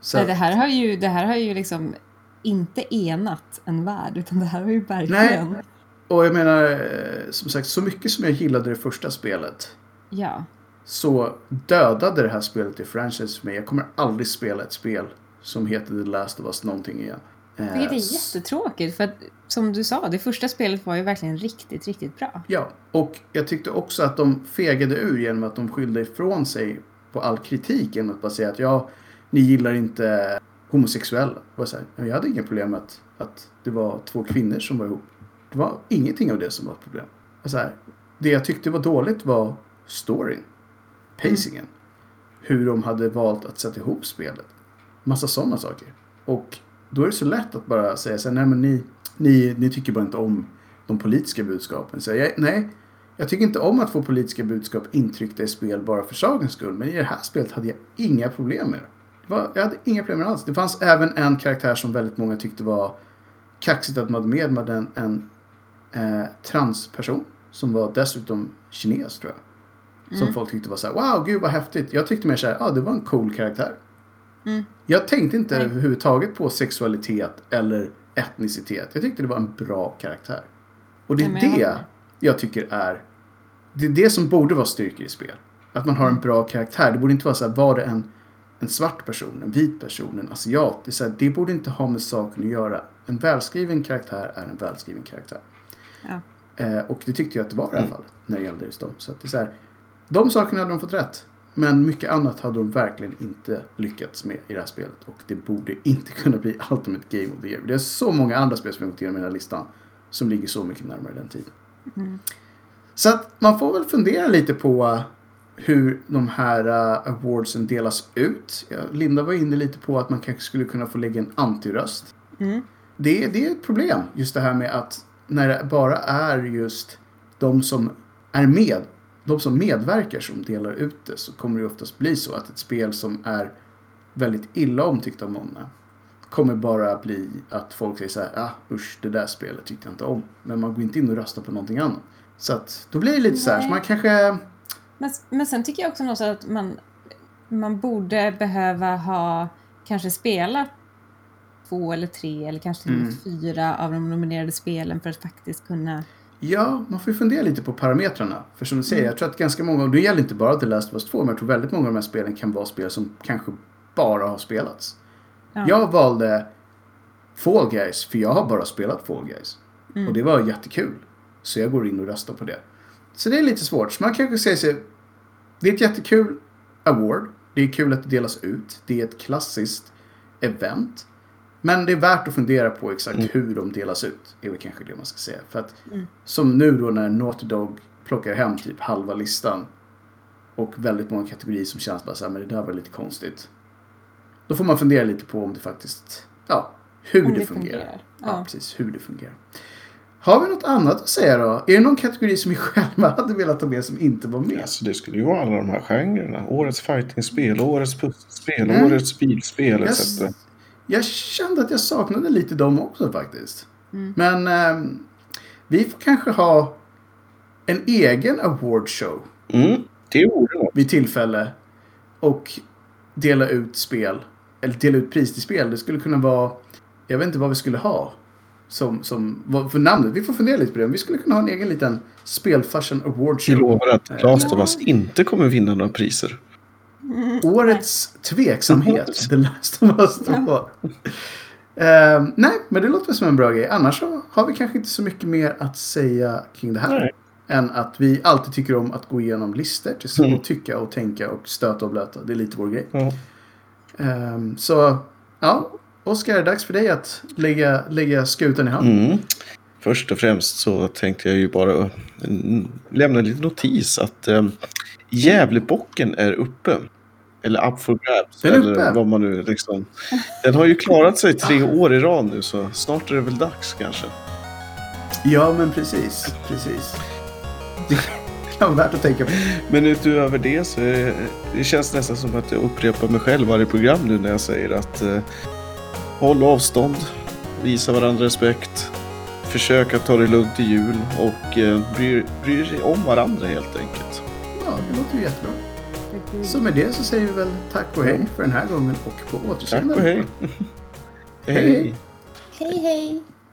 Så, 0.00 0.16
Nej, 0.16 0.26
det, 0.26 0.32
här 0.32 0.56
har 0.56 0.66
ju, 0.66 0.96
det 0.96 1.08
här 1.08 1.26
har 1.26 1.36
ju 1.36 1.54
liksom 1.54 1.94
inte 2.42 2.94
enat 2.94 3.60
en 3.64 3.84
värld, 3.84 4.16
utan 4.16 4.40
det 4.40 4.46
här 4.46 4.62
har 4.62 4.70
ju 4.70 4.80
verkligen... 4.84 5.56
och 6.08 6.26
jag 6.26 6.34
menar, 6.34 6.70
eh, 6.70 7.30
som 7.30 7.50
sagt, 7.50 7.66
så 7.66 7.82
mycket 7.82 8.10
som 8.10 8.24
jag 8.24 8.32
gillade 8.32 8.70
det 8.70 8.76
första 8.76 9.10
spelet 9.10 9.76
Ja. 10.10 10.44
så 10.84 11.34
dödade 11.48 12.22
det 12.22 12.28
här 12.28 12.40
spelet 12.40 12.80
i 12.80 12.84
franchise 12.84 13.40
för 13.40 13.46
mig. 13.46 13.54
Jag 13.56 13.66
kommer 13.66 13.86
aldrig 13.94 14.26
spela 14.26 14.62
ett 14.62 14.72
spel 14.72 15.04
som 15.42 15.66
heter 15.66 16.04
The 16.04 16.10
Last 16.10 16.40
of 16.40 16.46
Us 16.46 16.64
någonting 16.64 17.00
igen. 17.00 17.20
Vilket 17.56 17.92
är 17.92 17.96
Eh, 17.96 18.12
jättetråkigt 18.12 18.96
för 18.96 19.04
att 19.04 19.14
som 19.48 19.72
du 19.72 19.84
sa, 19.84 20.08
det 20.08 20.18
första 20.18 20.48
spelet 20.48 20.86
var 20.86 20.96
ju 20.96 21.02
verkligen 21.02 21.36
riktigt, 21.38 21.86
riktigt 21.86 22.18
bra. 22.18 22.42
Ja, 22.46 22.68
och 22.92 23.20
jag 23.32 23.48
tyckte 23.48 23.70
också 23.70 24.02
att 24.02 24.16
de 24.16 24.44
fegade 24.52 24.96
ur 24.96 25.18
genom 25.18 25.44
att 25.44 25.56
de 25.56 25.72
skyllde 25.72 26.00
ifrån 26.00 26.46
sig 26.46 26.80
på 27.12 27.20
all 27.20 27.38
kritik 27.38 27.96
genom 27.96 28.14
att 28.14 28.22
bara 28.22 28.30
säga 28.30 28.48
att 28.48 28.58
ja, 28.58 28.90
ni 29.30 29.40
gillar 29.40 29.74
inte 29.74 30.38
homosexuella. 30.70 31.32
Och 31.54 31.62
jag, 31.62 31.68
så 31.68 31.76
här, 31.76 32.06
jag 32.06 32.14
hade 32.14 32.28
inga 32.28 32.42
problem 32.42 32.70
med 32.70 32.80
att, 32.80 33.00
att 33.18 33.50
det 33.64 33.70
var 33.70 34.00
två 34.04 34.24
kvinnor 34.24 34.58
som 34.58 34.78
var 34.78 34.86
ihop. 34.86 35.02
Det 35.52 35.58
var 35.58 35.78
ingenting 35.88 36.32
av 36.32 36.38
det 36.38 36.50
som 36.50 36.66
var 36.66 36.72
ett 36.72 36.80
problem. 36.80 37.06
Och 37.42 37.50
så 37.50 37.56
här, 37.56 37.74
det 38.18 38.28
jag 38.28 38.44
tyckte 38.44 38.70
var 38.70 38.80
dåligt 38.80 39.26
var 39.26 39.56
storyn, 39.86 40.42
pacingen, 41.22 41.66
hur 42.42 42.66
de 42.66 42.82
hade 42.82 43.08
valt 43.08 43.44
att 43.44 43.58
sätta 43.58 43.80
ihop 43.80 44.06
spelet. 44.06 44.46
Massa 45.04 45.26
sådana 45.26 45.56
saker. 45.56 45.88
Och 46.24 46.58
då 46.90 47.02
är 47.02 47.06
det 47.06 47.12
så 47.12 47.24
lätt 47.24 47.54
att 47.54 47.66
bara 47.66 47.96
säga 47.96 48.18
så 48.18 48.28
här, 48.28 48.34
nej 48.34 48.46
men 48.46 48.62
ni, 48.62 48.84
ni, 49.16 49.54
ni 49.58 49.70
tycker 49.70 49.92
bara 49.92 50.04
inte 50.04 50.16
om 50.16 50.46
de 50.86 50.98
politiska 50.98 51.44
budskapen. 51.44 52.00
Så 52.00 52.14
jag, 52.14 52.32
nej, 52.36 52.68
jag 53.16 53.28
tycker 53.28 53.44
inte 53.44 53.58
om 53.58 53.80
att 53.80 53.90
få 53.90 54.02
politiska 54.02 54.44
budskap 54.44 54.82
intryckta 54.92 55.42
i 55.42 55.48
spel 55.48 55.82
bara 55.82 56.04
för 56.04 56.14
sakens 56.14 56.52
skull. 56.52 56.72
Men 56.72 56.88
i 56.88 56.96
det 56.96 57.02
här 57.02 57.18
spelet 57.22 57.52
hade 57.52 57.68
jag 57.68 57.76
inga 57.96 58.28
problem 58.28 58.70
med 58.70 58.80
det 58.80 58.86
var, 59.28 59.50
jag 59.54 59.62
hade 59.62 59.76
inga 59.84 60.04
problem 60.04 60.28
alls. 60.28 60.44
Det 60.44 60.54
fanns 60.54 60.82
även 60.82 61.16
en 61.16 61.36
karaktär 61.36 61.74
som 61.74 61.92
väldigt 61.92 62.16
många 62.16 62.36
tyckte 62.36 62.64
var 62.64 62.94
kaxigt 63.60 63.98
att 63.98 64.10
man 64.10 64.22
hade 64.22 64.34
med, 64.34 64.52
med 64.52 64.68
en, 64.68 64.88
en 64.94 65.30
eh, 65.92 66.26
transperson. 66.42 67.24
Som 67.50 67.72
var 67.72 67.92
dessutom 67.94 68.50
kines 68.70 69.18
tror 69.18 69.32
jag. 69.32 70.18
Som 70.18 70.32
folk 70.32 70.50
tyckte 70.50 70.70
var 70.70 70.76
så 70.76 70.86
här, 70.86 70.94
wow, 70.94 71.24
gud 71.24 71.42
vad 71.42 71.50
häftigt. 71.50 71.92
Jag 71.92 72.06
tyckte 72.06 72.28
mer 72.28 72.36
så 72.36 72.46
här, 72.46 72.56
ja 72.60 72.66
ah, 72.66 72.70
det 72.70 72.80
var 72.80 72.92
en 72.92 73.00
cool 73.00 73.34
karaktär. 73.34 73.74
Mm. 74.46 74.64
Jag 74.86 75.08
tänkte 75.08 75.36
inte 75.36 75.56
Nej. 75.56 75.64
överhuvudtaget 75.64 76.34
på 76.34 76.50
sexualitet 76.50 77.42
eller 77.50 77.90
etnicitet. 78.14 78.88
Jag 78.92 79.02
tyckte 79.02 79.22
det 79.22 79.28
var 79.28 79.36
en 79.36 79.54
bra 79.58 79.88
karaktär. 79.88 80.40
Och 81.06 81.16
det 81.16 81.24
är 81.24 81.58
jag 81.60 81.70
det 81.70 81.78
jag 82.20 82.38
tycker 82.38 82.66
är... 82.70 83.02
Det 83.72 83.86
är 83.86 83.90
det 83.90 84.10
som 84.10 84.28
borde 84.28 84.54
vara 84.54 84.66
styrka 84.66 85.04
i 85.04 85.08
spel. 85.08 85.34
Att 85.72 85.86
man 85.86 85.96
har 85.96 86.08
en 86.08 86.20
bra 86.20 86.42
karaktär. 86.42 86.92
Det 86.92 86.98
borde 86.98 87.12
inte 87.12 87.24
vara 87.24 87.34
så 87.34 87.48
här, 87.48 87.54
var 87.54 87.74
det 87.74 87.82
en, 87.82 88.12
en 88.58 88.68
svart 88.68 89.06
person, 89.06 89.42
en 89.42 89.50
vit 89.50 89.80
person, 89.80 90.18
en 90.18 90.32
asiat. 90.32 90.84
Det, 90.84 90.90
är 90.90 90.92
så 90.92 91.04
här, 91.04 91.14
det 91.18 91.30
borde 91.30 91.52
inte 91.52 91.70
ha 91.70 91.86
med 91.86 92.02
saken 92.02 92.44
att 92.44 92.50
göra. 92.50 92.82
En 93.06 93.16
välskriven 93.16 93.82
karaktär 93.82 94.32
är 94.34 94.44
en 94.44 94.56
välskriven 94.56 95.02
karaktär. 95.02 95.40
Ja. 96.08 96.20
Eh, 96.56 96.78
och 96.78 97.02
det 97.04 97.12
tyckte 97.12 97.38
jag 97.38 97.44
att 97.44 97.50
det 97.50 97.56
var 97.56 97.68
i 97.68 97.70
det 97.72 97.80
här 97.80 97.86
fallet. 97.86 98.12
När 98.26 98.38
det 98.38 98.44
gällde 98.44 98.64
just 98.64 98.80
dem. 98.80 98.94
Så 98.98 99.12
att 99.12 99.20
det 99.20 99.26
är 99.26 99.30
så 99.30 99.38
här, 99.38 99.52
de 100.08 100.30
sakerna 100.30 100.60
hade 100.60 100.70
de 100.70 100.80
fått 100.80 100.92
rätt. 100.92 101.26
Men 101.54 101.86
mycket 101.86 102.10
annat 102.10 102.40
hade 102.40 102.58
de 102.58 102.70
verkligen 102.70 103.16
inte 103.20 103.62
lyckats 103.76 104.24
med 104.24 104.36
i 104.48 104.54
det 104.54 104.58
här 104.58 104.66
spelet. 104.66 105.04
Och 105.04 105.22
det 105.26 105.34
borde 105.34 105.74
inte 105.82 106.12
kunna 106.12 106.36
bli 106.36 106.58
Ultimate 106.70 107.18
Game 107.18 107.34
of 107.34 107.42
the 107.42 107.48
Year. 107.48 107.62
Det 107.66 107.74
är 107.74 107.78
så 107.78 108.12
många 108.12 108.36
andra 108.36 108.56
spel 108.56 108.72
som 108.72 108.84
jag 108.84 108.90
gått 108.90 109.02
igenom 109.02 109.16
i 109.16 109.20
den 109.20 109.30
här 109.30 109.34
listan. 109.34 109.66
Som 110.10 110.28
ligger 110.28 110.48
så 110.48 110.64
mycket 110.64 110.86
närmare 110.86 111.12
den 111.14 111.28
tiden. 111.28 111.50
Så 112.94 113.08
att 113.08 113.30
man 113.38 113.58
får 113.58 113.72
väl 113.72 113.84
fundera 113.84 114.26
lite 114.26 114.54
på 114.54 114.86
uh, 114.86 115.00
hur 115.64 116.00
de 116.06 116.28
här 116.28 116.66
uh, 116.66 117.08
awardsen 117.08 117.66
delas 117.66 118.08
ut. 118.14 118.72
Linda 118.92 119.22
var 119.22 119.32
inne 119.32 119.56
lite 119.56 119.78
på 119.78 119.98
att 119.98 120.10
man 120.10 120.20
kanske 120.20 120.42
skulle 120.42 120.64
kunna 120.64 120.86
få 120.86 120.98
lägga 120.98 121.20
en 121.20 121.32
antiröst. 121.34 122.14
Mm. 122.38 122.62
Det, 122.96 123.26
det 123.26 123.46
är 123.46 123.50
ett 123.50 123.62
problem, 123.62 124.00
just 124.14 124.34
det 124.34 124.40
här 124.40 124.54
med 124.54 124.70
att 124.70 125.04
när 125.26 125.48
det 125.48 125.64
bara 125.64 125.96
är 125.96 126.38
just 126.38 126.98
de 127.38 127.62
som 127.62 127.90
är 128.32 128.46
med, 128.46 128.82
de 129.24 129.40
som 129.40 129.58
medverkar 129.58 130.20
som 130.20 130.42
delar 130.42 130.72
ut 130.72 130.96
det 131.06 131.16
så 131.16 131.32
kommer 131.32 131.60
det 131.60 131.66
oftast 131.66 131.98
bli 131.98 132.16
så 132.16 132.34
att 132.34 132.50
ett 132.50 132.58
spel 132.58 132.92
som 132.92 133.22
är 133.24 133.52
väldigt 134.14 134.48
illa 134.54 134.84
omtyckt 134.84 135.22
av 135.22 135.30
många 135.30 135.70
kommer 136.30 136.54
bara 136.54 136.98
bli 136.98 137.28
att 137.50 137.74
folk 137.74 137.98
säger 137.98 138.10
så 138.10 138.20
här, 138.20 138.30
ah 138.34 138.50
usch 138.70 138.98
det 139.00 139.08
där 139.08 139.26
spelet 139.26 139.64
tyckte 139.64 139.86
jag 139.86 139.92
inte 139.92 140.04
om. 140.04 140.22
Men 140.42 140.60
man 140.60 140.74
går 140.74 140.82
inte 140.82 140.98
in 140.98 141.10
och 141.10 141.16
röstar 141.16 141.42
på 141.42 141.52
någonting 141.52 141.78
annat. 141.78 142.00
Så 142.38 142.52
att 142.52 142.88
då 142.90 142.98
blir 142.98 143.12
det 143.12 143.18
lite 143.18 143.36
så 143.36 143.50
här, 143.50 143.58
så 143.58 143.62
Nej. 143.62 143.70
man 143.70 143.80
kanske, 143.80 144.38
Men, 144.98 145.10
men 145.30 145.46
sen 145.46 145.64
tycker 145.64 145.82
jag 145.82 145.90
också 145.90 146.02
någonstans 146.02 146.38
att 146.38 146.50
man, 146.50 146.80
man 147.48 147.80
borde 147.80 148.34
behöva 148.38 148.96
ha 148.96 149.48
kanske 149.84 150.10
spelat 150.10 150.68
två 151.68 151.92
eller 151.92 152.06
tre 152.06 152.48
eller 152.48 152.58
kanske 152.58 152.82
till 152.82 152.92
och 152.92 152.98
med 152.98 153.14
fyra 153.24 153.76
av 153.76 153.92
de 153.92 154.10
nominerade 154.10 154.52
spelen 154.52 155.00
för 155.00 155.10
att 155.10 155.16
faktiskt 155.16 155.66
kunna... 155.66 156.04
ja, 156.40 156.84
man 156.88 157.00
får 157.00 157.12
ju 157.12 157.18
fundera 157.18 157.42
lite 157.42 157.62
på 157.62 157.72
parametrarna. 157.72 158.44
För 158.56 158.64
som 158.64 158.78
du 158.78 158.84
säger, 158.84 159.04
jag 159.04 159.16
tror 159.16 159.28
att 159.28 159.38
ganska 159.38 159.64
många, 159.64 159.82
och 159.82 159.90
det 159.90 160.00
gäller 160.00 160.20
inte 160.20 160.34
bara 160.34 160.56
The 160.56 160.66
Last 160.66 160.88
of 160.88 160.94
Us 160.94 161.04
2, 161.04 161.18
men 161.18 161.28
jag 161.28 161.38
tror 161.38 161.48
väldigt 161.48 161.72
många 161.72 161.86
av 161.86 161.92
de 161.92 161.96
här 161.96 162.02
spelen 162.02 162.36
kan 162.36 162.52
vara 162.52 162.66
spel 162.66 162.90
som 162.90 163.16
kanske 163.22 163.52
bara 163.94 164.26
har 164.26 164.38
spelats. 164.38 164.96
Ja. 165.52 165.64
Jag 165.68 165.92
valde 165.92 166.46
Fall 167.34 167.70
Guys 167.70 168.04
för 168.04 168.18
jag 168.18 168.32
har 168.32 168.48
bara 168.48 168.64
spelat 168.64 169.06
Fall 169.06 169.24
Guys. 169.24 169.58
Och 170.08 170.14
det 170.14 170.22
var 170.22 170.40
jättekul. 170.40 170.94
Så 171.42 171.60
jag 171.60 171.72
går 171.72 171.88
in 171.88 172.00
och 172.00 172.06
röstar 172.06 172.34
på 172.34 172.44
det. 172.44 172.60
Så 173.18 173.28
det 173.28 173.38
är 173.38 173.42
lite 173.42 173.64
svårt. 173.64 173.92
Så 173.92 174.02
man 174.02 174.14
kanske 174.14 174.38
säger 174.38 174.56
sig, 174.56 174.82
det 175.60 175.68
är 175.68 175.74
ett 175.74 175.80
jättekul 175.80 176.38
award. 176.82 177.28
Det 177.54 177.62
är 177.62 177.72
kul 177.72 177.92
att 177.92 178.02
det 178.02 178.08
delas 178.08 178.44
ut. 178.44 178.82
Det 178.86 179.00
är 179.00 179.04
ett 179.04 179.18
klassiskt 179.18 179.92
event. 180.40 181.06
Men 181.60 181.86
det 181.86 181.92
är 181.92 181.96
värt 181.96 182.28
att 182.28 182.34
fundera 182.34 182.70
på 182.70 182.92
exakt 182.92 183.18
hur 183.32 183.54
de 183.54 183.72
delas 183.72 184.04
ut. 184.04 184.36
är 184.40 184.50
väl 184.50 184.58
kanske 184.58 184.84
det 184.84 184.96
man 184.96 185.06
ska 185.06 185.18
säga. 185.18 185.38
För 185.48 185.58
att 185.58 185.74
som 186.24 186.58
nu 186.58 186.70
då 186.70 186.90
när 186.90 187.08
Naughty 187.08 187.46
Dog 187.46 187.78
plockar 188.04 188.34
hem 188.34 188.58
typ 188.58 188.80
halva 188.80 189.14
listan. 189.14 189.66
Och 190.54 190.74
väldigt 190.76 191.10
många 191.10 191.26
kategorier 191.26 191.64
som 191.64 191.80
känns 191.80 192.04
bara 192.04 192.14
så 192.14 192.24
här, 192.24 192.32
men 192.32 192.42
det 192.42 192.48
där 192.54 192.62
var 192.62 192.72
lite 192.72 192.90
konstigt. 192.90 193.48
Då 194.46 194.54
får 194.54 194.64
man 194.64 194.78
fundera 194.78 195.04
lite 195.04 195.24
på 195.24 195.44
om 195.44 195.54
det 195.54 195.60
faktiskt, 195.60 196.26
ja, 196.46 196.74
hur 197.02 197.22
det, 197.22 197.34
det 197.34 197.46
fungerar. 197.46 197.70
fungerar. 197.70 198.02
Ja. 198.18 198.26
Ja. 198.26 198.44
precis, 198.44 198.80
hur 198.80 198.90
det 198.90 198.98
fungerar. 198.98 199.34
Har 200.20 200.40
vi 200.40 200.48
något 200.54 200.64
annat 200.64 200.94
att 201.00 201.08
säga 201.08 201.38
då? 201.38 201.50
Är 201.66 201.72
det 201.72 201.80
någon 201.80 201.96
kategori 201.96 202.36
som 202.36 202.50
vi 202.50 202.56
själva 202.56 203.08
hade 203.08 203.34
velat 203.34 203.60
ta 203.60 203.66
med 203.66 203.84
som 203.84 204.00
inte 204.00 204.28
var 204.28 204.40
med? 204.40 204.60
Alltså 204.60 204.84
det 204.84 204.94
skulle 204.94 205.16
ju 205.16 205.24
vara 205.24 205.40
alla 205.40 205.56
de 205.56 205.68
här 205.70 205.80
genrerna. 205.80 206.46
Årets 206.48 206.80
fightingspel, 206.80 207.60
årets 207.60 207.94
pusselspel, 208.00 208.70
Mm. 208.70 208.84
årets 208.86 209.18
bilspel 209.18 209.80
Jag, 209.80 209.88
etc. 209.88 210.20
jag 210.86 211.04
kände 211.04 211.60
att 211.62 211.70
jag 211.70 211.80
saknade 211.80 212.30
lite 212.30 212.54
dem 212.54 212.80
också 212.80 213.12
faktiskt. 213.12 213.66
Mm. 213.92 214.14
Men 214.16 214.46
ehm, 214.48 214.98
vi 215.68 215.84
får 215.84 215.98
kanske 216.00 216.30
ha 216.30 216.76
en 217.66 217.82
egen 217.86 218.40
awardshow 218.40 219.22
Mm, 219.52 219.82
det 220.12 220.26
vore 220.26 220.58
något. 220.58 220.70
vid 220.74 220.88
tillfälle. 220.88 221.48
Och 222.20 222.60
dela 223.14 223.48
ut 223.48 223.76
spel. 223.76 224.18
Eller 224.60 224.74
dela 224.74 224.98
ut 224.98 225.10
pris 225.10 225.32
till 225.32 225.42
spel. 225.42 225.70
Det 225.70 225.76
skulle 225.76 226.00
kunna 226.00 226.16
vara... 226.16 226.52
Jag 227.06 227.18
vet 227.18 227.26
inte 227.26 227.38
vad 227.38 227.48
vi 227.48 227.54
skulle 227.54 227.78
ha. 227.78 228.12
Som, 228.68 229.02
som, 229.04 229.42
för 229.72 229.78
namnet. 229.78 230.12
Vi 230.12 230.22
får 230.22 230.32
fundera 230.32 230.56
lite 230.56 230.72
på 230.72 230.78
det. 230.78 230.86
Vi 230.86 230.98
skulle 230.98 231.18
kunna 231.18 231.34
ha 231.34 231.42
en 231.42 231.48
egen 231.48 231.68
liten 231.68 232.00
Spelfarsan 232.24 233.02
Award 233.06 233.36
Vi 233.46 233.52
Show. 233.54 233.60
lovar 233.60 233.88
att 233.88 234.22
Last 234.22 234.52
of 234.52 234.58
Us 234.58 234.76
inte 234.80 235.24
kommer 235.24 235.48
vinna 235.48 235.74
några 235.74 235.92
priser. 235.92 236.38
Årets 237.42 238.12
tveksamhet. 238.22 239.28
The 239.30 239.36
Last 239.36 239.82
of 239.82 239.90
Us 239.98 240.18
2. 240.18 240.68
Ehm, 241.76 242.32
nej, 242.36 242.52
men 242.68 242.82
det 242.82 242.88
låter 242.88 243.12
som 243.12 243.28
en 243.28 243.36
bra 243.36 243.50
grej. 243.50 243.68
Annars 243.68 243.98
så 244.00 244.22
har 244.30 244.46
vi 244.46 244.54
kanske 244.54 244.78
inte 244.78 244.90
så 244.90 245.02
mycket 245.02 245.28
mer 245.28 245.56
att 245.58 245.76
säga 245.76 246.44
kring 246.54 246.72
det 246.72 246.80
här. 246.80 247.00
Nej. 247.00 247.10
Än 247.48 247.70
att 247.70 247.94
vi 247.98 248.20
alltid 248.24 248.52
tycker 248.54 248.76
om 248.76 248.92
att 248.92 249.08
gå 249.08 249.20
igenom 249.20 249.54
listor. 249.54 249.92
Till 250.00 250.24
Mm. 250.24 250.38
att 250.38 250.44
tycka 250.44 250.78
och 250.78 250.92
tänka 250.92 251.30
och 251.30 251.48
stöta 251.48 251.84
och 251.84 251.90
blöta. 251.90 252.20
Det 252.24 252.32
är 252.32 252.36
lite 252.36 252.56
vår 252.56 252.68
grej. 252.68 252.86
Ja. 252.90 253.12
Ehm, 254.04 254.56
så, 254.56 254.96
ja. 255.40 255.70
Oskar, 256.08 256.34
det 256.34 256.40
är 256.40 256.44
dags 256.44 256.64
för 256.64 256.72
dig 256.72 256.88
att 256.88 257.22
lägga, 257.36 257.84
lägga 257.90 258.26
skutan 258.26 258.68
i 258.68 258.70
hamn. 258.70 259.06
Mm. 259.06 259.18
Först 259.80 260.12
och 260.12 260.18
främst 260.18 260.58
så 260.58 260.88
tänkte 260.88 261.28
jag 261.28 261.38
ju 261.38 261.48
bara 261.48 261.90
mm, 262.24 262.68
lämna 262.90 263.18
en 263.18 263.24
liten 263.24 263.42
notis 263.42 263.98
att 263.98 264.28
um, 264.28 264.52
Gävlebocken 265.10 266.14
är 266.18 266.32
uppe. 266.32 266.76
Eller 267.42 267.68
up 267.68 267.80
for 267.80 267.92
grabs. 267.92 268.42
Den 268.42 268.54
eller 268.54 268.72
uppe. 268.72 268.92
vad 268.94 269.06
man 269.06 269.20
nu 269.20 269.42
liksom. 269.42 269.86
Den 270.44 270.54
har 270.54 270.66
ju 270.66 270.74
klarat 270.74 271.18
sig 271.18 271.34
tre 271.34 271.62
år 271.62 271.94
i 271.94 272.00
rad 272.00 272.24
nu 272.24 272.42
så 272.42 272.70
snart 272.72 273.10
är 273.10 273.14
det 273.14 273.20
väl 273.20 273.38
dags 273.38 273.76
kanske. 273.78 274.06
Ja, 275.24 275.54
men 275.58 275.70
precis. 275.70 276.34
Precis. 276.48 276.96
Det 277.88 277.94
kan 278.58 278.76
vara 278.76 278.86
värt 278.86 278.94
att 278.94 279.02
tänka 279.02 279.24
på. 279.24 279.30
Men 279.70 279.86
utöver 279.86 280.38
det 280.38 280.64
så 280.64 280.80
är 280.80 280.84
det, 280.84 281.14
det 281.54 281.64
känns 281.64 281.94
nästan 281.94 282.16
som 282.16 282.36
att 282.36 282.52
jag 282.52 282.62
upprepar 282.62 283.08
mig 283.08 283.20
själv 283.20 283.48
varje 283.48 283.66
program 283.66 284.00
nu 284.04 284.18
när 284.18 284.30
jag 284.30 284.40
säger 284.40 284.70
att 284.70 285.02
eh, 285.02 285.18
håll 286.18 286.42
avstånd, 286.42 286.96
visa 287.62 287.92
varandra 287.92 288.24
respekt, 288.24 288.90
försök 289.42 289.94
att 289.94 290.06
ta 290.06 290.16
det 290.16 290.26
lugnt 290.26 290.60
i 290.60 290.62
jul 290.62 290.96
och 291.18 291.58
eh, 291.58 291.80
bry, 291.96 292.22
bry 292.42 292.64
sig 292.66 292.82
om 292.82 293.04
varandra 293.04 293.46
helt 293.46 293.76
enkelt. 293.76 294.22
Ja, 294.66 294.78
det 294.90 294.98
låter 294.98 295.16
ju 295.16 295.22
jättebra. 295.22 295.52
Så 296.44 296.58
med 296.58 296.74
det 296.74 296.92
så 296.94 297.02
säger 297.04 297.26
vi 297.26 297.32
väl 297.32 297.48
tack 297.72 297.96
och 297.96 298.04
hej 298.04 298.26
för 298.36 298.42
den 298.42 298.52
här 298.52 298.66
gången 298.66 298.96
och 299.04 299.30
på 299.30 299.38
Tack 299.38 299.50
återseende. 299.56 299.94
och 299.94 300.00
hej! 300.00 300.24
Hej. 301.46 301.54
hej. 301.72 301.94
Hej 302.58 302.78
hej! 302.82 303.22